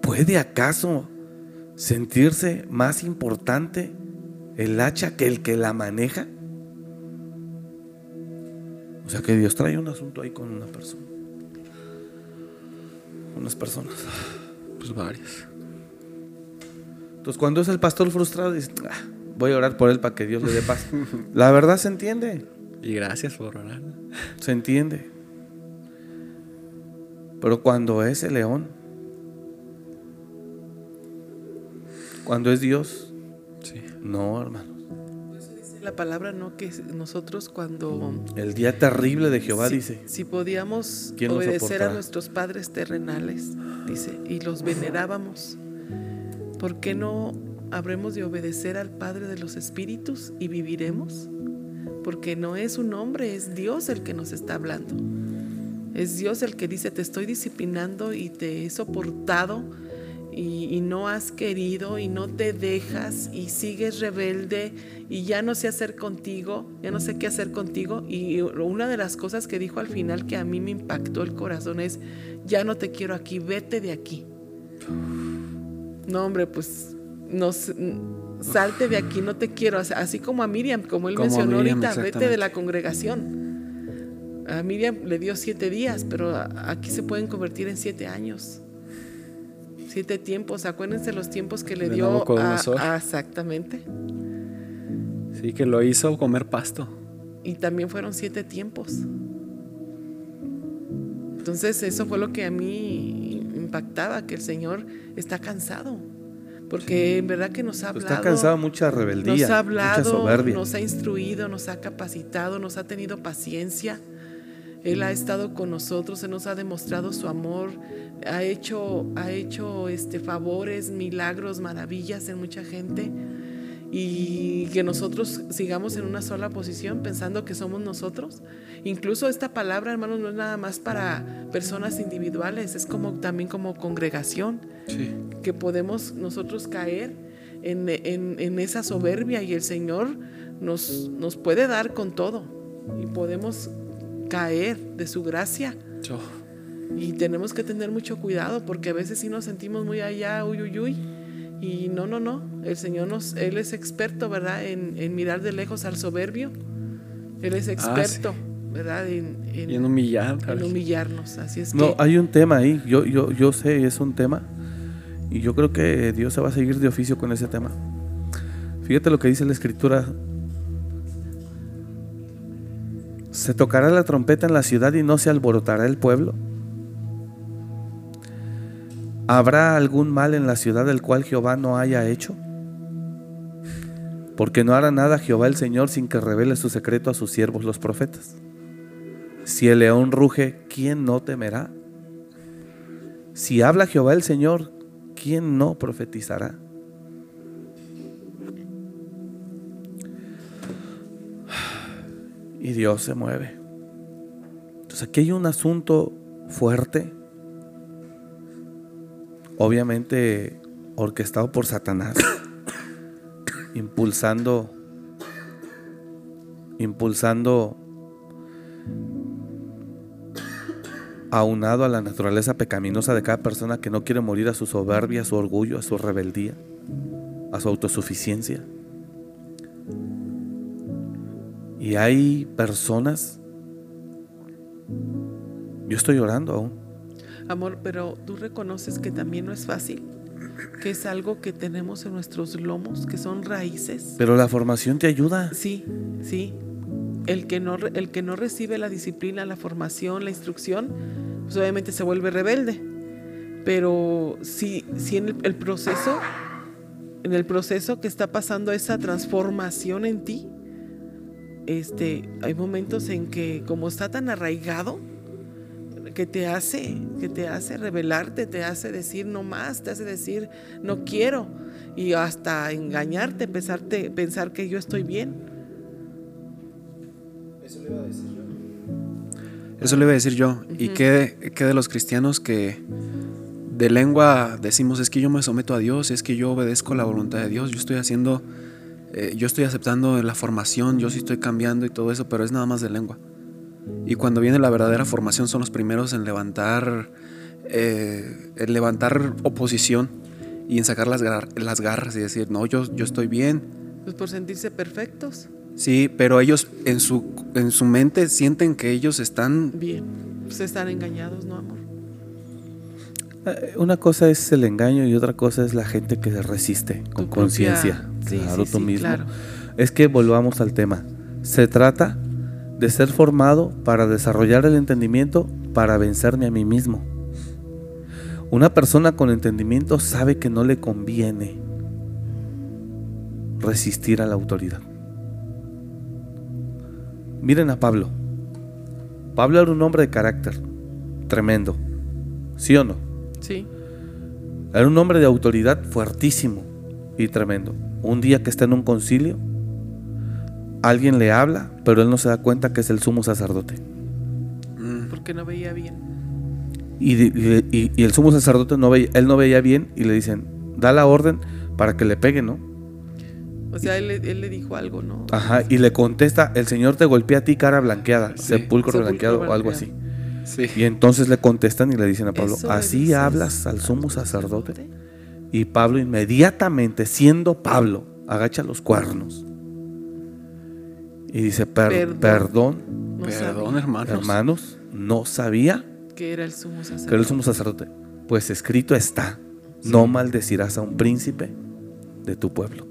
[0.02, 1.08] ¿Puede acaso
[1.74, 3.92] sentirse más importante
[4.56, 6.28] el hacha que el que la maneja?
[9.06, 11.02] O sea que Dios trae un asunto ahí con una persona.
[13.36, 13.94] Unas personas.
[14.78, 15.46] Pues varias.
[17.16, 18.94] Entonces cuando es el pastor frustrado, dice, "Ah,
[19.38, 20.86] voy a orar por él para que Dios le dé paz.
[21.34, 22.46] La verdad se entiende,
[22.82, 23.80] Y gracias por orar.
[24.40, 25.10] se entiende.
[27.40, 28.68] Pero cuando es el león,
[32.24, 33.12] cuando es Dios,
[33.62, 33.82] Sí.
[34.02, 34.76] no, hermano.
[35.86, 36.56] La palabra, ¿no?
[36.56, 38.12] Que nosotros cuando...
[38.34, 42.70] El día terrible de Jehová si, dice, si podíamos ¿Quién lo obedecer a nuestros padres
[42.70, 43.52] terrenales,
[43.86, 45.56] dice, y los venerábamos,
[46.58, 47.34] ¿por qué no
[47.70, 51.28] habremos de obedecer al Padre de los Espíritus y viviremos?
[52.02, 54.96] Porque no es un hombre, es Dios el que nos está hablando.
[55.94, 59.62] Es Dios el que dice, te estoy disciplinando y te he soportado
[60.36, 64.72] y, y no has querido y no te dejas y sigues rebelde
[65.08, 68.04] y ya no sé hacer contigo, ya no sé qué hacer contigo.
[68.08, 71.34] Y una de las cosas que dijo al final que a mí me impactó el
[71.34, 71.98] corazón es,
[72.44, 74.24] ya no te quiero aquí, vete de aquí.
[76.06, 76.94] No, hombre, pues
[77.28, 77.72] nos,
[78.40, 79.78] salte de aquí, no te quiero.
[79.78, 84.44] Así como a Miriam, como él Como mencionó Miriam, ahorita, vete de la congregación.
[84.48, 88.60] A Miriam le dio siete días, pero aquí se pueden convertir en siete años.
[89.97, 92.56] Siete tiempos, acuérdense los tiempos que le De dio a,
[92.93, 93.81] a- exactamente.
[95.40, 96.86] Sí, que lo hizo comer pasto.
[97.43, 98.93] Y también fueron siete tiempos.
[101.39, 104.85] Entonces eso fue lo que a mí impactaba, que el Señor
[105.16, 105.97] está cansado.
[106.68, 108.06] Porque en verdad que nos ha hablado.
[108.06, 110.55] está cansado mucha rebeldía, Nos ha mucha hablado, soberbia.
[110.56, 113.98] nos ha instruido, nos ha capacitado, nos ha tenido paciencia.
[114.86, 117.70] Él ha estado con nosotros, Él nos ha demostrado su amor,
[118.26, 123.10] ha hecho, ha hecho este, favores, milagros, maravillas en mucha gente.
[123.92, 128.42] Y que nosotros sigamos en una sola posición pensando que somos nosotros.
[128.84, 133.74] Incluso esta palabra, hermanos, no es nada más para personas individuales, es como también como
[133.74, 135.14] congregación Sí.
[135.42, 137.14] que podemos nosotros caer
[137.62, 140.16] en, en- en esa soberbia y el Señor
[140.60, 142.42] nos, nos puede dar con todo
[143.02, 143.70] y podemos
[144.28, 146.19] caer de su gracia Yo.
[146.97, 150.62] y tenemos que tener mucho cuidado porque a veces sí nos sentimos muy allá, uy,
[150.62, 150.97] uy, uy.
[151.61, 152.43] Y no, no, no.
[152.65, 154.62] El Señor nos, Él es experto, ¿verdad?
[154.65, 156.51] En, en mirar de lejos al soberbio.
[157.40, 158.35] Él es experto,
[158.73, 159.09] ¿verdad?
[159.09, 160.36] En, en- Y en humillar.
[160.48, 161.39] en humillarnos.
[161.39, 164.43] Así es No, que hay un tema ahí, yo, yo, yo sé, es un tema,
[165.31, 167.70] y yo creo que Dios se va a seguir de oficio con ese tema.
[168.82, 170.05] Fíjate lo que dice la escritura.
[173.36, 176.32] Se tocará la trompeta en la ciudad y no se alborotará el pueblo.
[179.26, 182.34] ¿Habrá algún mal en la ciudad del cual Jehová no haya hecho?
[184.38, 187.62] Porque no hará nada Jehová el Señor sin que revele su secreto a sus siervos
[187.62, 188.36] los profetas.
[189.44, 191.70] Si el león ruge, ¿quién no temerá?
[193.34, 194.72] Si habla Jehová el Señor,
[195.14, 196.54] ¿quién no profetizará?
[202.58, 203.58] Y Dios se mueve.
[204.82, 206.12] Entonces aquí hay un asunto
[206.48, 207.12] fuerte,
[209.58, 210.60] obviamente
[210.94, 212.16] orquestado por Satanás,
[213.74, 214.70] impulsando,
[216.78, 217.76] impulsando
[221.30, 225.22] aunado a la naturaleza pecaminosa de cada persona que no quiere morir a su soberbia,
[225.22, 226.54] a su orgullo, a su rebeldía,
[227.52, 228.64] a su autosuficiencia.
[231.86, 233.38] Y hay personas,
[235.86, 236.72] yo estoy orando aún,
[237.46, 240.02] Amor, pero tú reconoces que también no es fácil,
[240.82, 244.16] que es algo que tenemos en nuestros lomos, que son raíces.
[244.18, 245.52] pero la formación te ayuda.
[245.54, 245.84] Sí,
[246.22, 246.54] sí.
[247.28, 250.88] El que no, el que no recibe la disciplina, la formación, la instrucción,
[251.44, 252.82] pues obviamente se vuelve rebelde.
[253.64, 256.18] Pero si, si en el, el proceso,
[257.22, 260.48] en el proceso que está pasando esa transformación en ti,
[261.66, 264.98] este, hay momentos en que como está tan arraigado,
[266.14, 270.48] que te hace, que te hace rebelarte, te hace decir no más, te hace decir
[270.82, 271.47] no quiero
[271.94, 275.34] y hasta engañarte, pensarte, pensar que yo estoy bien.
[277.62, 279.84] Eso le iba a decir yo.
[279.84, 280.62] Eso le iba a decir yo.
[280.78, 282.82] ¿Y qué, qué de los cristianos que
[283.76, 287.05] de lengua decimos es que yo me someto a Dios, es que yo obedezco la
[287.05, 288.43] voluntad de Dios, yo estoy haciendo,
[289.12, 292.52] eh, yo estoy aceptando la formación, yo sí estoy cambiando y todo eso, pero es
[292.52, 293.18] nada más de lengua.
[294.04, 297.10] Y cuando viene la verdadera formación son los primeros en levantar,
[297.64, 300.08] eh, en levantar oposición
[300.68, 303.62] y en sacar las, gar- las garras y decir, no, yo, yo estoy bien.
[304.04, 305.48] Pues por sentirse perfectos.
[305.76, 307.24] Sí, pero ellos en su,
[307.54, 309.72] en su mente sienten que ellos están...
[309.78, 310.04] Bien.
[310.46, 311.76] Pues están engañados, ¿no, amor?
[313.47, 317.05] Eh, Una cosa es el engaño y otra cosa es la gente que se resiste
[317.14, 318.09] con conciencia.
[318.27, 319.06] sí, claro, sí, tú sí, mismo.
[319.06, 319.24] claro.
[319.77, 321.05] Es que volvamos al tema.
[321.43, 322.18] Se trata
[322.78, 327.05] de ser formado para desarrollar el entendimiento para vencerme a mí mismo.
[328.51, 331.59] Una persona con entendimiento sabe que no le conviene
[333.59, 334.81] resistir a la autoridad.
[337.43, 338.09] Miren a Pablo.
[339.35, 340.60] Pablo era un hombre de carácter
[341.28, 341.77] tremendo.
[342.56, 343.05] ¿Sí o no?
[343.47, 343.66] Sí.
[344.74, 346.62] Era un hombre de autoridad fuertísimo
[347.16, 347.74] y tremendo.
[348.02, 349.39] Un día que está en un concilio,
[350.82, 353.74] alguien le habla, pero él no se da cuenta que es el sumo sacerdote.
[354.78, 355.94] mm, Porque no veía bien.
[357.01, 357.32] Y, di-
[357.73, 360.47] y- y- y el sumo sacerdote no veía, él no veía bien y le dicen,
[360.78, 361.40] da la orden
[361.77, 362.59] para que le pegue, ¿no?
[363.73, 365.27] O sea, él, le- él le dijo algo, ¿no?
[365.32, 369.01] Ajá, y le contesta, el Señor te golpea a ti cara blanqueada, Sí, sepulcro, sepulcro
[369.01, 369.93] blanqueado o algo así.
[370.47, 370.66] Sí.
[370.77, 373.81] Y entonces le contestan y le dicen a Pablo, ¿Eso le ¿así dices hablas al
[373.81, 374.89] sumo sacerdote?
[375.52, 379.44] Y Pablo inmediatamente, siendo Pablo, agacha los cuernos.
[381.32, 382.18] Y dice, "Per- Perdón.
[382.20, 382.77] perdón,
[383.18, 384.09] No Perdón, sabía hermanos.
[384.10, 387.09] hermanos, no sabía que era el sumo sacerdote.
[387.09, 387.89] que era el sumo sacerdote.
[388.28, 389.39] Pues escrito está,
[389.85, 391.51] no maldecirás a un príncipe
[392.24, 392.86] de tu pueblo.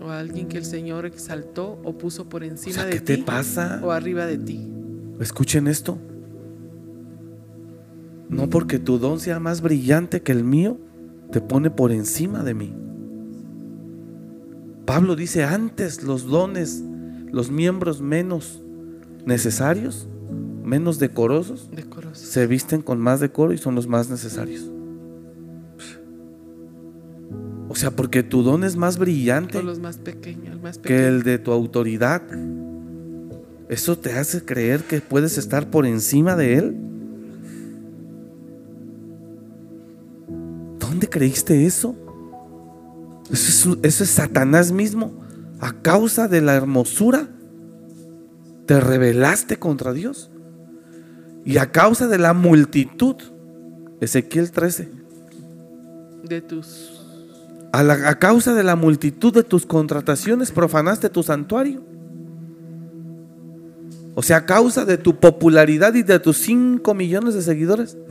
[0.00, 3.00] O a alguien que el Señor exaltó o puso por O encima sea, de ¿qué
[3.00, 3.16] ti.
[3.16, 3.80] te pasa?
[3.82, 4.70] O arriba de ti.
[5.20, 5.98] Escuchen esto.
[8.28, 10.78] No porque tu don sea más brillante que el mío,
[11.32, 12.74] te pone por encima de mí.
[14.84, 16.82] Pablo dice, antes los dones,
[17.30, 18.62] los miembros menos
[19.26, 20.08] necesarios,
[20.64, 22.24] menos decorosos, Decoroso.
[22.24, 24.70] se visten con más decoro y son los más necesarios.
[27.68, 31.06] O sea, porque tu don es más brillante O los más pequeños, el más que
[31.06, 32.22] el de tu autoridad.
[33.68, 36.76] ¿Eso te hace creer que puedes estar por encima de él?
[40.78, 41.94] ¿Dónde creíste eso?
[43.30, 45.12] Eso es, eso es Satanás mismo.
[45.60, 47.28] A causa de la hermosura,
[48.66, 50.30] te rebelaste contra Dios.
[51.44, 53.16] Y a causa de la multitud,
[54.00, 54.88] Ezequiel 13,
[56.24, 57.02] De tus.
[57.72, 61.82] a, la- a causa de la multitud de tus contrataciones profanaste tu santuario.
[64.18, 67.96] O sea, a causa de tu popularidad y de tus 5 millones de seguidores.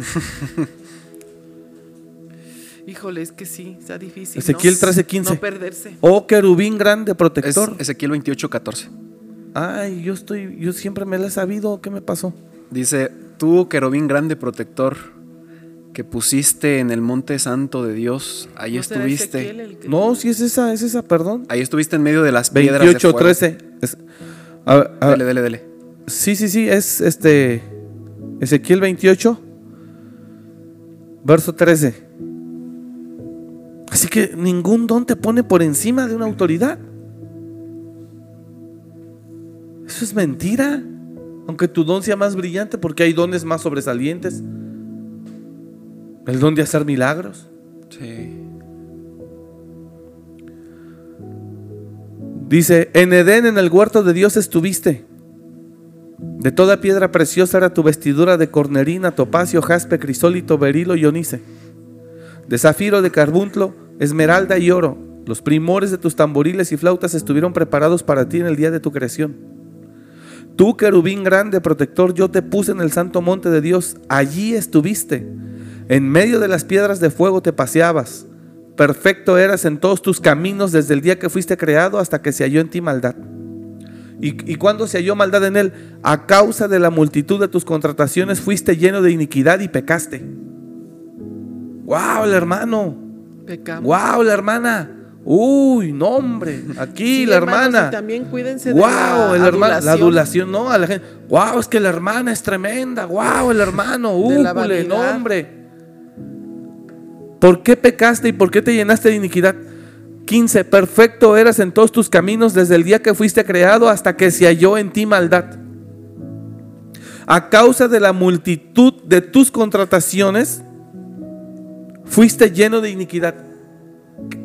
[2.88, 4.40] Híjole, es que sí, está difícil.
[4.40, 4.88] Ezequiel ¿no?
[4.88, 5.24] 13:15.
[5.26, 5.98] No perderse.
[6.00, 7.76] Oh querubín grande Es protector.
[7.78, 8.88] Ezequiel 28, 14.
[9.54, 11.82] Ay, yo estoy, yo siempre me la he sabido.
[11.82, 12.34] ¿Qué me pasó?
[12.72, 14.96] Dice, tú, querubín grande protector,
[15.92, 19.40] que pusiste en el monte santo de Dios, ahí ¿No será estuviste.
[19.42, 21.44] Ezequiel el que- No, si es esa, es esa, perdón.
[21.50, 23.26] Ahí estuviste en medio de las piedras de 28, fuego.
[23.26, 23.58] 13.
[23.82, 23.98] Es-
[24.64, 25.77] a ver, a ver, Dele, dele, dele.
[26.08, 27.62] Sí, sí, sí, es este
[28.40, 29.38] Ezequiel 28,
[31.26, 32.08] verso 13.
[33.92, 36.80] Así que ningún don te pone por encima de una autoridad.
[39.86, 40.82] Eso es mentira.
[41.48, 44.42] Aunque tu don sea más brillante, porque hay dones más sobresalientes.
[46.26, 47.50] El don de hacer milagros.
[47.90, 48.34] Sí.
[52.48, 55.07] Dice, en Edén, en el huerto de Dios estuviste.
[56.48, 61.42] De toda piedra preciosa era tu vestidura de cornerina, topacio, jaspe, crisólito, berilo y onice.
[62.48, 64.98] De zafiro, de carbunclo, esmeralda y oro.
[65.26, 68.80] Los primores de tus tamboriles y flautas estuvieron preparados para ti en el día de
[68.80, 69.36] tu creación.
[70.56, 73.98] Tú, querubín grande, protector, yo te puse en el santo monte de Dios.
[74.08, 75.28] Allí estuviste.
[75.90, 78.26] En medio de las piedras de fuego te paseabas.
[78.78, 82.46] Perfecto eras en todos tus caminos desde el día que fuiste creado hasta que se
[82.46, 83.18] halló en ti maldad.
[84.20, 85.74] ¿Y, y cuando se halló maldad en él?
[86.04, 90.26] A causa de la multitud de tus contrataciones fuiste lleno de iniquidad y pecaste.
[91.86, 92.96] ¡Wow, el hermano!
[93.46, 93.84] Pecamos.
[93.84, 94.92] ¡Wow, la hermana!
[95.30, 97.88] Uy, no, hombre, aquí Sí, la hermana.
[97.90, 100.52] y también cuídense de la el hermano, la adulación.
[100.52, 101.06] no, a la gente.
[101.28, 103.06] Wow, es que la hermana es tremenda.
[103.06, 105.46] Wow, el hermano, úpule, no, hombre.
[107.40, 109.56] ¿Por qué pecaste y por qué te llenaste de iniquidad?
[110.28, 110.66] 15.
[110.66, 114.46] Perfecto eras en todos tus caminos desde el día que fuiste creado hasta que se
[114.46, 115.46] halló en ti maldad.
[117.26, 120.62] A causa de la multitud de tus contrataciones,
[122.06, 123.36] fuiste lleno de iniquidad.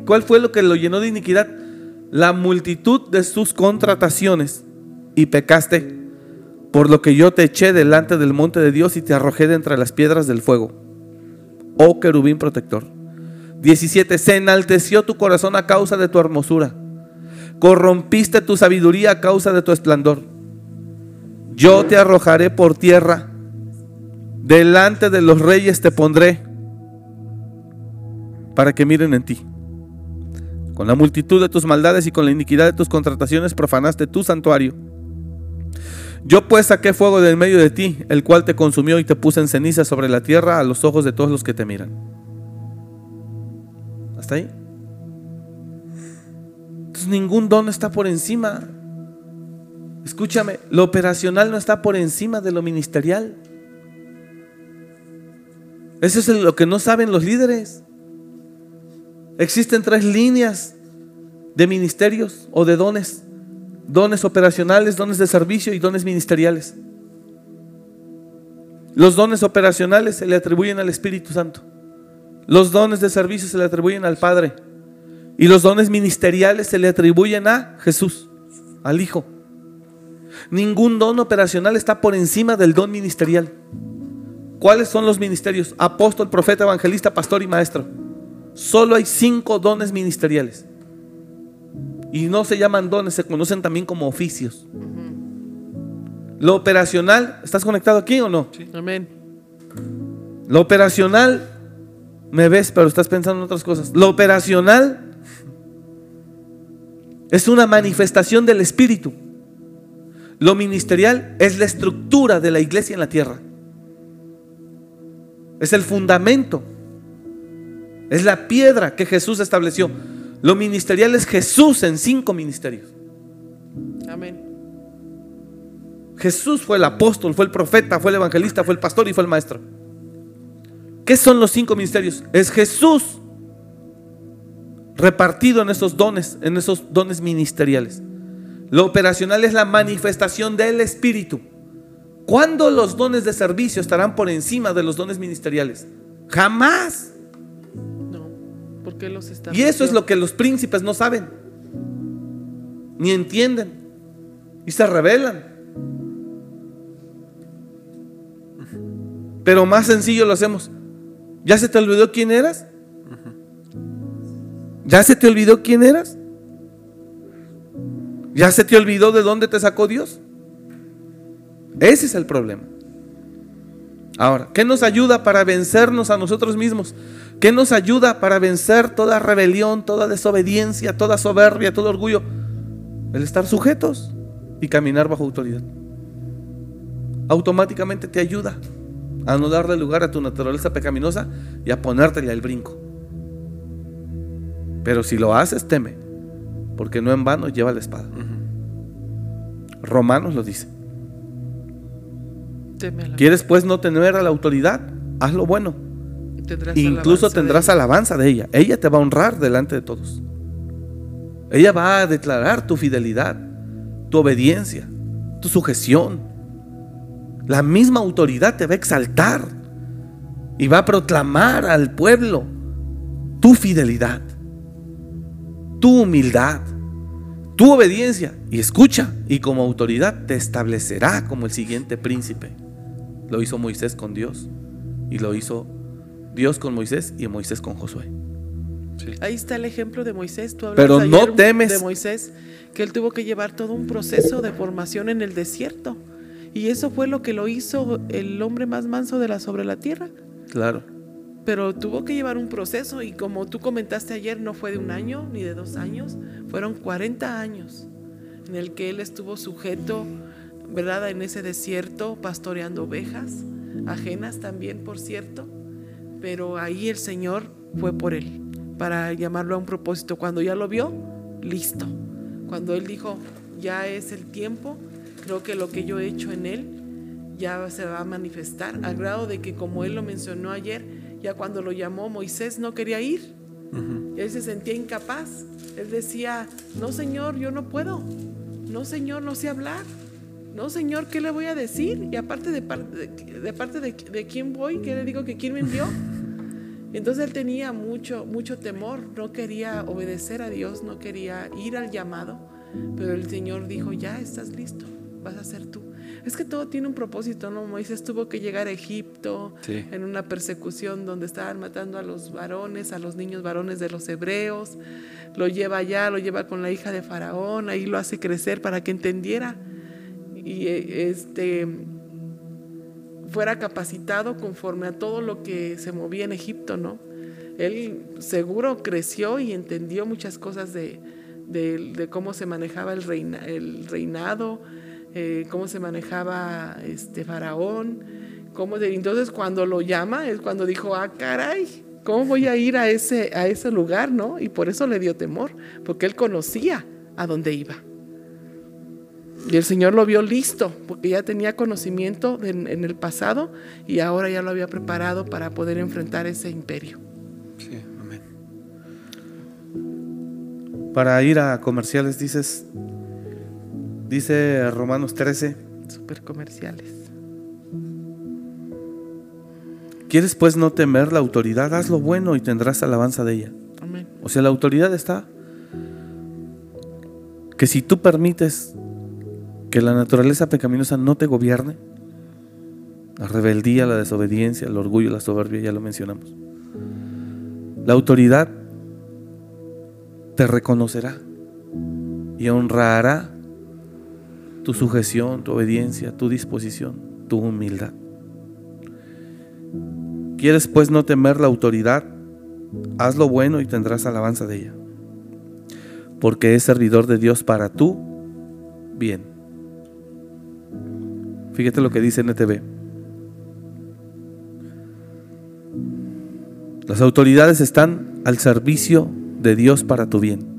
[0.05, 1.47] ¿Cuál fue lo que lo llenó de iniquidad?
[2.11, 4.63] La multitud de sus contrataciones.
[5.15, 5.95] Y pecaste,
[6.71, 9.55] por lo que yo te eché delante del monte de Dios y te arrojé de
[9.55, 10.71] entre las piedras del fuego.
[11.77, 13.02] Oh querubín protector.
[13.63, 14.17] 17.
[14.17, 16.75] Se enalteció tu corazón a causa de tu hermosura.
[17.59, 20.21] Corrompiste tu sabiduría a causa de tu esplendor.
[21.55, 23.31] Yo te arrojaré por tierra.
[24.43, 26.43] Delante de los reyes te pondré
[28.53, 29.41] para que miren en ti.
[30.73, 34.23] Con la multitud de tus maldades y con la iniquidad de tus contrataciones profanaste tu
[34.25, 34.75] santuario.
[36.25, 39.39] Yo pues saqué fuego del medio de ti, el cual te consumió y te puse
[39.39, 42.22] en ceniza sobre la tierra a los ojos de todos los que te miran.
[44.23, 44.49] ¿Hasta ahí?
[46.77, 48.69] Entonces ningún don está por encima.
[50.05, 53.35] Escúchame, lo operacional no está por encima de lo ministerial.
[55.99, 57.83] Eso es lo que no saben los líderes.
[59.39, 60.75] Existen tres líneas
[61.53, 63.23] de ministerios o de dones.
[63.89, 66.75] Dones operacionales, dones de servicio y dones ministeriales.
[68.95, 71.72] Los dones operacionales se le atribuyen al Espíritu Santo.
[72.47, 74.53] Los dones de servicio se le atribuyen al Padre.
[75.37, 78.29] Y los dones ministeriales se le atribuyen a Jesús,
[78.83, 79.25] al Hijo.
[80.51, 83.51] Ningún don operacional está por encima del don ministerial.
[84.59, 85.75] ¿Cuáles son los ministerios?
[85.77, 87.85] Apóstol, profeta, evangelista, pastor y maestro.
[88.53, 90.65] Solo hay cinco dones ministeriales.
[92.11, 94.67] Y no se llaman dones, se conocen también como oficios.
[96.39, 98.47] Lo operacional, ¿estás conectado aquí o no?
[98.73, 99.07] Amén.
[100.47, 101.52] Lo operacional,
[102.33, 103.91] me ves, pero estás pensando en otras cosas.
[103.95, 105.11] Lo operacional
[107.29, 109.13] es una manifestación del Espíritu.
[110.39, 113.39] Lo ministerial es la estructura de la iglesia en la tierra.
[115.59, 116.63] Es el fundamento.
[118.09, 119.91] Es la piedra que Jesús estableció.
[120.41, 122.87] Lo ministerial es Jesús en cinco ministerios.
[124.09, 124.41] Amén.
[126.17, 129.21] Jesús fue el apóstol, fue el profeta, fue el evangelista, fue el pastor y fue
[129.21, 129.59] el maestro.
[131.05, 132.23] ¿Qué son los cinco ministerios?
[132.31, 133.19] Es Jesús
[134.95, 138.01] repartido en esos dones, en esos dones ministeriales.
[138.69, 141.41] Lo operacional es la manifestación del Espíritu.
[142.25, 145.87] ¿Cuándo los dones de servicio estarán por encima de los dones ministeriales?
[146.29, 147.11] Jamás.
[148.09, 148.29] No.
[148.83, 149.53] ¿Por qué los está?
[149.53, 151.27] Y eso es lo que los príncipes no saben,
[152.97, 153.73] ni entienden,
[154.65, 155.51] y se rebelan.
[159.43, 160.71] Pero más sencillo lo hacemos.
[161.45, 162.65] ¿Ya se te olvidó quién eras?
[164.85, 166.17] ¿Ya se te olvidó quién eras?
[168.33, 170.19] ¿Ya se te olvidó de dónde te sacó Dios?
[171.79, 172.63] Ese es el problema.
[174.17, 176.93] Ahora, ¿qué nos ayuda para vencernos a nosotros mismos?
[177.39, 182.21] ¿Qué nos ayuda para vencer toda rebelión, toda desobediencia, toda soberbia, todo orgullo?
[183.13, 184.13] El estar sujetos
[184.61, 185.61] y caminar bajo autoridad.
[187.27, 188.57] Automáticamente te ayuda
[189.25, 191.27] a no darle lugar a tu naturaleza pecaminosa
[191.65, 192.77] y a ponértele al brinco.
[194.83, 195.95] Pero si lo haces, teme,
[196.75, 198.09] porque no en vano lleva la espada.
[199.81, 200.67] Romanos lo dice.
[203.15, 204.81] ¿Quieres pues no tener a la autoridad?
[205.19, 205.73] Haz lo bueno.
[206.45, 208.49] tendrás Incluso alabanza tendrás alabanza de ella.
[208.51, 210.21] Ella te va a honrar delante de todos.
[211.51, 213.37] Ella va a declarar tu fidelidad,
[214.09, 214.89] tu obediencia,
[215.39, 216.32] tu sujeción.
[217.47, 219.47] La misma autoridad te va a exaltar
[220.57, 222.45] y va a proclamar al pueblo
[223.41, 224.21] tu fidelidad,
[225.81, 226.61] tu humildad,
[227.57, 228.33] tu obediencia.
[228.49, 232.51] Y escucha, y como autoridad te establecerá como el siguiente príncipe.
[233.29, 234.49] Lo hizo Moisés con Dios
[235.09, 235.67] y lo hizo
[236.35, 238.09] Dios con Moisés y Moisés con Josué.
[239.21, 240.55] Ahí está el ejemplo de Moisés.
[240.55, 241.69] Tú Pero no ayer temes.
[241.69, 242.31] De Moisés,
[242.73, 245.97] que él tuvo que llevar todo un proceso de formación en el desierto.
[246.53, 249.77] Y eso fue lo que lo hizo el hombre más manso de la sobre la
[249.77, 250.09] tierra.
[250.49, 250.83] Claro.
[251.45, 254.91] Pero tuvo que llevar un proceso y como tú comentaste ayer, no fue de un
[254.91, 256.17] año ni de dos años,
[256.47, 257.87] fueron 40 años
[258.47, 260.05] en el que él estuvo sujeto,
[260.69, 261.09] ¿verdad?
[261.09, 263.43] En ese desierto, pastoreando ovejas,
[263.87, 265.47] ajenas también, por cierto.
[266.21, 267.43] Pero ahí el Señor
[267.77, 268.41] fue por él,
[268.77, 270.17] para llamarlo a un propósito.
[270.17, 270.93] Cuando ya lo vio,
[271.41, 271.85] listo.
[272.47, 273.17] Cuando él dijo,
[273.59, 274.77] ya es el tiempo,
[275.23, 276.65] creo que lo que yo he hecho en él
[277.37, 280.83] ya se va a manifestar, al grado de que como él lo mencionó ayer,
[281.21, 283.33] ya cuando lo llamó Moisés no quería ir.
[284.17, 285.45] Él se sentía incapaz.
[285.77, 286.47] Él decía,
[286.79, 288.03] no Señor, yo no puedo.
[288.67, 289.83] No Señor, no sé hablar.
[290.53, 292.09] No Señor, ¿qué le voy a decir?
[292.11, 295.61] Y aparte de, de, parte de, de, quién voy, ¿qué le digo que quién me
[295.61, 295.85] envió?
[296.93, 301.89] Entonces él tenía mucho, mucho temor, no quería obedecer a Dios, no quería ir al
[301.89, 302.37] llamado,
[302.95, 304.85] pero el Señor dijo, ya estás listo,
[305.23, 305.81] vas a ser tú.
[306.25, 307.65] Es que todo tiene un propósito, ¿no?
[307.65, 312.93] Moisés tuvo que llegar a Egipto en una persecución donde estaban matando a los varones,
[312.93, 314.77] a los niños varones de los hebreos.
[315.35, 318.83] Lo lleva allá, lo lleva con la hija de Faraón, ahí lo hace crecer para
[318.83, 319.55] que entendiera.
[320.35, 321.67] Y eh, este
[323.33, 326.99] fuera capacitado conforme a todo lo que se movía en Egipto, ¿no?
[327.57, 330.99] Él seguro creció y entendió muchas cosas de,
[332.09, 334.61] cómo se manejaba el, reina, el reinado,
[335.13, 338.03] eh, cómo se manejaba este faraón,
[338.53, 342.89] cómo entonces cuando lo llama es cuando dijo, ah, caray, ¿cómo voy a ir a
[342.89, 344.39] ese, a ese lugar, no?
[344.39, 345.51] Y por eso le dio temor,
[345.83, 346.85] porque él conocía
[347.15, 347.75] a dónde iba.
[349.49, 353.51] Y el Señor lo vio listo, porque ya tenía conocimiento en, el pasado
[353.85, 356.99] y ahora ya lo había preparado para poder enfrentar ese imperio.
[357.57, 358.21] Sí, amén.
[360.93, 362.65] Para ir a comerciales, dices,
[364.13, 365.55] dice Romanos 13.
[365.87, 366.89] Super comerciales.
[370.07, 371.73] ¿Quieres pues no temer la autoridad?
[371.73, 373.51] Haz lo bueno y tendrás alabanza de ella.
[373.81, 374.07] Amén.
[374.21, 375.25] O sea, la autoridad está
[377.57, 378.75] que si tú permites
[379.73, 381.77] que la naturaleza pecaminosa no te gobierne.
[383.17, 386.31] La rebeldía, la desobediencia, el orgullo, la soberbia, ya lo mencionamos.
[387.83, 388.49] La autoridad
[390.35, 391.17] te reconocerá
[392.37, 393.31] y honrará
[394.63, 396.95] tu sujeción, tu obediencia, tu disposición,
[397.27, 397.93] tu humildad.
[400.37, 402.03] ¿Quieres pues no temer la autoridad?
[402.97, 404.73] Haz lo bueno y tendrás alabanza de ella,
[406.19, 407.97] porque es servidor de Dios para tú
[408.97, 409.21] bien.
[411.53, 412.61] Fíjate lo que dice NTV.
[416.87, 419.09] Las autoridades están al servicio
[419.41, 420.52] de Dios para tu bien.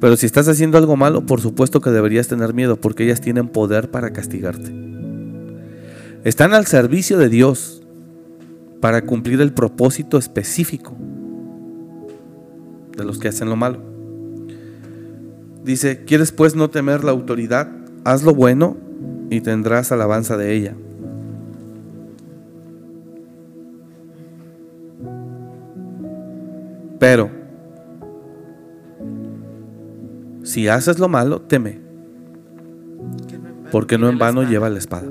[0.00, 3.48] Pero si estás haciendo algo malo, por supuesto que deberías tener miedo porque ellas tienen
[3.48, 4.72] poder para castigarte.
[6.24, 7.82] Están al servicio de Dios
[8.80, 10.96] para cumplir el propósito específico
[12.96, 13.78] de los que hacen lo malo.
[15.64, 17.68] Dice, ¿quieres pues no temer la autoridad?
[18.04, 18.76] haz lo bueno
[19.30, 20.74] y tendrás alabanza de ella.
[26.98, 27.30] Pero,
[30.42, 31.80] si haces lo malo, teme,
[33.70, 35.08] porque no en vano lleva la espada.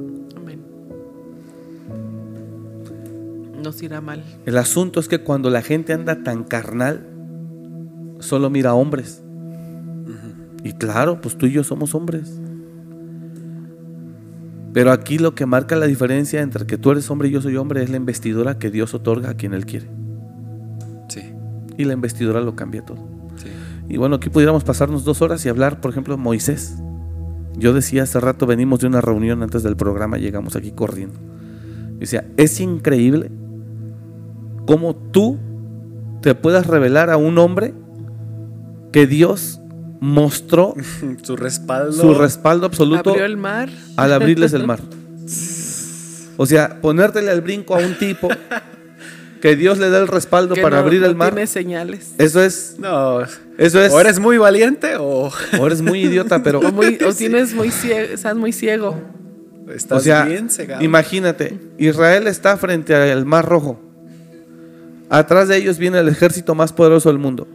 [3.64, 4.24] Nos irá mal.
[4.46, 7.06] El asunto es que cuando la gente anda tan carnal,
[8.20, 9.22] solo mira a hombres.
[10.64, 12.40] Y claro, pues tú y yo somos hombres.
[14.74, 17.56] Pero aquí lo que marca la diferencia entre que tú eres hombre y yo soy
[17.58, 19.88] hombre es la investidura que Dios otorga a quien Él quiere.
[21.08, 21.34] Sí.
[21.78, 23.09] Y la investidura lo cambia todo.
[23.90, 26.76] Y bueno, aquí pudiéramos pasarnos dos horas y hablar, por ejemplo, de Moisés.
[27.57, 31.20] Yo decía hace rato, venimos de una reunión antes del programa, llegamos aquí corriendo.
[31.98, 33.32] Decía, es increíble
[34.68, 35.40] cómo tú
[36.22, 37.74] te puedas revelar a un hombre
[38.91, 39.60] que Dios
[39.99, 40.76] mostró
[41.24, 41.94] su respaldo.
[41.94, 43.10] Su respaldo absoluto.
[43.10, 43.70] Abrió el mar.
[43.98, 44.80] Al abrirles el mar.
[46.41, 48.30] O sea, ponértele al brinco a un tipo
[49.41, 51.34] que Dios le da el respaldo para abrir el mar.
[51.34, 52.14] Tiene señales.
[52.18, 52.76] Eso es.
[52.78, 53.22] No.
[53.57, 53.91] Eso es.
[53.91, 55.32] O eres muy valiente o.
[55.60, 56.60] O eres muy idiota, pero.
[56.60, 58.95] O, muy, tienes muy ciego, estás muy ciego.
[59.74, 60.84] Estás o sea, bien cegado.
[60.84, 63.80] Imagínate, Israel está frente al mar rojo.
[65.10, 67.48] Atrás de ellos viene el ejército más poderoso del mundo.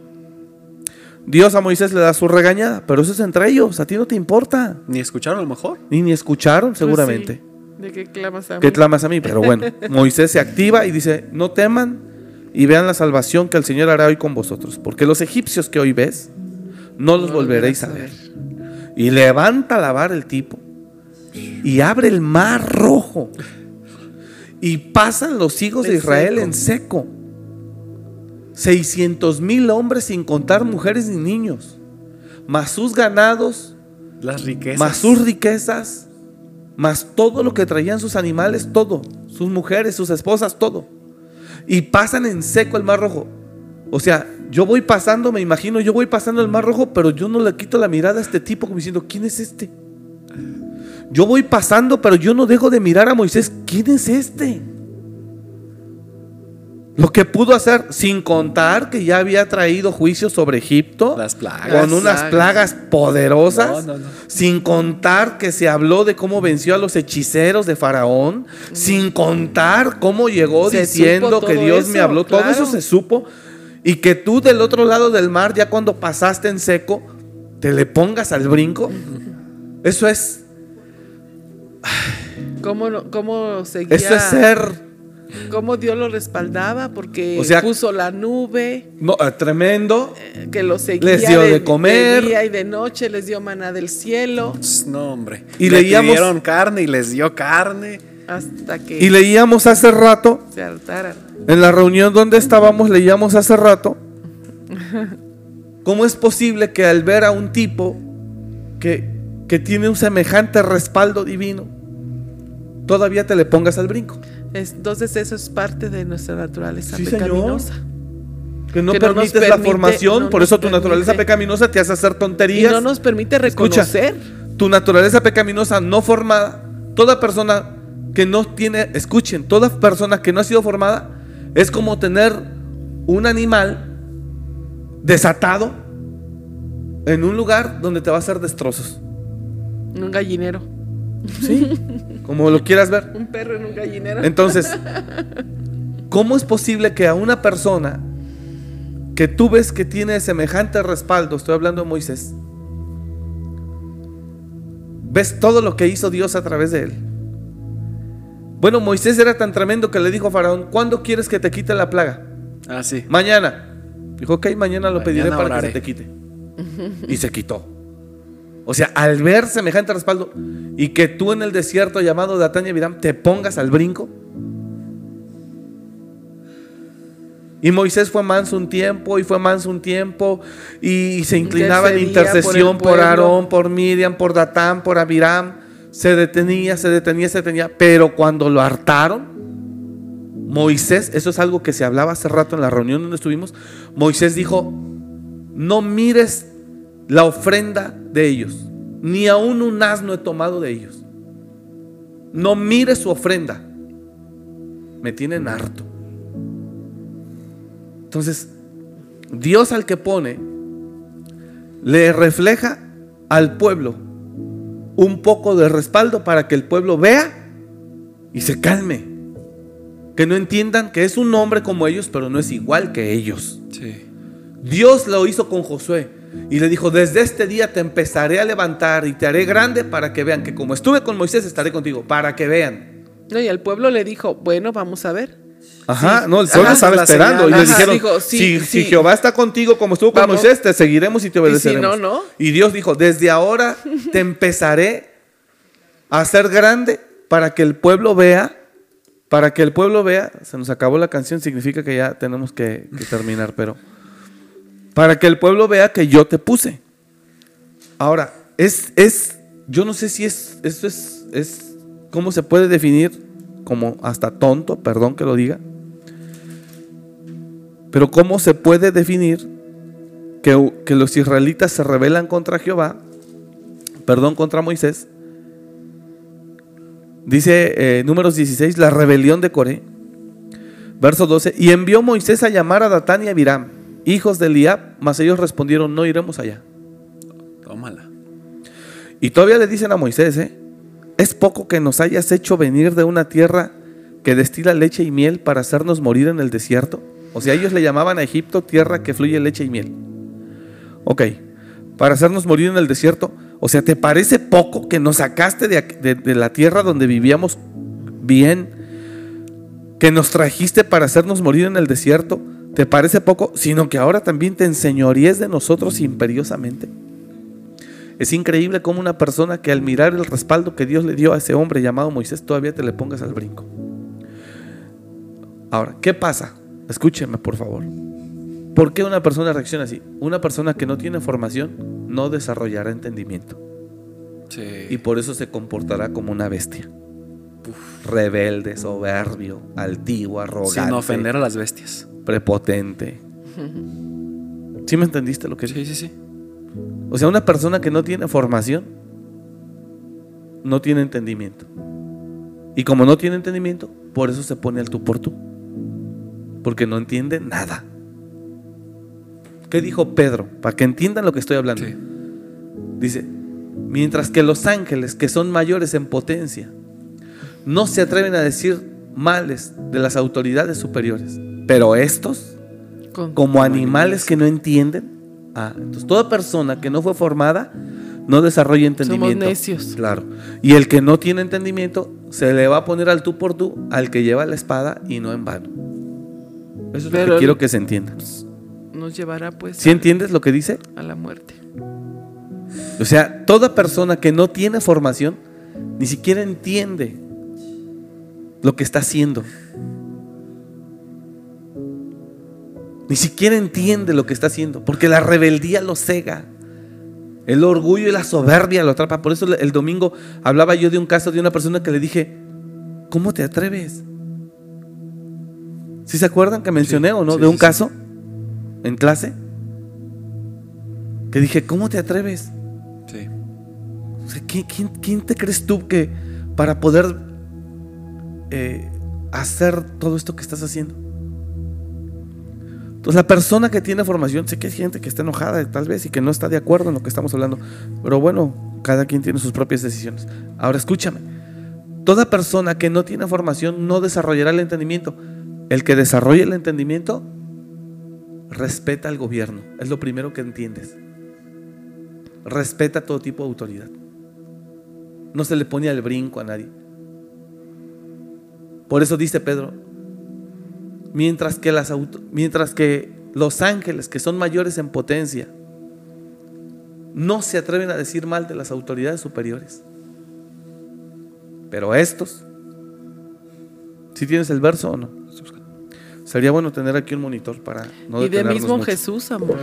[1.25, 4.05] Dios a Moisés le da su regañada, pero eso es entre ellos, a ti no
[4.05, 4.77] te importa.
[4.87, 5.79] Ni escucharon a lo mejor.
[5.89, 7.41] Ni ni escucharon, pues seguramente.
[7.77, 8.59] ¿De qué clamas a mí?
[8.61, 9.21] ¿Qué clamas a mí?
[9.21, 11.99] Pero bueno, Moisés se activa y dice, no teman
[12.53, 15.79] y vean la salvación que el Señor hará hoy con vosotros, porque los egipcios que
[15.79, 16.29] hoy ves,
[16.97, 18.09] no los volveréis a ver.
[18.95, 20.57] Y levanta la vara el tipo
[21.33, 23.29] y abre el mar rojo
[24.61, 27.07] y pasan los hijos de Israel en seco.
[28.53, 31.77] 600 mil hombres sin contar mujeres ni niños,
[32.47, 33.75] más sus ganados,
[34.21, 36.07] las riquezas, más sus riquezas,
[36.75, 40.85] más todo lo que traían sus animales, todo, sus mujeres, sus esposas, todo.
[41.67, 43.27] y pasan en seco el mar rojo.
[43.91, 47.27] O sea, yo voy pasando, me imagino, yo voy pasando el mar rojo, pero yo
[47.27, 49.69] no le quito la mirada a este tipo como diciendo, ¿quién es este?
[51.11, 54.61] Yo voy pasando, pero yo no dejo de mirar a Moisés, ¿quién es este?
[56.97, 61.67] Lo que pudo hacer, sin contar que ya había traído juicio sobre Egipto, Las plagas.
[61.67, 62.29] con unas Plagas.
[62.31, 64.07] plagas poderosas, No, no, no.
[64.27, 69.99] sin contar que se habló de cómo venció a los hechiceros de Faraón, sin contar
[69.99, 72.53] cómo llegó Se diciendo que todo Dios me habló, todo claro.
[72.53, 73.25] eso se supo,
[73.83, 77.03] y que tú del otro lado del mar, ya cuando pasaste en seco,
[77.59, 78.89] te le pongas al brinco,
[79.83, 80.45] eso es,
[82.61, 83.95] ¿Cómo, no- cómo seguía?
[83.97, 84.85] eso es ser
[85.49, 86.89] ¿Cómo Dios lo respaldaba?
[86.89, 91.41] Porque O sea- puso la nube no, eh, tremendo, eh, que lo seguía Les dio
[91.41, 92.21] de comer.
[92.23, 94.53] de día y de noche, les dio maná del cielo
[94.87, 95.43] No, hombre.
[95.59, 97.99] Y Le leíamos- pidieron carne y les dio carne.
[98.27, 101.15] hasta que y leíamos hace rato, se hartaran.
[101.47, 103.97] En la reunión donde estábamos leíamos hace rato
[105.83, 107.95] cómo es posible que al ver a un tipo
[108.79, 109.07] que,
[109.47, 111.65] que tiene un semejante respaldo divino,
[112.87, 114.19] todavía te le pongas al brinco.
[114.55, 117.23] Es- Entonces eso es parte de nuestra naturaleza Sí, señor.
[117.29, 117.73] pecaminosa.
[118.71, 121.25] Que no Que no nos permites la permite- formación, no por eso tu naturaleza permite.
[121.25, 122.71] pecaminosa te hace hacer Y tonterías.
[122.71, 123.83] no nos permite Escucha.
[123.83, 124.15] reconocer.
[124.57, 126.63] Tu naturaleza pecaminosa no formada,
[126.95, 127.71] toda persona
[128.13, 131.09] que no tiene, escuchen, toda persona que no ha sido formada
[131.53, 132.33] es como tener
[133.07, 133.97] un animal
[135.03, 135.71] desatado
[137.05, 138.99] en un lugar donde te va a hacer destrozos.
[139.95, 140.61] Un gallinero.
[141.41, 141.69] ¿Sí?
[142.23, 143.11] Como lo quieras ver.
[143.15, 144.23] Un perro en un gallinero.
[144.23, 144.69] Entonces,
[146.09, 147.99] ¿cómo es posible que a una persona
[149.15, 152.33] que tú ves que tiene semejante respaldo, estoy hablando de Moisés,
[155.11, 156.93] ves todo lo que hizo Dios a través de él?
[158.59, 161.73] Bueno, Moisés era tan tremendo que le dijo a Faraón, ¿cuándo quieres que te quite
[161.75, 162.25] la plaga?
[162.67, 163.05] Ah, sí.
[163.07, 163.71] Mañana.
[164.17, 165.67] Dijo, ok, mañana lo Mañana pediré para oraré.
[165.67, 166.09] que se te quite.
[167.07, 167.74] Y se quitó.
[168.65, 170.31] O sea, al ver semejante respaldo
[170.75, 174.09] y que tú en el desierto llamado Datán y Abiram te pongas al brinco.
[177.61, 180.41] Y Moisés fue manso un tiempo y fue manso un tiempo
[180.81, 182.99] y se inclinaba en intercesión por.
[182.99, 185.57] Aarón, por Miriam, por Datán, por Abiram.
[185.91, 187.71] Se detenía, se detenía, se detenía.
[187.77, 189.35] Pero cuando lo hartaron,
[190.47, 193.53] Moisés, eso es algo que se hablaba hace rato en la reunión donde estuvimos,
[193.95, 194.73] Moisés dijo,
[195.53, 196.47] no mires
[197.07, 198.67] la ofrenda de ellos,
[199.01, 201.03] ni aún un asno he tomado de ellos.
[202.33, 203.61] No mires su ofrenda.
[205.01, 205.83] Me tienen harto.
[208.03, 208.49] Entonces,
[209.31, 210.39] Dios al que pone,
[211.83, 212.79] le refleja
[213.29, 213.95] al pueblo
[214.95, 217.31] un poco de respaldo para que el pueblo vea
[218.33, 219.03] y se calme.
[220.15, 223.59] Que no entiendan que es un hombre como ellos, pero no es igual que ellos.
[223.69, 224.05] Sí.
[224.63, 229.07] Dios lo hizo con Josué y le dijo, desde este día te empezaré a levantar
[229.07, 232.35] y te haré grande para que vean que como estuve con Moisés, estaré contigo, para
[232.35, 233.05] que vean.
[233.31, 235.37] No, y el pueblo le dijo, bueno, vamos a ver.
[235.87, 236.29] Ajá, Sí.
[236.29, 237.59] no, el pueblo estaba esperando señal.
[237.59, 238.65] y le dijeron, dijo, sí, si, sí.
[238.65, 240.35] si Jehová está contigo como estuvo con Vamos.
[240.43, 241.99] Moisés, te seguiremos y te obedeceremos.
[241.99, 242.23] no, no.
[242.37, 243.75] Y Dios dijo, desde ahora
[244.11, 245.09] te empezaré
[246.09, 248.55] a hacer grande para que el pueblo vea,
[249.29, 252.87] para que el pueblo vea, se nos acabó la canción, significa que ya tenemos que,
[252.95, 253.75] que terminar, pero
[254.95, 256.79] para que el pueblo vea que yo te puse.
[257.99, 261.75] Ahora, es, es, yo no sé si es, esto es, es,
[262.11, 263.11] ¿cómo se puede definir?
[263.65, 265.59] Como hasta tonto, perdón que lo diga.
[267.91, 269.49] Pero ¿cómo se puede definir
[270.41, 272.95] que, que los israelitas se rebelan contra Jehová,
[274.05, 275.07] perdón, contra Moisés?
[277.25, 279.81] Dice eh, números 16, la rebelión de Coré.
[281.01, 283.67] Verso 12, y envió Moisés a llamar a Datán y a Abiram,
[284.05, 286.61] hijos de Eliab, mas ellos respondieron, no iremos allá.
[287.63, 288.09] Tómala.
[289.19, 290.57] Y todavía le dicen a Moisés, ¿eh?
[291.17, 293.71] es poco que nos hayas hecho venir de una tierra
[294.23, 297.01] que destila leche y miel para hacernos morir en el desierto.
[297.33, 299.93] O sea, ellos le llamaban a Egipto tierra que fluye leche y miel.
[301.03, 301.21] Ok,
[301.97, 303.31] para hacernos morir en el desierto.
[303.59, 305.81] O sea, ¿te parece poco que nos sacaste de,
[306.15, 307.57] de la tierra donde vivíamos
[308.21, 308.69] bien?
[309.99, 312.41] Que nos trajiste para hacernos morir en el desierto.
[312.75, 313.51] ¿Te parece poco?
[313.55, 316.89] Sino que ahora también te enseñoríes de nosotros imperiosamente.
[318.19, 321.37] Es increíble cómo una persona que al mirar el respaldo que Dios le dio a
[321.37, 323.65] ese hombre llamado Moisés todavía te le pongas al brinco.
[325.71, 326.53] Ahora, ¿qué pasa?
[326.87, 327.83] Escúcheme, por favor.
[328.75, 330.01] ¿Por qué una persona reacciona así?
[330.19, 333.59] Una persona que no tiene formación no desarrollará entendimiento
[334.49, 334.63] Sí.
[334.89, 336.89] y por eso se comportará como una bestia.
[338.05, 340.81] rebelde, soberbio, altivo, arrogante.
[340.83, 342.07] Sin ofender a las bestias.
[342.25, 343.19] Prepotente.
[344.85, 346.11] ¿Sí me entendiste lo que Sí, sí, sí.
[347.09, 348.83] O sea, una persona que no tiene formación
[350.63, 351.65] no tiene entendimiento.
[352.75, 355.33] Y como no tiene entendimiento, por eso se pone al tú por tú.
[356.63, 357.83] Porque no entiende nada.
[359.69, 360.47] ¿Qué dijo Pedro?
[360.61, 361.85] Para que entiendan lo que estoy hablando.
[361.85, 361.95] Sí.
[362.99, 366.71] Dice, mientras que los ángeles, que son mayores en potencia,
[367.65, 368.81] no se atreven a decir
[369.15, 372.57] males de las autoridades superiores, pero estos,
[373.33, 375.11] como animales que no entienden,
[375.55, 377.71] ah, entonces toda persona que no fue formada
[378.27, 379.45] no desarrolla entendimiento.
[379.45, 379.93] necios.
[379.95, 380.23] Claro.
[380.61, 383.75] Y el que no tiene entendimiento se le va a poner al tú por tú
[383.91, 385.69] al que lleva la espada y no en vano.
[386.93, 388.15] Eso es lo Pero- que quiero que se entienda.
[388.93, 390.79] nos llevará pues ¿Sí entiendes lo que dice?
[390.95, 391.53] a la muerte.
[392.99, 395.35] O sea, toda persona que no tiene formación
[395.99, 397.15] ni siquiera entiende
[398.63, 399.43] lo que está haciendo.
[403.09, 406.45] Ni siquiera entiende lo que está haciendo, porque la rebeldía lo cega.
[407.45, 409.21] El orgullo y la soberbia lo atrapa.
[409.21, 410.13] Por eso el domingo
[410.43, 412.35] hablaba yo de un caso de una persona que le dije,
[413.11, 414.03] ¿cómo te atreves?
[416.05, 417.33] ¿Sí se acuerdan que mencioné o no?
[417.35, 417.59] sí, de un sí.
[417.59, 417.91] caso
[418.83, 419.33] en clase.
[421.31, 422.49] Que dije, ¿cómo te atreves?
[423.07, 423.27] Sí.
[424.25, 426.09] O sea, ¿quién, quién- quién te crees tú que
[426.55, 427.15] para poder
[428.51, 428.89] eh,
[429.31, 430.95] hacer todo esto que estás haciendo?
[433.05, 436.07] Entonces la persona que tiene formación, sé que hay gente que está enojada tal vez
[436.07, 437.59] y que no está de acuerdo en lo que estamos hablando,
[438.01, 440.27] pero bueno, cada quien tiene sus propias decisiones.
[440.57, 441.19] Ahora escúchame,
[442.03, 445.15] toda persona que no tiene formación no desarrollará el entendimiento.
[445.69, 447.21] El que desarrolla el entendimiento
[448.49, 450.97] respeta al gobierno, es lo primero que entiendes.
[452.43, 453.89] Respeta todo tipo de autoridad.
[455.31, 456.69] No se le pone al brinco a nadie.
[458.87, 459.84] Por eso dice Pedro,
[461.15, 465.47] mientras que, las auto- mientras que los ángeles, que son mayores en potencia,
[467.13, 469.81] no se atreven a decir mal de las autoridades superiores.
[471.71, 472.43] Pero estos,
[474.13, 475.09] si tienes el verso o no,
[476.25, 478.85] sería bueno tener aquí un monitor para no y de mismo mucho.
[478.85, 479.57] Jesús, amor,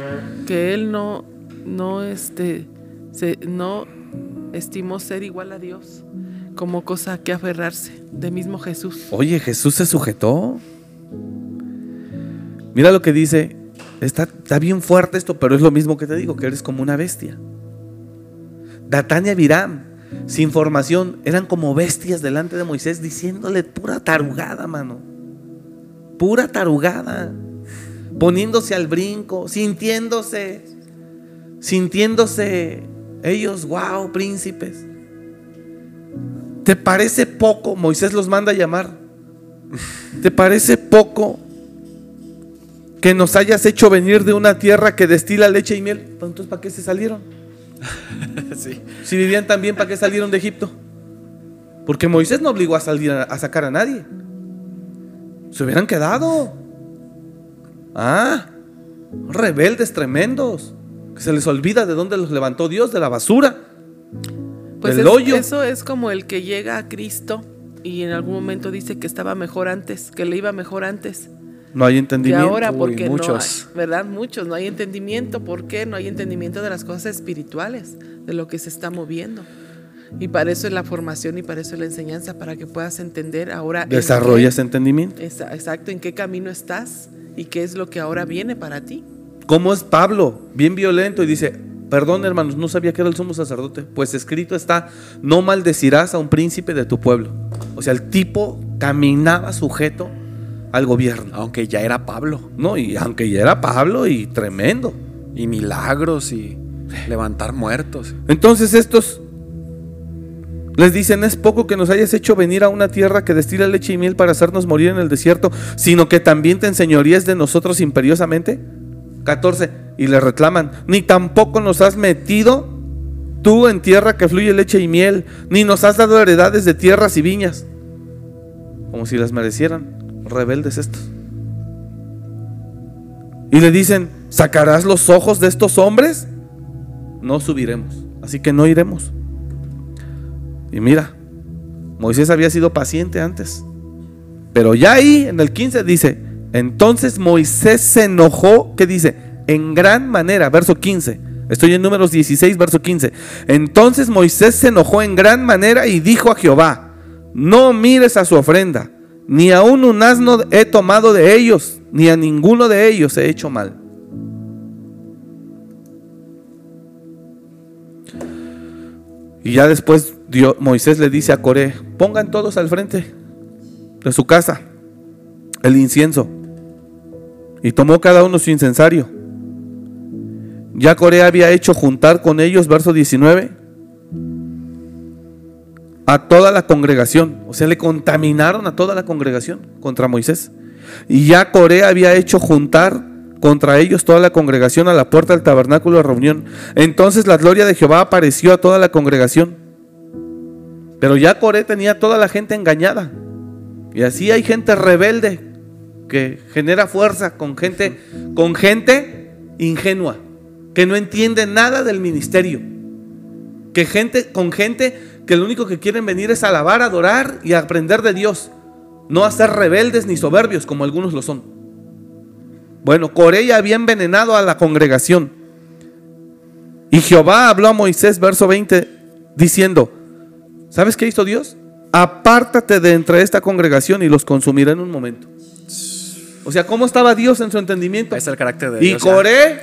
[0.47, 1.25] que él no,
[1.67, 2.67] no, este,
[3.13, 3.87] se, no
[4.53, 6.05] estimó ser igual a Dios
[6.55, 8.03] como cosa que aferrarse.
[8.13, 9.07] De mismo Jesús.
[9.11, 10.59] Oye, Jesús se sujetó.
[12.75, 13.57] Mira lo que dice.
[14.01, 16.83] Está, está bien fuerte esto, pero es lo mismo que te digo, que eres como
[16.83, 17.39] una bestia.
[18.89, 19.85] Datán y Abiram,
[20.27, 24.99] sin formación, eran como bestias delante de Moisés, diciéndole pura tarugada, mano.
[26.19, 27.33] Pura tarugada.
[28.19, 30.65] Poniéndose al brinco, sintiéndose,
[31.61, 32.83] sintiéndose
[33.23, 34.85] ellos, wow, príncipes.
[36.65, 37.77] ¿Te parece poco?
[37.77, 39.02] Moisés los manda a llamar.
[40.23, 41.39] ¿Te parece poco
[43.01, 45.99] que nos hayas hecho venir de una tierra que destila leche y miel?
[46.19, 47.21] Pues, Entonces, ¿para qué se salieron?
[48.57, 48.81] sí.
[49.05, 50.71] Si vivían tan bien, ¿para qué salieron de Egipto?
[51.87, 54.05] Porque Moisés no obligó a salir a, a sacar a nadie.
[55.51, 56.53] Se hubieran quedado.
[57.95, 58.47] Ah,
[59.29, 60.75] rebeldes tremendos.
[61.15, 63.57] Que se les olvida de dónde los levantó Dios, de la basura.
[64.81, 65.37] Pues del es- hoyo.
[65.37, 67.43] eso es como el que llega a Cristo
[67.85, 71.29] y en algún momento dice que estaba mejor antes, que le iba mejor antes.
[71.75, 72.49] No hay entendimiento.
[72.49, 73.29] ahora, Uy, porque muchos.
[73.29, 74.05] no hay, ¿verdad?
[74.05, 75.41] Muchos, no hay entendimiento.
[75.41, 75.87] ¿Por qué?
[75.87, 77.97] No hay entendimiento de las cosas espirituales,
[78.27, 79.43] de lo que se está moviendo.
[80.21, 83.01] Y para eso es la formación y para eso es la enseñanza, para que puedas
[83.01, 83.85] entender ahora.
[83.85, 85.23] en Desarrollas qué- entendimiento.
[85.23, 89.03] Exacto, en qué camino estás y qué es lo que ahora viene para ti.
[89.47, 90.39] ¿Cómo es Pablo?
[90.55, 91.55] Bien violento y dice,
[91.93, 93.83] perdón hermanos, no sabía que era el sumo sacerdote.
[93.83, 94.89] Pues escrito está,
[95.21, 97.29] no maldecirás a un príncipe de tu pueblo.
[97.75, 100.09] O sea, el tipo caminaba sujeto
[100.73, 101.35] al gobierno.
[101.35, 102.49] Aunque ya era Pablo.
[102.57, 104.95] No, y aunque ya era Pablo y tremendo.
[105.35, 106.57] Y milagros y
[107.11, 108.15] levantar muertos.
[108.27, 109.21] Entonces estos
[110.79, 113.93] les dicen, es poco que nos hayas hecho venir a una tierra que destila leche
[113.93, 117.83] y miel para hacernos morir en el desierto, sino que también te enseñorías de nosotros
[117.83, 118.61] imperiosamente.
[119.25, 119.82] 14.
[119.99, 122.69] Y le reclaman, ni tampoco nos has metido
[123.43, 127.17] tú en tierra que fluye leche y miel, ni nos has dado heredades de tierras
[127.17, 127.67] y viñas.
[128.91, 130.25] Como si las merecieran.
[130.25, 131.09] Rebeldes estos.
[133.51, 136.27] Y le dicen, ¿sacarás los ojos de estos hombres?
[137.21, 138.05] No subiremos.
[138.23, 139.13] Así que no iremos.
[140.71, 141.15] Y mira,
[141.99, 143.65] Moisés había sido paciente antes.
[144.53, 146.19] Pero ya ahí, en el 15, dice,
[146.53, 149.17] entonces Moisés se enojó, ¿qué dice?
[149.47, 151.21] En gran manera, verso 15.
[151.49, 153.13] Estoy en números 16, verso 15.
[153.49, 156.95] Entonces Moisés se enojó en gran manera y dijo a Jehová,
[157.35, 158.91] no mires a su ofrenda,
[159.27, 163.51] ni aun un asno he tomado de ellos, ni a ninguno de ellos he hecho
[163.51, 163.77] mal.
[169.45, 170.15] Y ya después
[170.61, 173.13] Moisés le dice a Coré, pongan todos al frente
[174.03, 174.61] de su casa
[175.63, 176.29] el incienso.
[177.63, 179.09] Y tomó cada uno su incensario.
[180.75, 183.51] Ya Coré había hecho juntar con ellos, verso 19,
[186.07, 187.45] a toda la congregación.
[187.49, 190.51] O sea, le contaminaron a toda la congregación contra Moisés.
[191.09, 193.05] Y ya Coré había hecho juntar
[193.41, 196.45] contra ellos toda la congregación a la puerta del tabernáculo de reunión.
[196.75, 199.57] Entonces la gloria de Jehová apareció a toda la congregación.
[201.01, 203.11] Pero ya Coré tenía toda la gente engañada.
[203.93, 205.41] Y así hay gente rebelde
[206.09, 207.99] que genera fuerza con gente,
[208.35, 210.17] con gente ingenua,
[210.75, 212.61] que no entiende nada del ministerio.
[213.75, 218.03] Que gente, con gente que lo único que quieren venir es alabar, adorar y aprender
[218.03, 218.51] de Dios.
[219.09, 221.43] No a ser rebeldes ni soberbios como algunos lo son.
[222.85, 225.31] Bueno, Coré ya había envenenado a la congregación.
[226.91, 228.89] Y Jehová habló a Moisés, verso 20,
[229.37, 229.91] diciendo,
[230.69, 231.57] ¿sabes qué hizo Dios?
[231.93, 235.29] Apártate de entre esta congregación y los consumiré en un momento.
[236.45, 238.17] O sea, ¿cómo estaba Dios en su entendimiento?
[238.17, 239.03] Es el carácter de y Dios.
[239.03, 239.61] Coré,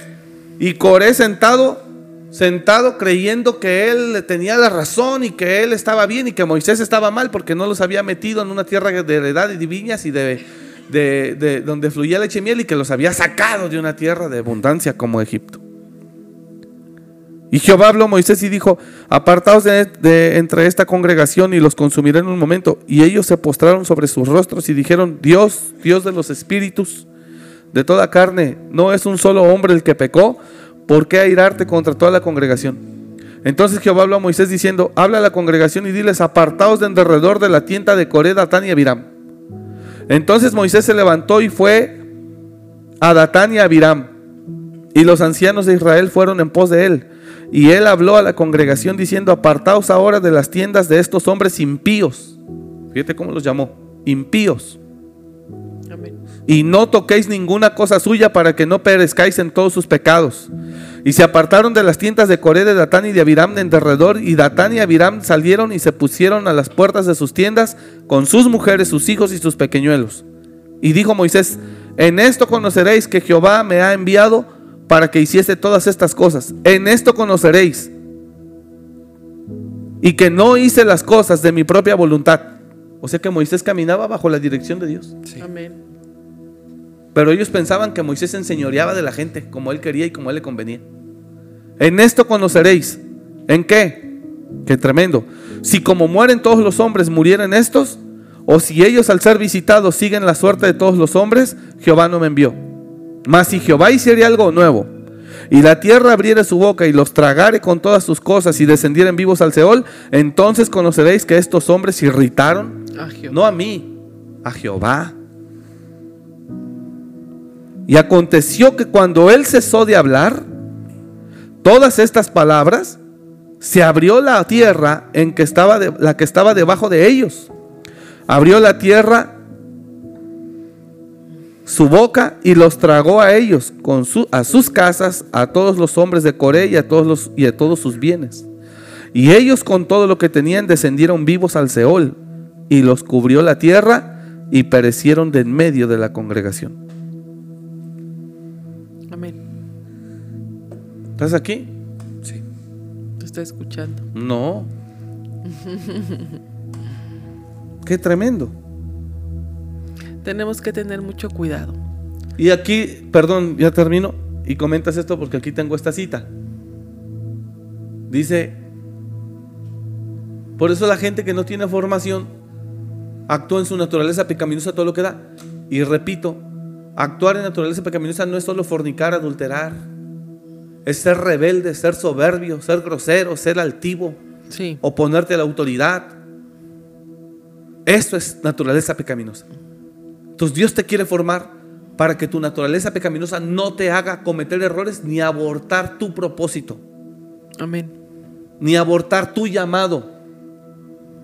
[0.59, 1.81] y Coré sentado,
[2.29, 6.79] sentado creyendo que él tenía la razón y que él estaba bien y que Moisés
[6.79, 10.05] estaba mal porque no los había metido en una tierra de heredad y de viñas
[10.05, 10.45] y de
[10.89, 14.39] de, donde fluía leche y miel y que los había sacado de una tierra de
[14.39, 15.59] abundancia como Egipto.
[17.51, 18.77] Y Jehová habló a Moisés y dijo,
[19.09, 22.77] apartaos de, entre esta congregación y los consumiré en un momento.
[22.87, 27.07] Y ellos se postraron sobre sus rostros y dijeron, Dios, Dios de los espíritus,
[27.73, 30.37] de toda carne, no es un solo hombre el que pecó,
[30.87, 32.77] ¿por qué airarte contra toda la congregación?
[33.43, 37.39] Entonces Jehová habló a Moisés diciendo, habla a la congregación y diles, apartaos de alrededor
[37.39, 39.05] de la tienda de Coré, Datán y Abiram.
[40.09, 42.01] Entonces Moisés se levantó y fue
[42.99, 44.07] a Datán y Abiram.
[44.93, 47.07] Y los ancianos de Israel fueron en pos de él.
[47.51, 51.59] Y él habló a la congregación diciendo, apartaos ahora de las tiendas de estos hombres
[51.59, 52.37] impíos.
[52.93, 54.79] Fíjate cómo los llamó, impíos.
[56.49, 60.49] Y no toquéis ninguna cosa suya para que no perezcáis en todos sus pecados.
[61.05, 64.19] Y se apartaron de las tiendas de Coré, de Datán y de Abiram en derredor,
[64.19, 67.77] y Datán y Abiram salieron y se pusieron a las puertas de sus tiendas
[68.07, 70.25] con sus mujeres, sus hijos y sus pequeñuelos.
[70.81, 71.59] Y dijo Moisés,
[71.97, 74.47] en esto conoceréis que Jehová me ha enviado
[74.87, 76.55] para que hiciese todas estas cosas.
[76.63, 77.91] En esto conoceréis.
[80.01, 82.41] Y que no hice las cosas de mi propia voluntad.
[83.01, 85.15] O sea que Moisés caminaba bajo la dirección de Dios.
[85.43, 85.88] Amén.
[87.13, 90.35] Pero ellos pensaban que Moisés enseñoreaba de la gente como él quería y como él
[90.35, 90.79] le convenía.
[91.79, 92.99] En esto conoceréis.
[93.47, 94.19] ¿En qué?
[94.65, 95.23] Qué tremendo.
[95.61, 97.99] Si como mueren todos los hombres murieran estos,
[98.45, 102.19] o si ellos al ser visitados siguen la suerte de todos los hombres, Jehová no
[102.19, 102.53] me envió.
[103.27, 104.87] Mas si Jehová hiciera algo nuevo,
[105.49, 109.15] y la tierra abriera su boca y los tragare con todas sus cosas y descendieran
[109.15, 112.85] vivos al Seol, entonces conoceréis que estos hombres irritaron,
[113.31, 113.97] no a mí,
[114.43, 115.13] a Jehová.
[117.89, 120.43] Y aconteció que cuando él cesó de hablar,
[121.63, 122.99] todas estas palabras,
[123.57, 127.51] se abrió la tierra en que estaba la que estaba debajo de ellos.
[128.27, 129.37] Abrió la tierra
[131.65, 136.21] su boca y los tragó a ellos, con a sus casas, a todos los hombres
[136.21, 138.45] de Coré y a todos, y a todos sus bienes.
[139.15, 142.13] Y ellos con todo lo que tenían descendieron vivos al Seol
[142.69, 146.98] y los cubrió la tierra y perecieron de en medio de la congregación.
[151.19, 151.67] ¿Estás aquí?
[152.21, 152.41] Sí.
[153.17, 154.01] ¿Te está escuchando?
[154.13, 154.63] No.
[157.85, 158.49] Qué tremendo.
[160.23, 161.73] Tenemos que tener mucho cuidado.
[162.37, 164.15] Y aquí, perdón, ya termino
[164.45, 166.25] y comentas esto porque aquí tengo esta cita.
[168.09, 168.53] Dice,
[170.57, 172.27] por eso la gente que no tiene formación
[173.27, 175.19] actúa en su naturaleza pecaminosa todo lo que da.
[175.69, 176.37] Y repito,
[176.95, 179.98] actuar en naturaleza pecaminosa no es solo fornicar, adulterar,
[180.89, 184.15] es ser rebelde, ser soberbio, ser grosero, ser altivo,
[184.49, 184.77] sí.
[184.81, 186.03] oponerte a la autoridad.
[187.85, 189.45] Eso es naturaleza pecaminosa.
[190.29, 191.51] Entonces Dios te quiere formar
[191.97, 196.79] para que tu naturaleza pecaminosa no te haga cometer errores ni abortar tu propósito.
[197.59, 197.91] Amén.
[198.59, 200.09] Ni abortar tu llamado.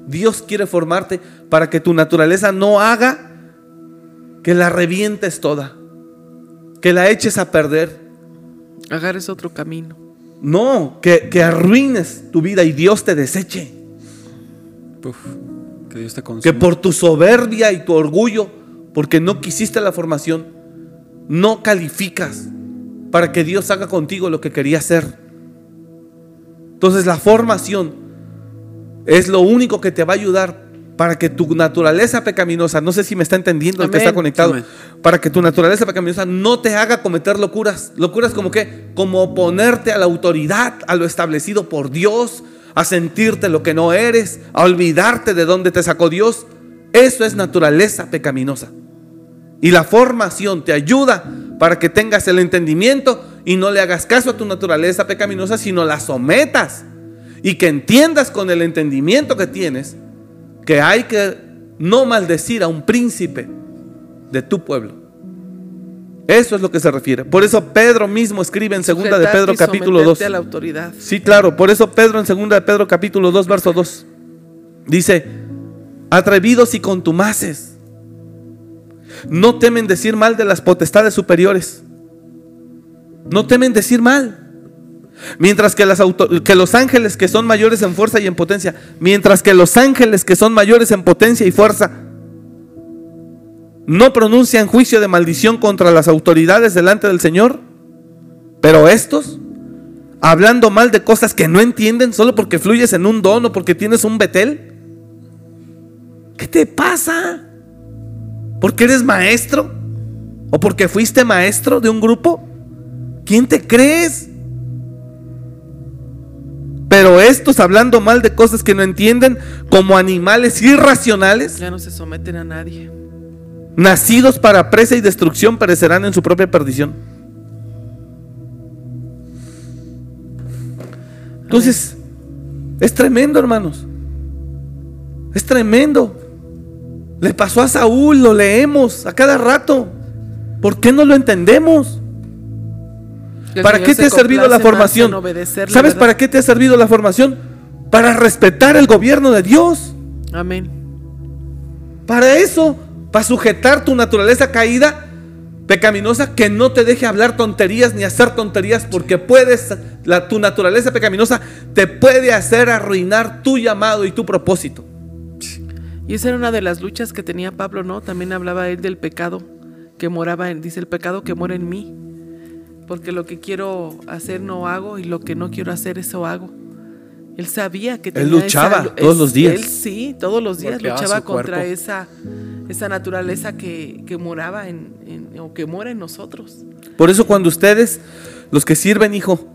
[0.08, 1.20] Dios quiere formarte
[1.50, 3.32] para que tu naturaleza no haga
[4.44, 5.76] que la revientes toda,
[6.82, 8.05] que la eches a perder,
[8.90, 9.96] Agarres otro camino.
[10.42, 13.72] No, que, arruines tu vida y Dios te deseche.
[15.90, 16.42] Que Dios te consuma.
[16.42, 18.50] que por tu soberbia y tu orgullo,
[18.94, 20.48] porque no quisiste la formación,
[21.28, 22.50] no calificas
[23.12, 25.20] para que Dios haga contigo lo que quería hacer.
[26.74, 27.94] Entonces la formación
[29.06, 30.65] es lo único que te va a ayudar
[30.98, 34.52] para que tu naturaleza pecaminosa, no sé si me está entendiendo el que está conectado,
[34.52, 34.66] Amén.
[35.02, 37.92] para que tu naturaleza pecaminosa no te haga cometer locuras.
[37.98, 42.44] Locuras como que, como oponerte a la autoridad, a lo establecido por Dios,
[42.76, 46.46] a sentirte lo que no eres, a olvidarte de dónde te sacó Dios.
[46.94, 48.72] Eso es naturaleza pecaminosa.
[49.62, 54.30] Y la formación te ayuda para que tengas el entendimiento y no le hagas caso
[54.30, 56.86] a tu naturaleza pecaminosa, sino la sometas.
[57.44, 59.98] Y que entiendas con el entendimiento que tienes
[60.66, 61.38] que hay que
[61.78, 63.48] no maldecir a un príncipe
[64.32, 64.94] de tu pueblo.
[66.28, 67.24] Eso es lo que se refiere.
[67.24, 70.06] Por eso Pedro mismo escribe en segunda de Pedro capítulo 2.
[70.06, 70.94] someterte a la autoridad.
[70.98, 74.06] Sí, claro, por eso Pedro en segunda de Pedro capítulo 2 verso 2
[74.88, 75.26] dice,
[76.10, 77.78] atrevidos y contumaces,
[79.30, 81.84] no temen decir mal de las potestades superiores.
[83.32, 84.45] No temen decir mal.
[85.40, 85.86] Mientras que,
[86.56, 90.36] los ángeles que son mayores en fuerza y en potencia, mientras que los ángeles que
[90.36, 91.92] son mayores en potencia y fuerza,
[93.88, 97.60] no pronuncian juicio de maldición contra las autoridades delante del Señor,
[98.62, 99.40] pero estos,
[100.22, 103.76] hablando mal de cosas que no entienden solo porque fluyes en un don o porque
[103.76, 104.74] tienes un betel,
[106.38, 107.44] ¿qué te pasa?
[108.60, 109.72] ¿Porque eres maestro?
[110.52, 112.48] ¿O porque fuiste maestro de un grupo?
[113.26, 114.30] ¿Quién te crees?
[116.88, 119.38] Pero estos hablando mal de cosas que no entienden,
[119.70, 122.92] como animales irracionales, Ya no se someten a nadie.
[123.76, 126.94] nacidos para presa y destrucción, perecerán en su propia perdición.
[131.44, 131.96] Entonces,
[132.80, 133.86] es tremendo, hermanos.
[135.34, 136.16] Es tremendo.
[137.22, 139.88] Le pasó a Saúl, lo leemos a cada rato.
[140.62, 142.02] ¿Por qué no lo entendemos?
[143.62, 145.12] ¿Para qué te ha servido la formación?
[145.12, 145.98] ¿Sabes ¿verdad?
[145.98, 147.38] para qué te ha servido la formación?
[147.92, 149.94] Para respetar el gobierno de Dios.
[150.34, 150.70] Amén.
[152.06, 152.78] Para eso,
[153.12, 155.06] para sujetar tu naturaleza caída,
[155.68, 160.92] pecaminosa, que no te deje hablar tonterías ni hacer tonterías, porque puedes, la, tu naturaleza
[160.92, 161.42] pecaminosa
[161.74, 164.86] te puede hacer arruinar tu llamado y tu propósito.
[166.08, 168.02] Y esa era una de las luchas que tenía Pablo, ¿no?
[168.02, 169.42] También hablaba él del pecado
[169.98, 171.96] que moraba en, dice el pecado que mora en mí.
[172.88, 176.50] Porque lo que quiero hacer no hago y lo que no quiero hacer eso hago.
[177.38, 179.56] Él sabía que tenía luchaba esa- todos los días.
[179.56, 181.34] Él sí, todos los días Golpeaba luchaba cuerpo.
[181.52, 182.08] contra esa,
[182.70, 186.60] esa naturaleza que, que moraba en, en- o que mora en nosotros.
[186.98, 188.00] Por eso cuando ustedes,
[188.52, 189.46] los que sirven, hijo,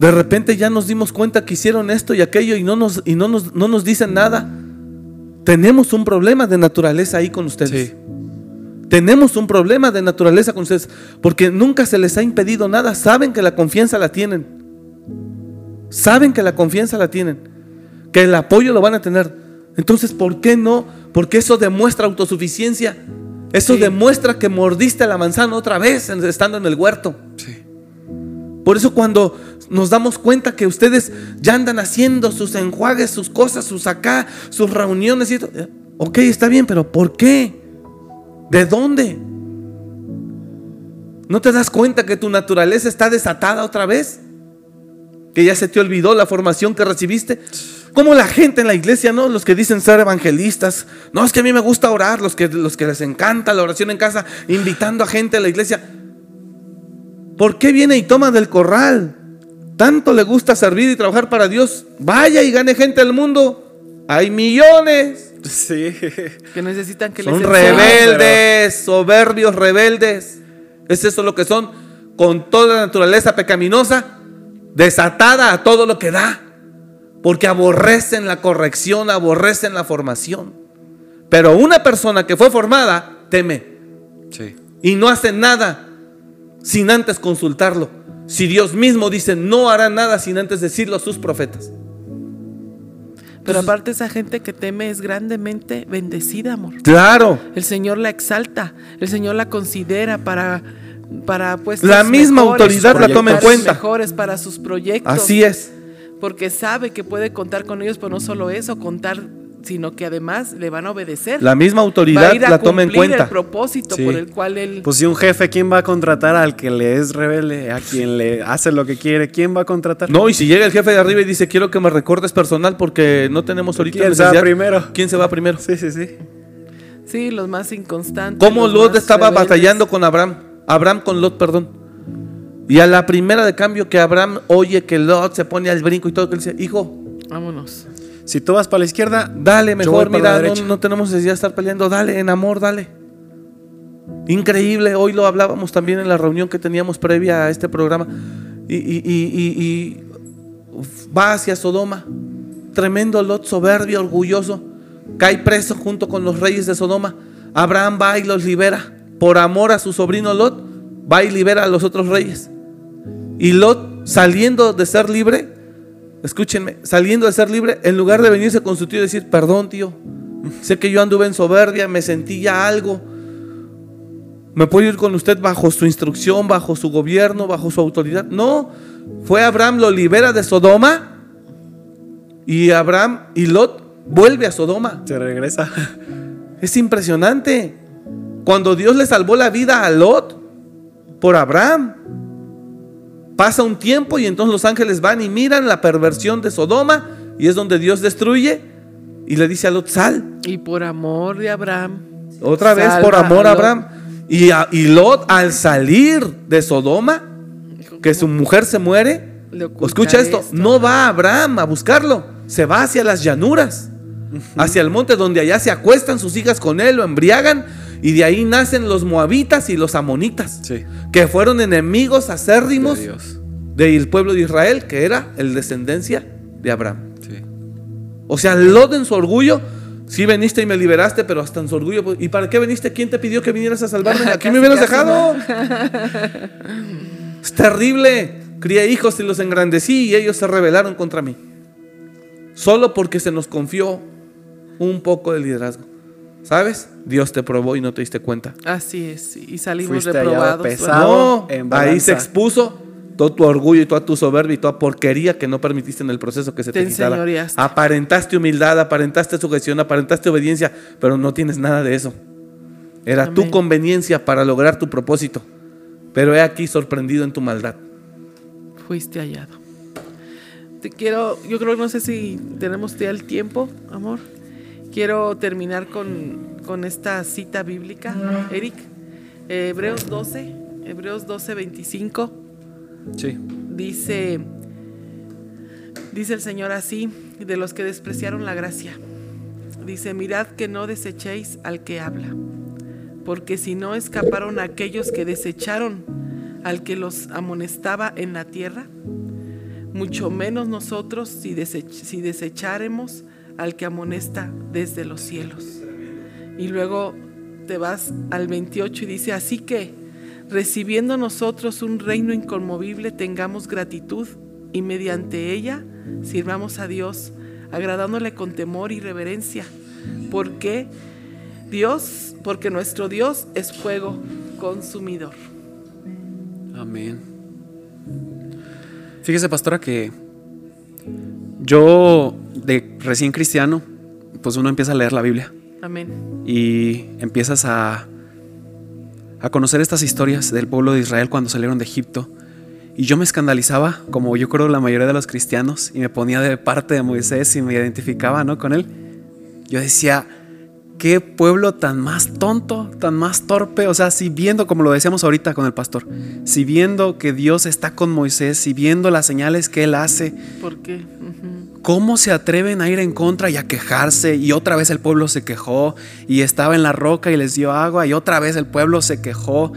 [0.00, 3.14] de repente ya nos dimos cuenta que hicieron esto y aquello y no nos, y
[3.14, 4.48] no nos, no nos dicen nada,
[5.44, 7.88] tenemos un problema de naturaleza ahí con ustedes.
[7.90, 7.94] Sí.
[8.88, 10.88] Tenemos un problema de naturaleza con ustedes,
[11.20, 14.46] porque nunca se les ha impedido nada, saben que la confianza la tienen.
[15.90, 17.38] Saben que la confianza la tienen,
[18.12, 19.34] que el apoyo lo van a tener.
[19.76, 20.86] Entonces, ¿por qué no?
[21.12, 22.96] Porque eso demuestra autosuficiencia.
[23.52, 23.80] Eso Sí.
[23.80, 27.16] demuestra que mordiste la manzana otra vez estando en el huerto.
[27.36, 27.62] Sí.
[28.64, 29.38] Por eso cuando
[29.70, 31.10] nos damos cuenta que ustedes
[31.40, 36.18] ya andan haciendo sus enjuagues, sus cosas, sus acá, sus reuniones y esto, eh, ok,
[36.18, 37.67] está bien, pero ¿por qué?
[38.50, 39.18] ¿De dónde?
[41.28, 44.20] ¿No te das cuenta que tu naturaleza está desatada otra vez?
[45.34, 47.40] Que ya se te olvidó la formación que recibiste.
[47.92, 49.28] Como la gente en la iglesia, ¿no?
[49.28, 50.86] Los que dicen ser evangelistas.
[51.12, 53.62] No, es que a mí me gusta orar, los que, los que les encanta la
[53.62, 55.82] oración en casa, invitando a gente a la iglesia.
[57.36, 59.16] ¿Por qué viene y toma del corral?
[59.76, 61.84] Tanto le gusta servir y trabajar para Dios.
[61.98, 64.04] Vaya y gane gente del mundo.
[64.08, 65.27] Hay millones.
[65.42, 65.94] Sí.
[66.54, 67.76] Que necesitan que les Son enseñen.
[67.76, 70.40] rebeldes, soberbios rebeldes.
[70.88, 71.70] Es eso lo que son,
[72.16, 74.18] con toda la naturaleza pecaminosa,
[74.74, 76.40] desatada a todo lo que da.
[77.22, 80.54] Porque aborrecen la corrección, aborrecen la formación.
[81.28, 83.78] Pero una persona que fue formada teme
[84.30, 84.56] Sí.
[84.82, 85.88] y no hace nada
[86.62, 87.90] sin antes consultarlo.
[88.26, 91.70] Si Dios mismo dice, no hará nada sin antes decirlo a sus profetas.
[93.44, 96.82] Pero aparte esa gente que teme es grandemente bendecida, amor.
[96.82, 100.62] Claro, El Señor la exalta, el Señor la considera para
[101.24, 103.72] para pues La misma autoridad la toma en cuenta.
[103.72, 105.12] mejores para sus proyectos.
[105.12, 105.72] así es.
[106.20, 109.22] Porque sabe que puede contar con ellos, pero no solo eso, contar
[109.62, 111.42] sino que además le van a obedecer.
[111.42, 113.24] La misma Va a autoridad ir a la toma en cuenta.
[113.24, 114.04] el propósito Sí.
[114.04, 116.94] por el cual él Pues si un jefe, ¿quién va a contratar al que le
[116.96, 119.30] es rebelde, a quien le hace lo que quiere?
[119.30, 120.10] ¿Quién va a contratar?
[120.10, 122.76] No, y si llega el jefe de arriba y dice, quiero que me recortes personal
[122.76, 124.84] porque no tenemos ahorita ¿Quién se va necesidad", primero?
[124.94, 125.58] ¿Quién se va primero?
[125.58, 126.16] Sí, sí, sí.
[127.04, 128.38] Sí, los más inconstantes.
[128.46, 129.48] ¿Cómo Lot estaba rebeldes.
[129.48, 130.36] batallando con Abraham?
[130.66, 131.68] Abraham con Lot, perdón.
[132.68, 136.08] Y a la primera de cambio que Abraham oye que Lot se pone al brinco
[136.08, 136.94] y todo, que le dice, hijo,
[137.30, 137.86] Vámonos.
[138.28, 140.32] Si tú vas para la izquierda, dale mejor, mira,
[140.66, 142.88] no, tenemos necesidad de estar peleando, dale, en amor, dale.
[144.26, 148.06] Increíble, hoy lo hablábamos también en la reunión que teníamos previa a este programa.
[148.68, 150.04] Y, y- y- y- y
[151.16, 152.04] va hacia Sodoma.
[152.74, 154.62] Tremendo Lot, soberbio, orgulloso.
[155.16, 157.14] Cae preso junto con los reyes de Sodoma.
[157.54, 158.94] Abraham va y los libera.
[159.18, 160.62] Por amor a su sobrino Lot,
[161.10, 162.50] va y libera a los otros reyes.
[163.38, 165.54] Y Lot, saliendo de ser libre,
[166.22, 169.68] escúchenme, saliendo de ser libre, en lugar de venirse con su tío y decir, perdón
[169.68, 169.92] tío,
[170.62, 173.00] sé que yo anduve en soberbia, me sentí ya algo,
[174.54, 178.24] me puedo ir con usted bajo su instrucción, bajo su gobierno, bajo su autoridad.
[178.24, 178.70] No,
[179.24, 181.16] fue Abraham, lo libera de Sodoma
[182.44, 185.02] y Abraham y Lot vuelve a Sodoma.
[185.04, 185.70] se regresa.
[186.60, 187.76] Es impresionante.
[188.44, 190.40] Cuando Dios le salvó la vida a Lot
[191.20, 191.94] por Abraham,
[193.38, 197.08] pasa un tiempo y entonces los ángeles van y miran la perversión de Sodoma
[197.38, 198.60] y es donde Dios destruye
[199.28, 200.40] y le dice a Lot, sal.
[200.42, 202.00] Y por amor de Abraham.
[202.42, 203.52] Otra vez por amor a.
[203.52, 203.86] Abraham.
[204.28, 207.22] Y, a- y Lot al salir de Sodoma,
[208.02, 209.44] que su mujer se muere,
[209.82, 210.50] escucha esto, esto.
[210.56, 213.88] no va a Abraham a buscarlo, se va hacia las llanuras,
[214.56, 217.66] hacia el monte donde allá se acuestan sus hijas con él, lo embriagan,
[218.02, 220.84] y de ahí nacen los moabitas y los amonitas, Sí.
[221.12, 222.98] que fueron enemigos acérrimos
[223.76, 226.26] De del pueblo de Israel, que era el descendencia
[226.60, 227.14] de Abraham.
[227.20, 227.42] Sí.
[228.26, 229.60] O sea, Lot en su orgullo,
[230.06, 232.02] sí veniste y me liberaste, pero hasta en su orgullo.
[232.04, 232.92] pues, ¿Y para qué veniste?
[232.92, 234.30] ¿Quién te pidió que vinieras a salvarme?
[234.32, 235.36] Aquí me hubieras dejado.
[237.42, 238.34] es terrible.
[238.60, 241.36] Crié hijos y los engrandecí y ellos se rebelaron contra mí.
[242.54, 244.00] Solo porque se nos confió
[244.80, 245.84] un poco de liderazgo.
[246.42, 246.88] ¿Sabes?
[247.04, 248.54] Dios te probó y no te diste cuenta.
[248.64, 249.36] Así es.
[249.36, 250.66] Y salimos Fuiste hallado reprobados.
[250.66, 251.46] pesado.
[251.48, 252.80] No, en ahí se expuso
[253.16, 256.18] todo tu orgullo y toda tu soberbia y toda porquería que no permitiste en el
[256.18, 257.48] proceso que se te, Te quitara.
[257.56, 262.14] Aparentaste humildad, aparentaste sujeción, aparentaste obediencia, pero no tienes nada de eso.
[263.04, 265.42] Era tu conveniencia para lograr tu propósito.
[266.12, 267.74] Pero he aquí sorprendido en tu maldad.
[268.86, 269.58] Fuiste hallado.
[270.80, 274.20] Te quiero, yo creo, no sé si tenemos ya el tiempo, amor.
[274.92, 278.14] Quiero terminar con, con esta cita bíblica,
[278.50, 278.74] Eric.
[279.48, 280.54] Eh, Hebreos 12,
[280.84, 282.32] Hebreos 12, 25.
[283.16, 283.36] Sí.
[283.70, 284.40] Dice,
[286.12, 287.08] dice el Señor así,
[287.38, 288.98] de los que despreciaron la gracia.
[289.86, 292.34] Dice, mirad que no desechéis al que habla,
[293.24, 296.04] porque si no escaparon aquellos que desecharon
[296.64, 298.86] al que los amonestaba en la tierra,
[299.94, 303.24] mucho menos nosotros si, desech- si desecharemos
[303.58, 305.82] al que amonesta desde los cielos.
[306.56, 307.14] Y luego
[307.66, 309.92] te vas al 28 y dice, así que
[310.48, 314.26] recibiendo nosotros un reino inconmovible, tengamos gratitud
[314.72, 315.84] y mediante ella
[316.22, 317.32] sirvamos a Dios,
[317.70, 319.66] agradándole con temor y reverencia,
[320.30, 320.86] porque
[321.70, 324.18] Dios, porque nuestro Dios es fuego
[324.58, 325.34] consumidor.
[326.74, 327.20] Amén.
[329.22, 330.10] Fíjese, pastora, que
[331.60, 333.82] yo, de recién cristiano,
[334.42, 335.52] pues uno empieza a leer la Biblia
[335.82, 336.42] Amén.
[336.46, 338.06] y empiezas a,
[339.40, 342.28] a conocer estas historias del pueblo de Israel cuando salieron de Egipto.
[342.96, 346.40] Y yo me escandalizaba, como yo creo la mayoría de los cristianos, y me ponía
[346.40, 348.58] de parte de Moisés y me identificaba ¿no?
[348.58, 348.86] con él.
[349.68, 350.26] Yo decía,
[350.98, 353.86] qué pueblo tan más tonto, tan más torpe.
[353.86, 356.06] O sea, si viendo, como lo decíamos ahorita con el pastor,
[356.44, 360.78] si viendo que Dios está con Moisés, si viendo las señales que él hace, ¿Por
[360.78, 361.00] qué?
[361.82, 364.36] ¿Cómo se atreven a ir en contra y a quejarse?
[364.36, 365.94] Y otra vez el pueblo se quejó
[366.26, 369.22] y estaba en la roca y les dio agua y otra vez el pueblo se
[369.22, 369.72] quejó.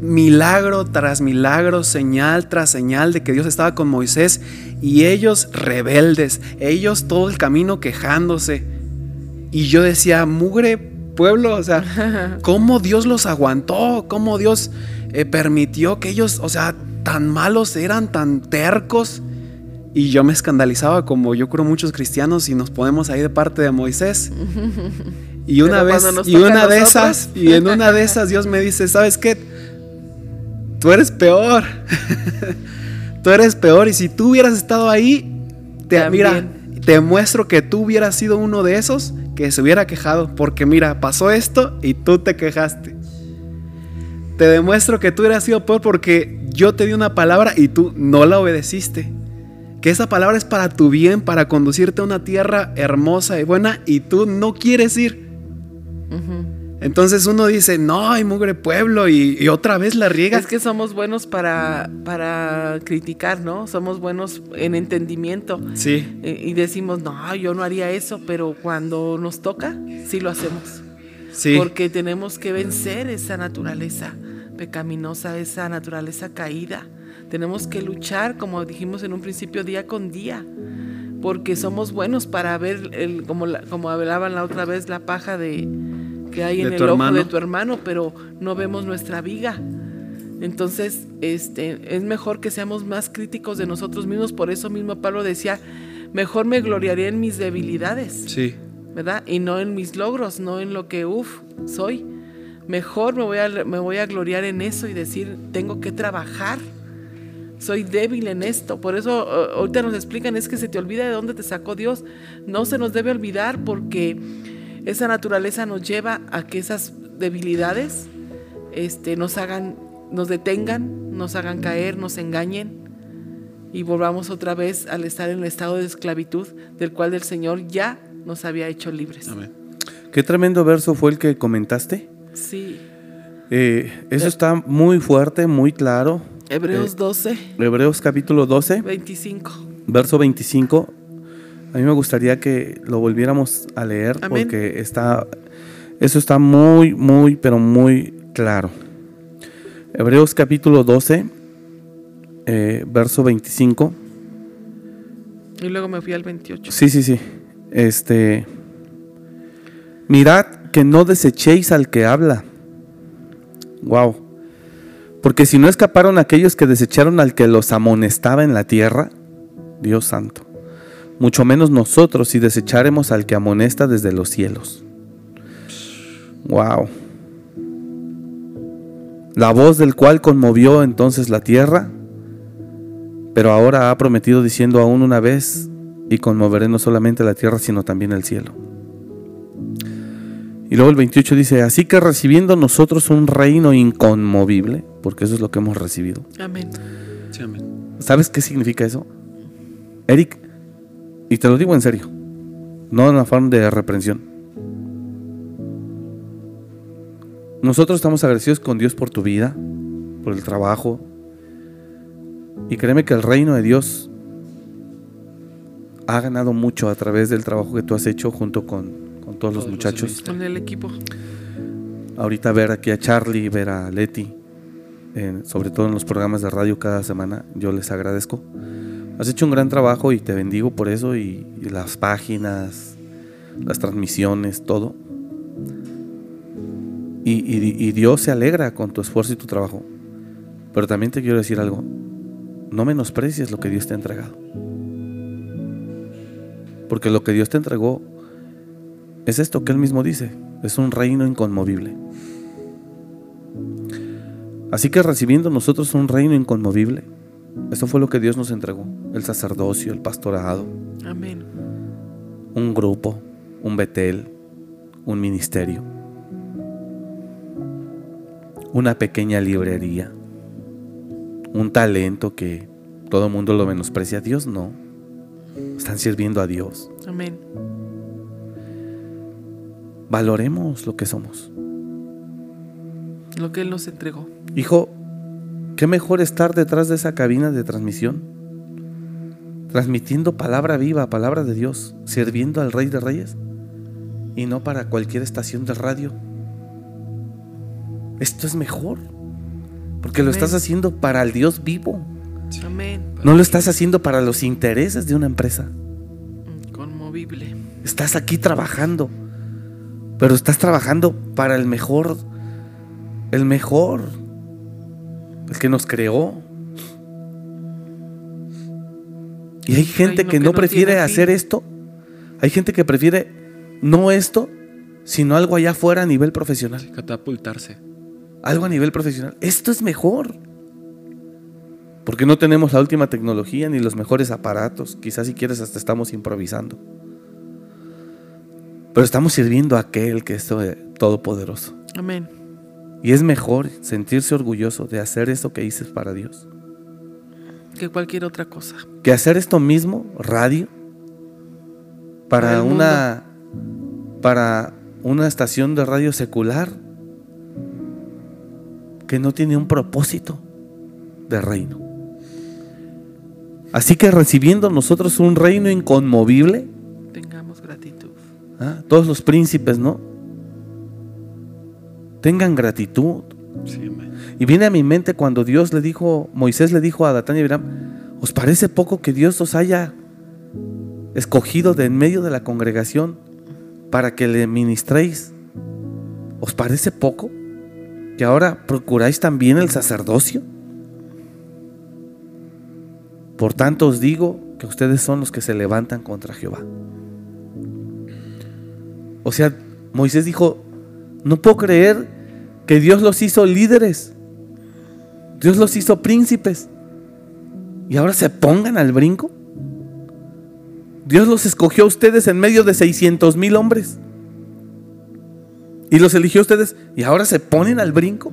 [0.00, 4.40] Milagro tras milagro, señal tras señal de que Dios estaba con Moisés
[4.80, 8.77] y ellos rebeldes, ellos todo el camino quejándose.
[9.50, 14.06] Y yo decía, mugre pueblo, o sea, ¿cómo Dios los aguantó?
[14.08, 14.70] ¿Cómo Dios
[15.12, 19.22] eh, permitió que ellos, o sea, tan malos eran, tan tercos?
[19.94, 23.62] Y yo me escandalizaba como yo creo muchos cristianos y nos ponemos ahí de parte
[23.62, 24.30] de Moisés.
[25.48, 26.88] Y una Pero vez, y una de nosotros.
[26.90, 29.34] esas, y en una de esas Dios me dice, ¿sabes qué?
[30.78, 31.64] Tú eres peor.
[33.22, 35.42] tú eres peor y si tú hubieras estado ahí,
[35.88, 36.10] te, También.
[36.10, 36.46] mira,
[36.88, 41.00] te muestro que tú hubieras sido uno de esos que se hubiera quejado, porque mira,
[41.00, 42.96] pasó esto y tú te quejaste.
[44.38, 47.92] Te demuestro que tú hubieras sido peor porque yo te di una palabra y tú
[47.94, 49.12] no la obedeciste.
[49.82, 53.82] Que esa palabra es para tu bien, para conducirte a una tierra hermosa y buena
[53.84, 55.28] y tú no quieres ir.
[56.80, 60.38] Entonces uno dice, no, hay mugre pueblo y, otra vez la riega.
[60.38, 63.66] Es que somos buenos para, para criticar, ¿no?
[63.66, 65.60] Somos buenos en entendimiento.
[65.74, 66.20] Sí.
[66.22, 69.76] Y, decimos, no, yo no haría eso, pero cuando nos toca,
[70.06, 70.82] sí lo hacemos.
[71.32, 71.56] Sí.
[71.56, 74.14] Porque tenemos que vencer esa naturaleza
[74.56, 76.86] pecaminosa, esa naturaleza caída.
[77.28, 80.44] Tenemos que luchar, como dijimos en un principio, día con día
[81.20, 85.66] porque somos buenos para ver, el, como, como hablaban la otra vez, la paja de,
[86.30, 89.60] que hay en el ojo de tu hermano, pero no vemos nuestra viga.
[90.40, 94.32] Entonces, este, es mejor que seamos más críticos de nosotros mismos.
[94.32, 95.58] Por eso mismo Pablo decía,
[96.12, 98.24] mejor me gloriaré en mis debilidades.
[98.28, 98.54] Sí.
[98.94, 99.24] ¿Verdad?
[99.26, 102.04] Y no en mis logros, no en lo que, uff, soy.
[102.66, 106.58] Mejor me voy, a, me voy a gloriar en eso y decir, tengo que trabajar.
[107.58, 108.80] Soy débil en esto.
[108.80, 112.04] Por eso ahorita nos explican, es que se te olvida de dónde te sacó Dios.
[112.46, 114.16] No se nos debe olvidar porque
[114.88, 118.06] esa naturaleza nos lleva a que esas debilidades
[118.72, 119.76] este, nos hagan,
[120.10, 122.88] nos detengan, nos hagan caer, nos engañen
[123.70, 126.48] y volvamos otra vez al estar en el estado de esclavitud
[126.78, 129.28] del cual el Señor ya nos había hecho libres.
[129.28, 129.52] Amén.
[130.10, 132.08] Qué tremendo verso fue el que comentaste.
[132.32, 132.80] Sí.
[133.50, 136.22] Eh, eso está muy fuerte, muy claro.
[136.48, 137.32] Hebreos 12.
[137.32, 138.80] Eh, Hebreos capítulo 12.
[138.80, 139.52] 25.
[139.86, 140.94] Verso 25.
[141.72, 145.26] A mí me gustaría que lo volviéramos a leer porque está,
[146.00, 148.70] eso está muy, muy, pero muy claro.
[149.92, 151.26] Hebreos capítulo 12,
[152.46, 153.92] eh, verso 25.
[155.60, 156.72] Y luego me fui al 28.
[156.72, 157.20] Sí, sí, sí.
[157.70, 158.46] Este,
[160.08, 162.44] mirad que no desechéis al que habla.
[163.82, 164.16] Wow.
[165.22, 169.10] Porque si no escaparon aquellos que desecharon al que los amonestaba en la tierra,
[169.82, 170.47] Dios santo
[171.18, 174.84] mucho menos nosotros si desecharemos al que amonesta desde los cielos.
[176.48, 176.88] Wow.
[179.34, 181.90] La voz del cual conmovió entonces la tierra,
[183.34, 185.68] pero ahora ha prometido diciendo aún una vez,
[186.10, 188.52] y conmoveré no solamente la tierra, sino también el cielo.
[190.70, 195.40] Y luego el 28 dice, así que recibiendo nosotros un reino inconmovible, porque eso es
[195.40, 196.24] lo que hemos recibido.
[196.38, 196.70] Amén.
[197.98, 199.06] ¿Sabes qué significa eso?
[200.06, 200.38] Eric,
[201.28, 202.08] y te lo digo en serio,
[202.90, 204.20] no en forma de reprensión.
[207.62, 209.54] Nosotros estamos agradecidos con Dios por tu vida,
[210.22, 211.00] por el trabajo.
[212.70, 214.10] Y créeme que el reino de Dios
[216.06, 219.68] ha ganado mucho a través del trabajo que tú has hecho junto con, todos, los
[219.68, 220.22] muchachos.
[220.24, 220.88] Con el equipo.
[222.16, 224.32] Ahorita ver aquí a Charlie, ver a Leti,
[225.44, 228.42] sobre todo en los programas de radio cada semana, yo les agradezco.
[229.18, 232.96] Has hecho un gran trabajo y te bendigo por eso y, las páginas,
[233.64, 234.94] las transmisiones, todo.
[237.24, 239.82] Y, Dios se alegra con tu esfuerzo y tu trabajo.
[240.72, 241.82] Pero también te quiero decir algo.
[242.70, 244.34] No menosprecies lo que Dios te ha entregado.
[246.88, 248.00] Porque lo que Dios te entregó
[249.26, 250.30] es esto que Él mismo dice.
[250.62, 251.94] Es un reino inconmovible.
[254.70, 257.02] Así que recibiendo nosotros un reino inconmovible,
[257.70, 260.66] eso fue lo que Dios nos entregó, el sacerdocio, el pastorado.
[261.04, 261.44] Amén.
[262.54, 263.18] Un grupo,
[263.62, 264.28] un Betel,
[265.04, 265.82] un ministerio,
[268.72, 270.12] una pequeña librería,
[271.52, 272.68] un talento que
[273.10, 274.20] todo el mundo lo menosprecia.
[274.20, 274.72] Dios no.
[275.76, 276.90] Están sirviendo a Dios.
[277.06, 277.38] Amén.
[280.10, 281.50] Valoremos lo que somos.
[283.36, 284.26] Lo que Él nos entregó.
[284.54, 284.88] Hijo,
[285.78, 288.20] ¿Qué mejor estar detrás de esa cabina de transmisión?
[289.70, 293.36] Transmitiendo palabra viva, palabra de Dios, sirviendo al Rey de Reyes
[294.34, 296.12] y no para cualquier estación de radio.
[298.18, 298.98] Esto es mejor,
[300.02, 302.04] porque lo estás haciendo para el Dios vivo.
[302.64, 303.14] Amén.
[303.22, 305.68] No lo estás haciendo para los intereses de una empresa.
[306.72, 307.54] Conmovible.
[307.84, 309.10] Estás aquí trabajando,
[310.18, 312.16] pero estás trabajando para el mejor,
[313.30, 314.27] el mejor
[315.48, 316.42] el que nos creó.
[319.66, 321.62] Y hay gente que, no, prefiere hacer esto.
[322.40, 324.48] Hay gente que prefiere no esto,
[325.04, 326.90] sino algo allá afuera a nivel profesional.
[326.92, 327.76] Catapultarse.
[328.42, 329.36] Algo a nivel profesional.
[329.40, 330.36] Esto es mejor.
[332.04, 334.96] Porque no tenemos la última tecnología ni los mejores aparatos.
[335.00, 336.78] Quizás si quieres hasta estamos improvisando.
[338.94, 341.76] Pero estamos sirviendo a aquel que es todopoderoso.
[341.94, 342.37] Amén.
[343.02, 346.48] Y es mejor sentirse orgulloso de hacer eso que dices para Dios.
[347.78, 348.74] Que cualquier otra cosa.
[349.02, 350.66] Que hacer esto mismo, radio,
[352.28, 353.24] para, una
[354.20, 356.70] para una estación de radio secular
[359.06, 360.38] que no tiene un propósito
[361.28, 361.80] de reino.
[363.72, 366.66] Así que recibiendo nosotros un reino inconmovible,
[367.12, 368.10] Tengamos gratitud.
[368.60, 368.82] ¿ah?
[368.88, 370.00] todos los príncipes, ¿no?
[372.20, 373.22] Tengan gratitud.
[373.64, 373.90] Sí.
[374.38, 377.40] Y viene a mi mente cuando Dios le dijo, Moisés le dijo a Datán y
[377.40, 377.62] Abiram,
[378.20, 379.92] ¿os parece poco que Dios os haya
[381.14, 383.16] escogido de en medio de la congregación
[383.90, 385.32] para que le ministréis?
[386.40, 387.30] ¿Os parece poco
[388.16, 390.42] que ahora procuráis también el sacerdocio?
[393.36, 396.60] Por tanto os digo que ustedes son los que se levantan contra Jehová.
[399.24, 399.54] O sea,
[399.92, 400.58] Moisés dijo,
[401.28, 402.08] no puedo creer
[402.66, 404.14] que Dios los hizo líderes.
[405.40, 406.68] Dios los hizo príncipes.
[407.90, 409.30] Y ahora se pongan al brinco.
[411.06, 413.98] Dios los escogió a ustedes en medio de 600 mil hombres.
[415.90, 418.32] Y los eligió a ustedes y ahora se ponen al brinco.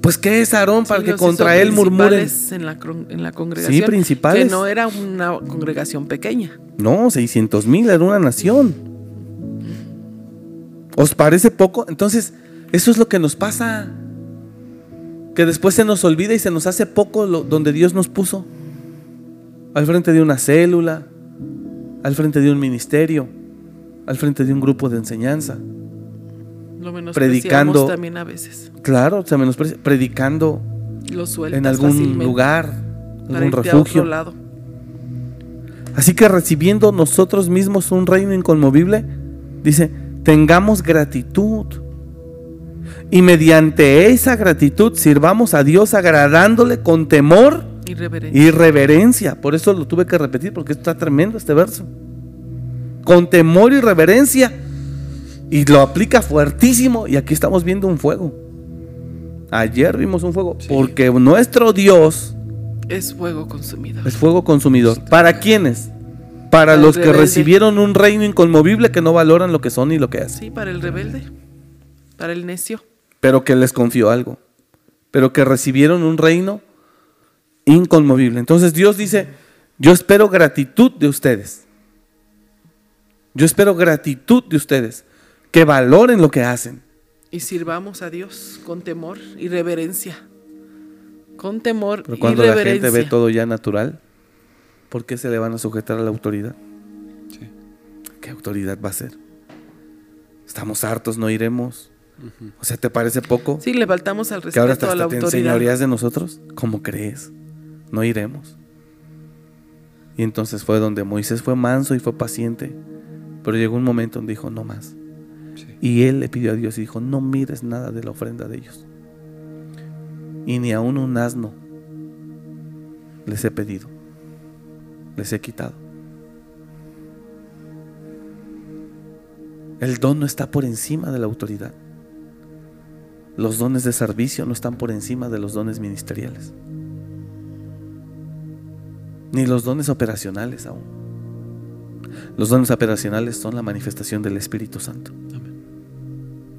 [0.00, 2.26] Pues ¿qué es Aarón para Sí, que contra él murmuren?
[2.50, 2.78] En la,
[3.08, 3.86] en la congregación.
[3.86, 4.44] principales.
[4.44, 6.58] Que no era una congregación pequeña.
[6.78, 8.91] No, 600 mil era una nación.
[10.96, 11.86] ¿Os parece poco?
[11.88, 12.34] Entonces,
[12.72, 13.90] eso es lo que nos pasa.
[15.34, 18.44] Que después se nos olvida y se nos hace poco lo, donde Dios nos puso.
[19.74, 21.06] Al frente de una célula,
[22.02, 23.28] al frente de un ministerio,
[24.06, 25.56] al frente de un grupo de enseñanza.
[26.80, 27.86] Lo Predicando.
[27.86, 28.72] también a veces.
[28.82, 30.60] Claro, se menosprecia, predicando
[31.12, 32.82] Lo en algún lugar,
[33.28, 34.04] para algún refugio.
[34.04, 34.34] lado.
[35.94, 39.04] Así que recibiendo nosotros mismos un reino inconmovible,
[39.62, 39.90] dice,
[40.22, 41.66] tengamos gratitud.
[43.10, 47.64] Y mediante esa gratitud sirvamos a Dios agradándole con temor
[48.32, 49.40] y reverencia.
[49.40, 51.84] Por eso lo tuve que repetir, porque está tremendo este verso.
[53.04, 54.52] Con temor y reverencia.
[55.50, 57.06] Y lo aplica fuertísimo.
[57.06, 58.34] Y aquí estamos viendo un fuego.
[59.50, 60.56] Ayer vimos un fuego.
[60.66, 62.34] Porque nuestro Dios
[62.88, 64.00] Es fuego consumido.
[64.06, 64.98] es fuego consumidor.
[65.10, 65.90] ¿Para quiénes?
[66.52, 70.10] Para los que recibieron un reino inconmovible que no valoran lo que son y lo
[70.10, 70.38] que hacen.
[70.38, 71.22] Sí, para el rebelde.
[72.18, 72.84] Para el necio.
[73.20, 74.38] Pero que les confió algo.
[75.10, 76.60] Pero que recibieron un reino
[77.64, 78.38] inconmovible.
[78.38, 79.28] Entonces Dios dice,
[79.78, 81.64] yo espero gratitud de ustedes.
[83.32, 85.06] Yo espero gratitud de ustedes.
[85.52, 86.82] Que valoren lo que hacen.
[87.30, 90.18] Y sirvamos a Dios con temor y reverencia.
[91.38, 92.90] Con temor Pero y cuando la reverencia.
[92.90, 94.00] gente ve todo ya natural,
[94.92, 96.54] ¿por qué se le van a sujetar a la autoridad?
[97.30, 97.48] Sí.
[98.20, 99.16] ¿Qué autoridad va a ser?
[100.46, 101.90] Estamos hartos, no iremos.
[102.60, 103.58] O sea, ¿te parece poco?
[103.62, 105.78] Sí, le faltamos al que ahora respeto a la hasta te autoridad.
[105.78, 106.42] de nosotros.
[106.54, 107.32] ¿Cómo crees?
[107.90, 108.58] No iremos.
[110.18, 112.76] Y entonces fue donde Moisés fue manso y fue paciente.
[113.42, 114.94] Pero llegó un momento donde dijo, no más.
[115.54, 115.78] Sí.
[115.80, 118.58] Y él le pidió a Dios y dijo, no mires nada de la ofrenda de
[118.58, 118.84] ellos.
[120.44, 121.54] Y ni aún un asno
[123.24, 123.91] les he pedido.
[125.16, 125.74] Les he quitado.
[129.80, 131.74] El don no está por encima de la autoridad.
[133.36, 136.52] Los dones de servicio no están por encima de los dones ministeriales.
[139.32, 140.84] Ni los dones operacionales aún.
[142.36, 145.12] Los dones operacionales son la manifestación del Espíritu Santo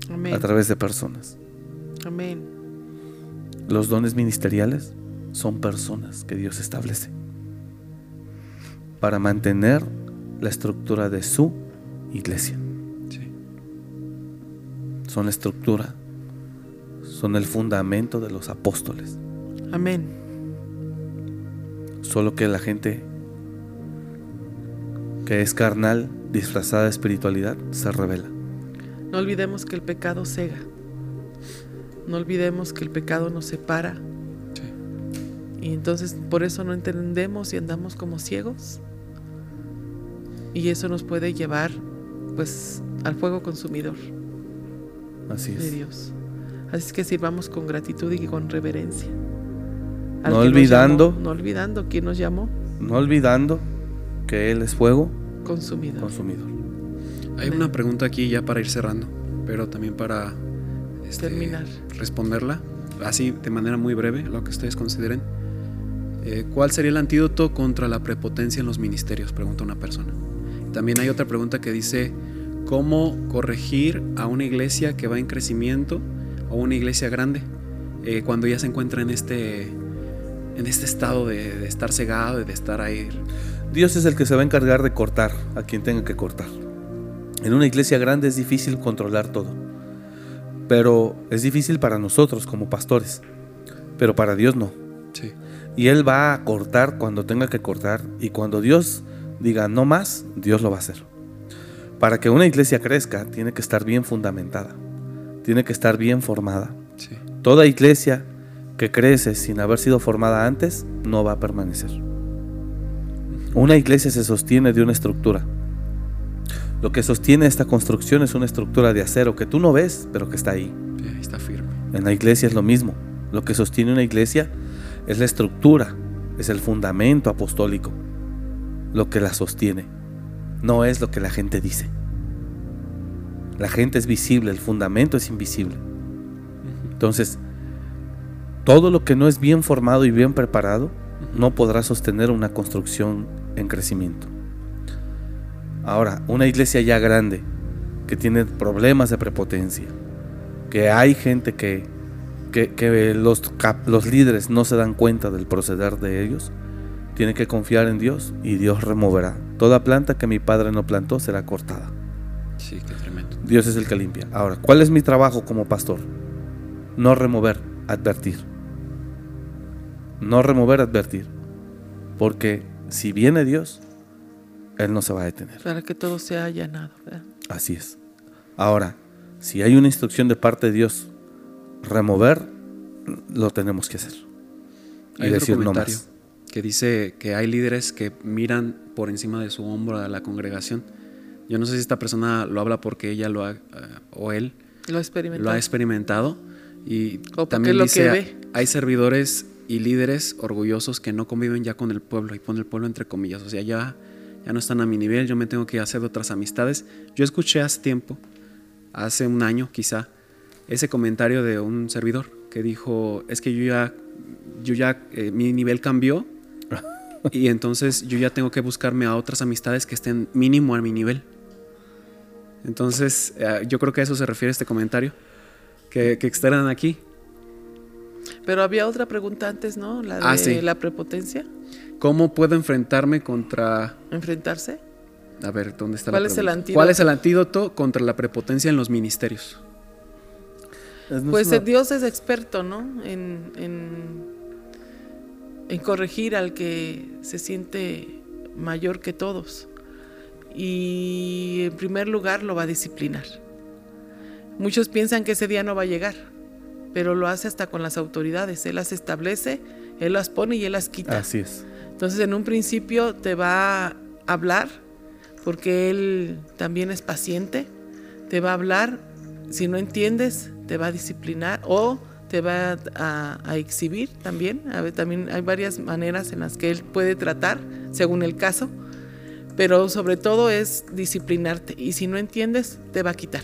[0.09, 0.33] Amén.
[0.33, 1.37] a través de personas.
[2.05, 2.41] Amén.
[3.69, 4.93] Los dones ministeriales
[5.31, 7.22] son personas que Dios establece
[9.03, 9.83] para mantener
[10.39, 11.51] la estructura de su
[12.13, 12.57] iglesia.
[13.09, 13.29] Sí.
[15.09, 15.93] Son la estructura,
[17.03, 19.17] son el fundamento de los apóstoles.
[19.73, 20.07] Amén.
[21.99, 23.03] Solo que la gente
[25.25, 28.29] que es carnal, disfrazada de espiritualidad, se revela.
[29.11, 30.61] No olvidemos que el pecado cega.
[32.07, 33.95] No olvidemos que el pecado nos separa.
[34.53, 35.67] Sí.
[35.67, 38.79] Y entonces por eso no entendemos y andamos como ciegos.
[40.53, 41.71] Y eso nos puede llevar
[42.35, 43.95] pues al fuego consumidor
[45.29, 45.71] Así de es.
[45.73, 46.13] Dios.
[46.71, 49.09] Así es que sirvamos con gratitud y con reverencia.
[50.29, 51.09] No olvidando.
[51.11, 52.49] llamó, no olvidando quién nos llamó
[52.79, 53.59] No olvidando
[54.27, 55.09] que Él es fuego
[55.43, 55.99] consumidor.
[56.01, 56.47] consumidor.
[57.37, 59.07] Hay una pregunta aquí ya para ir cerrando,
[59.45, 60.33] pero también para
[61.07, 61.65] este, Terminar.
[61.97, 62.61] responderla.
[63.03, 65.21] así de manera muy breve, lo que ustedes consideren.
[66.23, 69.33] Eh, ¿Cuál sería el antídoto contra la prepotencia en los ministerios?
[69.33, 70.13] Pregunta una persona.
[70.73, 72.11] También hay otra pregunta que dice,
[72.65, 76.01] ¿cómo corregir a una iglesia que va en crecimiento
[76.49, 77.41] o una iglesia grande
[78.03, 82.43] eh, cuando ya se encuentra en este, en este estado de, de estar cegado y
[82.43, 83.07] de estar ahí?
[83.71, 86.47] Dios es el que se va a encargar de cortar a quien tenga que cortar.
[87.43, 89.53] En una iglesia grande es difícil controlar todo,
[90.67, 93.21] pero es difícil para nosotros como pastores,
[93.97, 94.71] pero para Dios no.
[95.13, 95.33] Sí.
[95.75, 99.03] Y Él va a cortar cuando tenga que cortar y cuando Dios
[99.39, 101.03] diga no más, Dios lo va a hacer.
[101.99, 104.75] Para que una iglesia crezca, tiene que estar bien fundamentada,
[105.43, 106.75] tiene que estar bien formada.
[106.97, 107.17] Sí.
[107.41, 108.25] Toda iglesia
[108.77, 111.91] que crece sin haber sido formada antes no va a permanecer.
[113.53, 115.45] Una iglesia se sostiene de una estructura.
[116.81, 120.29] Lo que sostiene esta construcción es una estructura de acero que tú no ves, pero
[120.29, 120.73] que está ahí.
[120.99, 121.69] Sí, ahí está firme.
[121.93, 122.93] En la iglesia es lo mismo.
[123.31, 124.49] Lo que sostiene una iglesia
[125.07, 125.95] es la estructura,
[126.37, 127.91] es el fundamento apostólico.
[128.93, 129.85] Lo que la sostiene.
[130.61, 131.89] No es lo que la gente dice.
[133.57, 135.75] La gente es visible, el fundamento es invisible.
[136.91, 137.37] Entonces,
[138.63, 140.89] todo lo que no es bien formado y bien preparado
[141.37, 144.27] no podrá sostener una construcción en crecimiento.
[145.83, 147.43] Ahora, una iglesia ya grande,
[148.07, 149.85] que tiene problemas de prepotencia,
[150.69, 151.83] que hay gente que,
[152.51, 156.51] que, que los, cap- los líderes no se dan cuenta del proceder de ellos,
[157.15, 159.37] tiene que confiar en Dios y Dios removerá.
[159.57, 161.91] Toda planta que mi padre no plantó será cortada.
[162.57, 163.37] Sí, qué tremendo.
[163.43, 164.27] Dios es el que limpia.
[164.31, 165.99] Ahora, ¿cuál es mi trabajo como pastor?
[166.97, 168.37] No remover, advertir.
[170.21, 171.27] No remover, advertir.
[172.17, 173.81] Porque si viene Dios,
[174.77, 175.61] Él no se va a detener.
[175.61, 176.91] Para que todo sea allanado.
[177.05, 177.23] ¿verdad?
[177.49, 177.97] Así es.
[178.55, 178.95] Ahora,
[179.39, 181.09] si hay una instrucción de parte de Dios,
[181.81, 182.41] remover,
[183.33, 184.13] lo tenemos que hacer.
[185.17, 186.09] Y Hay decir no más.
[186.53, 190.83] Que dice que hay líderes que miran por encima de su hombro a la congregación.
[191.49, 193.57] Yo no sé si esta persona lo habla porque ella lo ha, eh,
[194.11, 194.53] o él
[194.87, 195.01] Lo
[195.39, 196.37] lo ha experimentado
[196.85, 198.35] y O también lo dice que ve.
[198.53, 202.67] hay servidores y líderes orgullosos que no conviven ya con el pueblo y pone el
[202.67, 203.95] pueblo entre comillas, o sea, ya
[204.45, 206.85] ya no están a mi nivel, yo me tengo que hacer de otras amistades.
[207.15, 208.15] Yo escuché hace tiempo,
[208.91, 210.09] hace un año quizá,
[210.67, 213.95] ese comentario de un servidor que dijo, es que yo ya
[214.63, 216.27] yo ya eh, mi nivel cambió
[217.31, 220.91] y entonces yo ya tengo que buscarme a otras amistades que estén mínimo a mi
[220.91, 221.23] nivel.
[222.65, 225.11] Entonces, eh, yo creo que a eso se refiere este comentario
[225.89, 226.97] que, que externan aquí.
[228.45, 230.01] Pero había otra pregunta antes, ¿no?
[230.01, 230.61] La de Ah, sí.
[230.61, 231.45] la prepotencia.
[231.99, 233.95] ¿Cómo puedo enfrentarme contra...
[234.11, 234.79] Enfrentarse.
[235.43, 236.53] A ver, ¿dónde está ¿Cuál la es el pregunta?
[236.59, 236.73] antídoto?
[236.77, 239.59] ¿Cuál es el antídoto contra la prepotencia en los ministerios?
[241.09, 242.79] No Pues una- Dios es experto, ¿no?
[243.03, 244.33] En, en,
[245.73, 248.21] en corregir al que se siente
[248.55, 249.67] mayor que todos.
[250.55, 253.23] Y en primer lugar lo va a disciplinar.
[254.59, 256.13] Muchos piensan que ese día no va a llegar,
[256.93, 258.67] pero lo hace hasta con las autoridades.
[258.67, 259.61] Él las establece,
[259.99, 261.17] Él las pone y Él las quita.
[261.17, 261.65] Así es.
[261.89, 263.95] Entonces en un principio te va a
[264.27, 264.69] hablar,
[265.43, 267.65] porque Él también es paciente,
[268.29, 268.99] te va a hablar,
[269.49, 271.97] si no entiendes, te va a disciplinar o
[272.33, 274.63] te va a, exhibir también.
[274.95, 277.59] También hay varias maneras en las que Él puede tratar,
[277.91, 278.71] según el caso,
[279.55, 283.43] pero sobre todo es disciplinarte y si no entiendes, te va a quitar.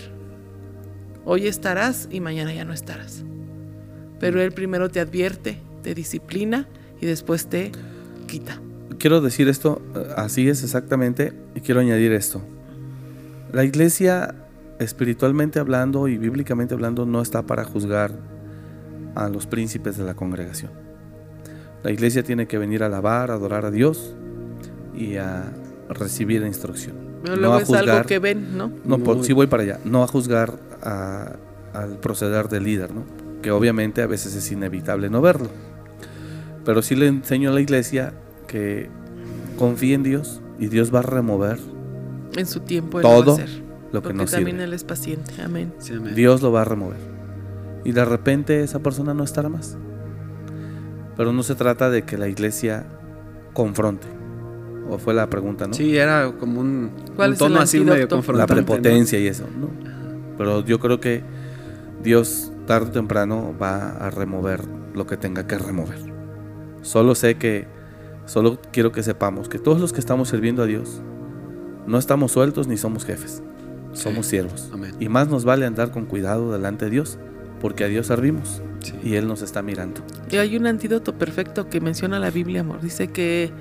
[1.24, 3.24] Hoy estarás y mañana ya no estarás.
[4.20, 6.68] Pero Él primero te advierte, te disciplina
[7.00, 7.72] y después te
[8.26, 8.60] quita.
[8.98, 12.42] quiero decir esto, eh, así es exactamente, y quiero añadir esto.
[13.54, 14.34] La iglesia,
[14.80, 18.39] espiritualmente hablando y bíblicamente hablando, no está para juzgar
[19.26, 20.72] a los príncipes de la congregación.
[21.84, 24.16] La iglesia tiene que venir a alabar, a adorar a Dios
[24.96, 25.52] y a
[25.90, 26.96] recibir instrucción.
[27.24, 28.72] Pero No luego a es algo juzgar- que ven, ¿no?
[28.86, 29.80] No, por, sí voy para allá.
[29.86, 31.36] No a juzgar a-
[31.74, 33.04] al proceder del líder, ¿no?
[33.42, 35.50] Que obviamente a veces es inevitable no verlo.
[36.66, 38.14] Pero sí le enseño a la iglesia
[38.48, 38.90] que
[39.58, 41.58] confíe en Dios y Dios va a remover
[42.36, 43.50] En su tiempo Él lo va a todo hacer.
[43.92, 44.64] lo que Porque no también sirve.
[44.66, 45.34] Él es paciente.
[45.42, 45.74] Amén.
[45.80, 46.14] Sí, amén.
[46.16, 46.98] Dios lo va a remover.
[47.84, 49.78] Y de repente esa persona no estará más.
[51.18, 52.86] Pero no se trata de que la iglesia
[53.54, 54.08] confronte.
[54.90, 55.74] O fue la pregunta, ¿no?
[55.74, 59.46] Sí, era como un, ¿Cuál un es el tono así medio la prepotencia y eso,
[59.60, 59.70] ¿no?
[60.38, 61.22] Pero yo creo que
[62.02, 64.62] Dios tarde o temprano va a remover
[64.94, 66.00] lo que tenga que remover.
[66.82, 67.68] Solo sé que,
[68.26, 71.02] solo quiero que sepamos que todos los que estamos sirviendo a Dios,
[71.86, 73.44] no estamos sueltos ni somos jefes,
[73.92, 74.32] somos Sí.
[74.32, 74.70] siervos.
[74.74, 74.96] Amén.
[75.00, 77.20] Y más nos vale andar con cuidado delante de Dios,
[77.60, 78.62] porque a Dios servimos.
[78.82, 78.94] Sí.
[79.04, 80.02] y Él nos está mirando.
[80.32, 82.80] Y hay un antídoto perfecto que menciona la Biblia, amor.
[82.80, 83.52] Dice que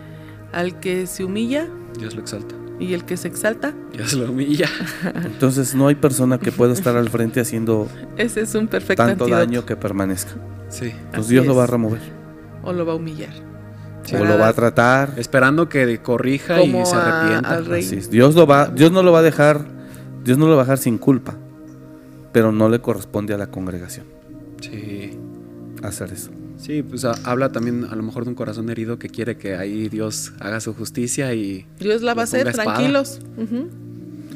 [0.53, 1.67] al que se humilla
[1.99, 2.55] Dios lo exalta.
[2.79, 4.69] y el que se exalta, Dios lo humilla.
[5.25, 9.25] Entonces no hay persona que pueda estar al frente haciendo ese es un perfecto tanto
[9.25, 9.45] antídoto.
[9.45, 10.35] daño que permanezca.
[10.69, 10.87] Sí.
[10.91, 12.01] Entonces Así Dios lo va a remover.
[12.63, 13.33] O lo va a humillar.
[14.05, 14.15] Sí.
[14.15, 15.15] O lo va a tratar.
[15.17, 17.51] Esperando que corrija Como y se a- arrepienta.
[17.55, 17.85] al rey.
[17.85, 18.09] Así es.
[18.11, 19.67] Dios lo va, Dios no lo va a dejar,
[20.25, 21.35] Dios no lo va a dejar sin culpa,
[22.33, 24.07] pero no le corresponde a la congregación
[24.61, 25.11] Sí.
[25.83, 26.31] hacer eso.
[26.57, 29.55] Sí, pues ha- habla también a lo mejor de un corazón herido que quiere que
[29.55, 33.21] ahí Dios haga su justicia y Dios la va a hacer tranquilos.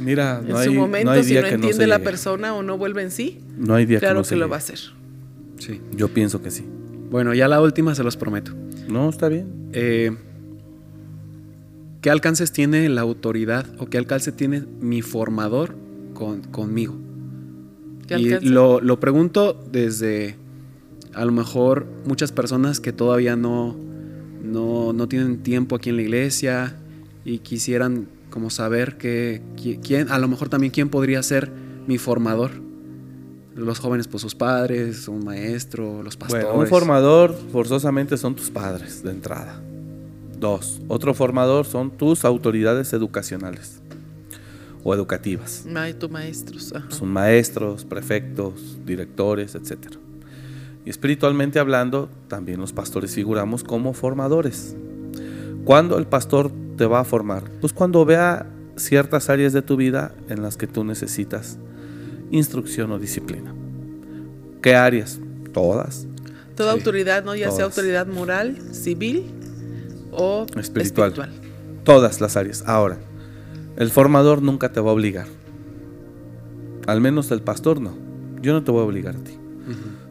[0.01, 1.97] Mira, En no hay, su no momento, hay si día no que no entiende la
[1.97, 2.05] llegue.
[2.05, 4.51] persona o no vuelve en sí, No hay día claro que no se lo llegue.
[4.51, 4.79] va a hacer.
[5.59, 5.81] sí.
[5.97, 6.65] Yo pienso que sí.
[7.11, 8.53] Bueno, ya la última se los prometo.
[8.89, 9.69] No, está bien.
[9.73, 10.13] Eh,
[12.01, 15.77] ¿Qué alcances tiene la autoridad o qué alcance tiene mi formador
[16.15, 16.97] con- conmigo?
[18.07, 20.37] ¿Qué y lo, lo pregunto desde
[21.15, 23.77] a lo mejor muchas personas que todavía no,
[24.43, 26.75] no, no tienen tiempo aquí en la iglesia
[27.25, 31.51] y quisieran como saber que, qui- quién, a lo mejor también quién podría ser
[31.87, 32.51] mi formador.
[33.55, 36.47] Los jóvenes, pues sus padres, un maestro, los pastores.
[36.47, 39.61] Bueno, un formador forzosamente son tus padres de entrada.
[40.41, 43.82] Dos, otro formador son tus autoridades educacionales
[44.85, 45.65] o educativas.
[46.11, 46.73] Maestros.
[46.75, 46.91] ajá.
[46.91, 49.79] Son maestros, prefectos, directores, etc.
[50.85, 54.75] Y espiritualmente hablando, también los pastores figuramos como formadores.
[55.65, 57.45] ¿Cuándo el pastor te va a formar?
[57.61, 58.47] Pues cuando vea
[58.77, 61.59] ciertas áreas de tu vida en las que tú necesitas
[62.33, 63.55] instrucción o disciplina.
[64.63, 65.21] ¿Qué áreas?
[65.53, 66.07] Todas.
[66.57, 67.35] Toda Sí, autoridad, ¿no?
[67.35, 67.77] Ya sea todas.
[67.79, 69.27] autoridad moral, civil
[70.11, 71.11] o Espiritual.
[71.13, 71.31] espiritual.
[71.85, 72.63] Todas las áreas.
[72.67, 72.99] Ahora,
[73.77, 75.27] el formador nunca te va a obligar.
[76.87, 77.95] Al menos el pastor no.
[78.41, 79.39] Yo no te voy a obligar a ti.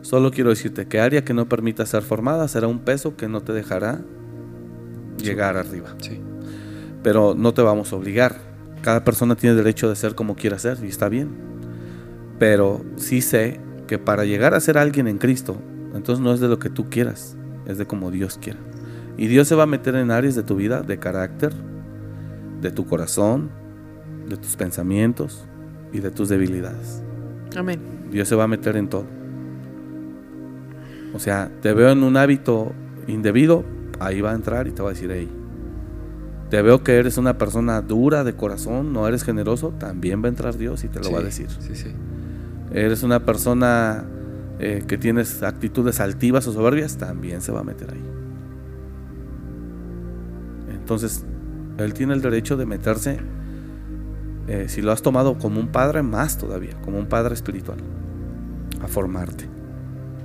[0.01, 3.41] Solo quiero decirte que área que no permita ser formada será un peso que no
[3.41, 4.01] te dejará
[5.17, 5.95] llegar arriba.
[5.99, 6.19] Sí.
[7.03, 8.37] Pero no te vamos a obligar.
[8.81, 11.29] Cada persona tiene derecho de ser como quiera ser y está bien.
[12.39, 15.57] Pero sí sé que para llegar a ser alguien en Cristo,
[15.93, 17.35] entonces no es de lo que tú quieras,
[17.67, 18.59] es de como Dios quiera.
[19.17, 21.53] Y Dios se va a meter en áreas de tu vida, de carácter,
[22.61, 23.49] de tu corazón,
[24.29, 25.45] de tus pensamientos
[25.91, 27.03] y de tus debilidades.
[27.55, 27.79] Amén.
[28.11, 29.05] Dios se va a meter en todo.
[31.13, 32.73] O sea, te veo en un hábito
[33.07, 33.65] indebido,
[33.99, 35.29] ahí va a entrar y te va a decir, hey,
[36.49, 40.29] te veo que eres una persona dura de corazón, no eres generoso, también va a
[40.29, 41.47] entrar Dios y te lo Sí, va a decir.
[41.49, 41.91] Sí, sí.
[42.73, 44.05] Eres una persona
[44.59, 48.03] eh, que tienes actitudes altivas o soberbias, también se va a meter ahí.
[50.73, 51.25] Entonces,
[51.77, 53.19] Él tiene el derecho de meterse,
[54.47, 57.79] eh, si lo has tomado como un padre, más todavía, como un padre espiritual,
[58.81, 59.45] a formarte,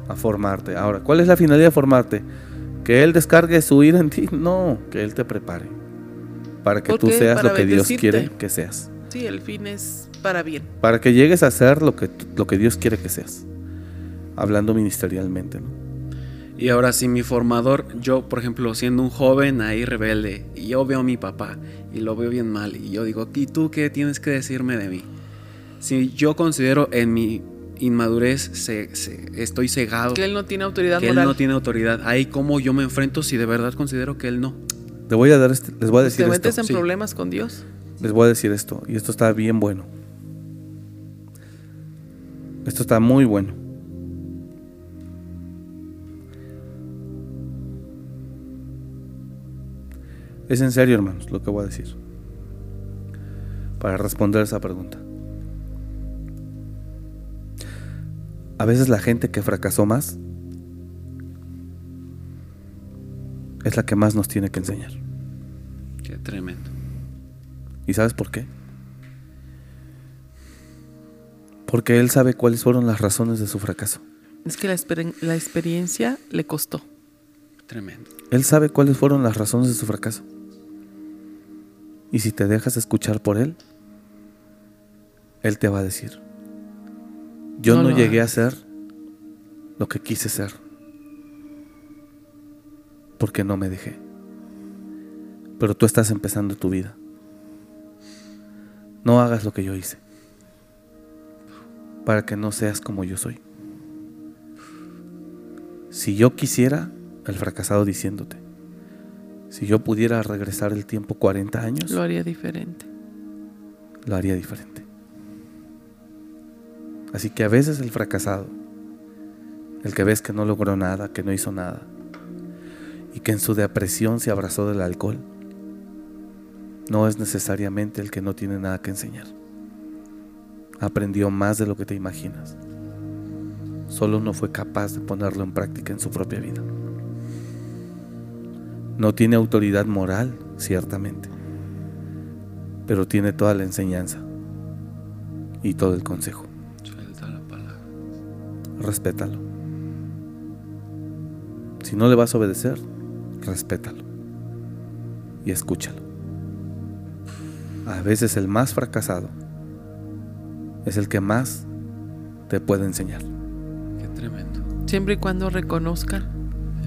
[0.08, 0.76] a formarte.
[0.76, 2.22] Ahora, ¿cuál es la finalidad de formarte?
[2.84, 5.76] Que Él descargue su ira en ti, no, que Él te prepare
[6.62, 10.10] para que ¿Por tú seas lo que Dios quiere que seas Sí, el fin es
[10.20, 10.64] para bien.
[10.80, 13.46] para que llegues a ser lo que, lo que Dios quiere que seas,
[14.34, 15.60] hablando ministerialmente.
[15.60, 15.85] ¿no?
[16.58, 20.86] Y ahora si mi formador, yo por ejemplo siendo un joven ahí rebelde, y yo
[20.86, 21.58] veo a mi papá
[21.92, 24.88] y lo veo bien mal, y yo digo, ¿y tú qué tienes que decirme de
[24.88, 25.02] mí?
[25.80, 27.42] Si yo considero en mi
[27.78, 32.00] inmadurez se- se- estoy cegado, Que él no tiene autoridad que él no tiene autoridad,
[32.04, 34.54] ahí cómo yo me enfrento si de verdad considero que él no.
[35.10, 36.60] Te voy a dar este- les voy a Pues te decir metes esto.
[36.62, 36.72] en sí.
[36.72, 37.64] problemas con Dios.
[38.00, 39.84] Les voy a decir esto, y esto está bien bueno.
[42.66, 43.52] Esto está muy bueno.
[50.48, 51.96] Es en serio, hermanos, lo que voy a decir.
[53.80, 54.98] Para responder esa pregunta.
[58.58, 60.18] A veces la gente que fracasó más
[63.64, 64.92] es la que más nos tiene que enseñar.
[66.02, 66.70] Qué tremendo.
[67.86, 68.46] ¿Y sabes por qué?
[71.66, 74.00] Porque él sabe cuáles fueron las razones de su fracaso.
[74.44, 76.80] Es que la, exper- la experiencia le costó.
[77.66, 78.08] Tremendo.
[78.30, 80.22] Él sabe cuáles fueron las razones de su fracaso.
[82.12, 83.56] Y si te dejas escuchar por él,
[85.42, 86.20] él te va a decir,
[87.60, 88.54] yo No llegué a ser
[89.78, 90.52] lo que quise ser,
[93.18, 93.98] porque no me dejé.
[95.58, 96.96] Pero tú estás empezando tu vida.
[99.04, 99.98] No hagas lo que yo hice,
[102.04, 103.40] para que no seas como yo soy.
[105.90, 106.90] Si yo quisiera,
[107.24, 108.45] el fracasado diciéndote,
[109.56, 112.84] si yo pudiera regresar el tiempo 40 años, Lo haría diferente.
[114.04, 114.84] lo haría diferente.
[117.14, 118.48] Así que a veces el fracasado,
[119.82, 121.80] el que ves que no logró nada, que no hizo nada,
[123.14, 125.16] y que en su depresión se abrazó del alcohol,
[126.90, 129.26] no es necesariamente el que no tiene nada que enseñar.
[130.80, 132.58] Aprendió más de lo que te imaginas.
[133.88, 136.60] Solo no fue capaz de ponerlo en práctica en su propia vida.
[138.98, 141.28] No tiene autoridad moral, ciertamente,
[142.86, 144.18] pero tiene toda la enseñanza
[145.62, 146.46] y todo el consejo.
[146.82, 147.78] Suelta la palabra.
[148.80, 149.38] Respétalo.
[151.82, 152.78] Si no le vas a obedecer,
[153.42, 154.02] respétalo
[155.44, 156.00] y escúchalo.
[157.86, 159.28] A veces el más fracasado
[160.84, 161.66] es el que más
[162.48, 163.22] te puede enseñar.
[163.98, 164.64] Qué tremendo.
[164.86, 166.35] Siempre y cuando reconozcan.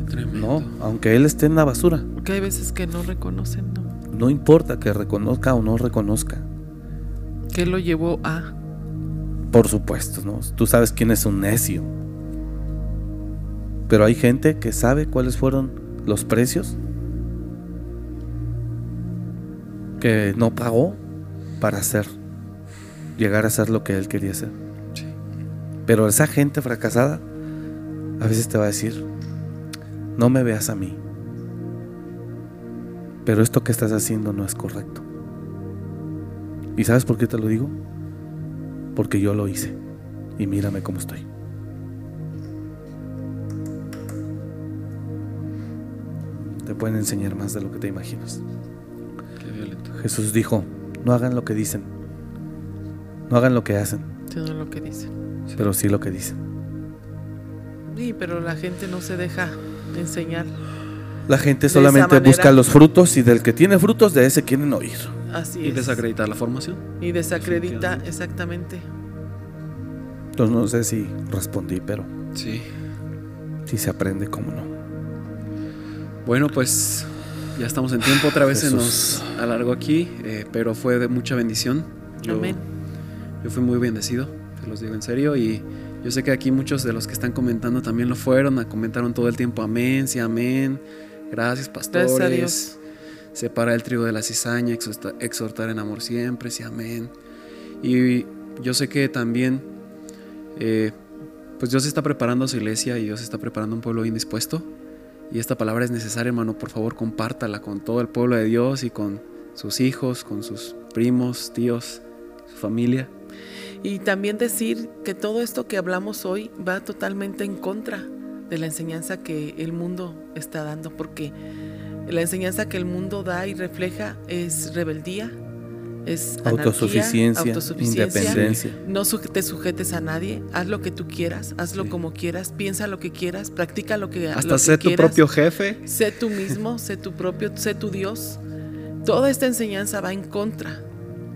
[0.10, 0.60] Tremendo.
[0.60, 3.90] No, aunque él esté en la basura, Porque hay veces que no reconocen, ¿no?
[4.20, 6.38] no importa que reconozca o no reconozca.
[7.54, 8.54] ¿Qué lo llevó a?
[9.52, 10.40] Por supuesto, ¿no?
[10.56, 11.84] Tú sabes quién es un necio.
[13.88, 15.72] Pero hay gente que sabe cuáles fueron
[16.06, 16.78] los precios
[20.00, 20.96] que no pagó
[21.60, 22.06] para hacer,
[23.18, 24.50] llegar a ser lo que él quería ser.
[24.94, 25.06] Sí.
[25.86, 27.20] Pero esa gente fracasada
[28.22, 29.06] a veces te va a decir,
[30.20, 30.98] no me veas a mí,
[33.24, 35.02] pero esto que estás haciendo no es correcto.
[36.76, 37.70] ¿Y sabes por qué te lo digo?
[38.98, 39.78] Porque yo lo hice
[40.38, 41.26] y mírame cómo estoy.
[46.66, 48.42] Te pueden enseñar más de lo que te imaginas.
[49.40, 49.94] Qué violento.
[50.02, 50.66] Jesús dijo,
[51.06, 51.84] no hagan lo que dicen,
[53.30, 55.12] no hagan lo que hacen, Sino lo que dicen.
[55.56, 56.36] pero sí lo que dicen.
[57.96, 59.50] Sí, pero la gente no se deja
[60.00, 60.46] enseñar.
[61.28, 64.98] La gente solamente busca los frutos y del que tiene frutos de ese quieren oír.
[65.32, 65.76] Así Y es.
[65.76, 66.76] desacreditar la formación.
[67.02, 68.80] Y desacredita, exactamente.
[70.32, 72.04] Entonces no sé si respondí, pero
[72.34, 72.62] Sí.
[73.66, 74.64] si se aprende, cómo no.
[76.26, 77.06] Bueno, pues
[77.60, 78.28] ya estamos en tiempo.
[78.30, 81.84] Otra vez se nos alargó aquí, eh, pero fue de mucha bendición.
[82.22, 82.56] Yo, Amén.
[83.44, 84.28] yo fui muy bendecido,
[84.62, 85.36] te los digo en serio.
[85.36, 85.62] Y
[86.04, 89.28] yo sé que aquí muchos de los que están comentando también lo fueron, comentaron todo
[89.28, 90.80] el tiempo amén, sí, amén.
[91.32, 92.16] Gracias, pastores.
[92.16, 92.76] Gracias a Dios.
[93.34, 97.10] Separar el trigo de la cizaña, exhorta- exhortar en amor siempre, sí, amén.
[97.84, 98.26] Y
[98.62, 99.62] yo sé que también,
[100.60, 100.92] eh,
[101.60, 104.64] pues Dios está preparando a su iglesia y Dios está preparando un pueblo bien dispuesto.
[105.32, 106.58] Y esta palabra es necesaria, hermano.
[106.58, 109.22] Por favor, compártala con todo el pueblo de Dios y con
[109.54, 112.02] sus hijos, con sus primos, tíos,
[112.48, 113.08] su familia.
[113.84, 118.04] Y también decir que todo esto que hablamos hoy va totalmente en contra
[118.50, 121.32] de la enseñanza que el mundo está dando, porque
[122.10, 125.32] la enseñanza que el mundo da y refleja es rebeldía,
[126.06, 128.22] es anarquía, Autosuficiencia, autosuficiencia.
[128.22, 128.72] independencia.
[128.88, 131.90] No te sujetes a nadie, haz lo que tú quieras, hazlo Sí.
[131.90, 135.78] como quieras, piensa lo que quieras, practica lo que, lo Hasta sé tu propio jefe.
[135.86, 138.40] Sé tú mismo, sé tu propio, sé tu Dios.
[139.06, 140.84] Toda esta enseñanza va en contra.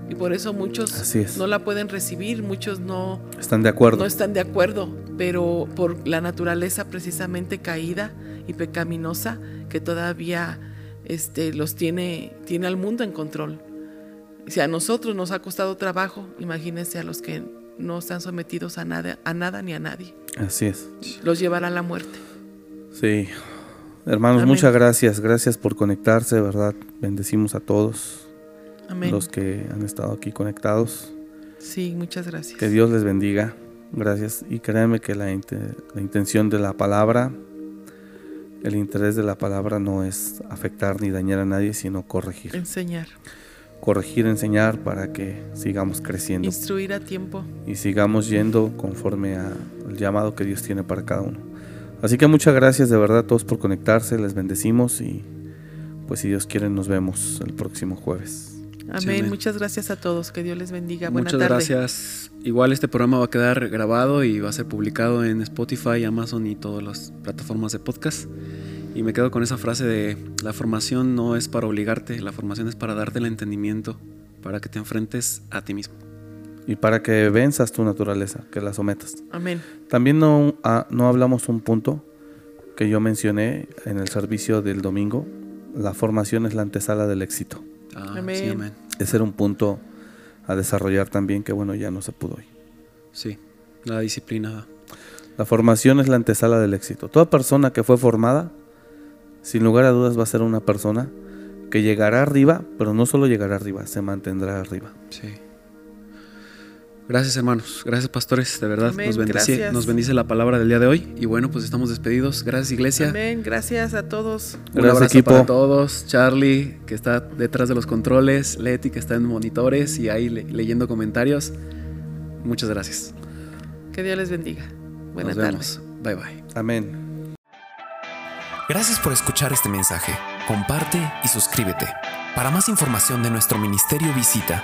[0.09, 1.37] Y por eso muchos Así es.
[1.37, 3.99] no la pueden recibir, muchos no, ¿Están de acuerdo?
[3.99, 8.11] no están de acuerdo, pero por la naturaleza precisamente caída
[8.47, 10.59] y pecaminosa que todavía
[11.05, 13.59] este, los tiene, tiene al mundo en control.
[14.47, 17.43] Si a nosotros nos ha costado trabajo, imagínense a los que
[17.77, 20.13] no están sometidos a nada, a nada ni a nadie.
[20.37, 20.89] Así es.
[21.23, 22.19] Los llevará a la muerte.
[22.91, 23.27] Sí.
[24.05, 24.49] Hermanos, Amén.
[24.49, 25.21] muchas gracias.
[25.21, 26.75] Gracias por conectarse, ¿verdad?
[26.99, 28.22] Bendecimos a todos
[28.89, 29.11] Amén.
[29.11, 31.13] los que han estado aquí conectados.
[31.59, 32.59] Sí, muchas gracias.
[32.59, 33.53] Que Dios les bendiga.
[33.91, 34.43] Gracias.
[34.49, 37.31] Y créanme que la, la intención de la palabra,
[38.63, 42.55] el interés de la palabra no es afectar ni dañar a nadie, sino corregir.
[42.55, 43.07] Enseñar,
[43.81, 47.43] Corregir, enseñar para que sigamos creciendo instruir a tiempo.
[47.67, 49.57] y sigamos yendo conforme al
[49.97, 51.39] llamado que Dios tiene para cada uno.
[52.01, 55.23] Así que muchas gracias de verdad a todos por conectarse, les bendecimos y
[56.07, 58.52] pues si Dios quiere nos vemos el próximo jueves.
[58.89, 59.19] Amén.
[59.19, 59.29] amén.
[59.29, 60.31] Muchas gracias a todos.
[60.31, 61.09] Que Dios les bendiga.
[61.09, 61.55] Buena Muchas tarde.
[61.55, 62.31] gracias.
[62.43, 66.45] Igual este programa va a quedar grabado y va a ser publicado en Spotify, Amazon
[66.45, 68.27] y todas las plataformas de podcast.
[68.95, 72.67] Y me quedo con esa frase de la formación no es para obligarte, la formación
[72.67, 73.97] es para darte el entendimiento,
[74.43, 75.95] para que te enfrentes a ti mismo.
[76.67, 79.15] Y para que venzas tu naturaleza, que la sometas.
[79.31, 79.61] Amén.
[79.89, 82.05] También no, ah, no hablamos un punto
[82.75, 85.25] que yo mencioné en el servicio del domingo.
[85.75, 87.63] La formación es la antesala del éxito.
[87.95, 88.35] Ah, Amén.
[88.35, 88.73] Sí, amén.
[88.99, 89.79] Ese era un punto
[90.47, 92.45] a desarrollar también que bueno, ya no se pudo hoy.
[93.11, 93.37] Sí,
[93.85, 94.65] la disciplina.
[95.37, 97.09] La formación es la antesala del éxito.
[97.09, 98.51] Toda persona que fue formada,
[99.41, 101.09] sin lugar a dudas va a ser una persona
[101.71, 104.93] que llegará arriba, pero no solo llegará arriba, se mantendrá arriba.
[105.09, 105.33] Sí.
[107.07, 109.73] Gracias hermanos, gracias pastores, de verdad Amén, nos bendice, gracias.
[109.73, 112.43] nos bendice la palabra del día de hoy y bueno pues estamos despedidos.
[112.43, 113.09] Gracias iglesia.
[113.09, 113.41] Amén.
[113.43, 114.53] Gracias a todos.
[114.69, 115.31] Un Gracias, abrazo equipo.
[115.31, 116.05] para todos.
[116.07, 118.57] Charlie, que está detrás de los controles.
[118.57, 121.51] Leti, que está en monitores y ahí le- leyendo comentarios.
[122.45, 123.13] Muchas gracias.
[123.91, 124.63] Que Dios les bendiga.
[125.13, 125.79] Buenas Nos tardes.
[125.81, 126.03] vemos.
[126.03, 126.43] Bye bye.
[126.55, 127.35] Amén.
[128.69, 130.13] Gracias por escuchar este mensaje.
[130.47, 131.85] Comparte y suscríbete.
[132.33, 134.63] Para más información de nuestro ministerio visita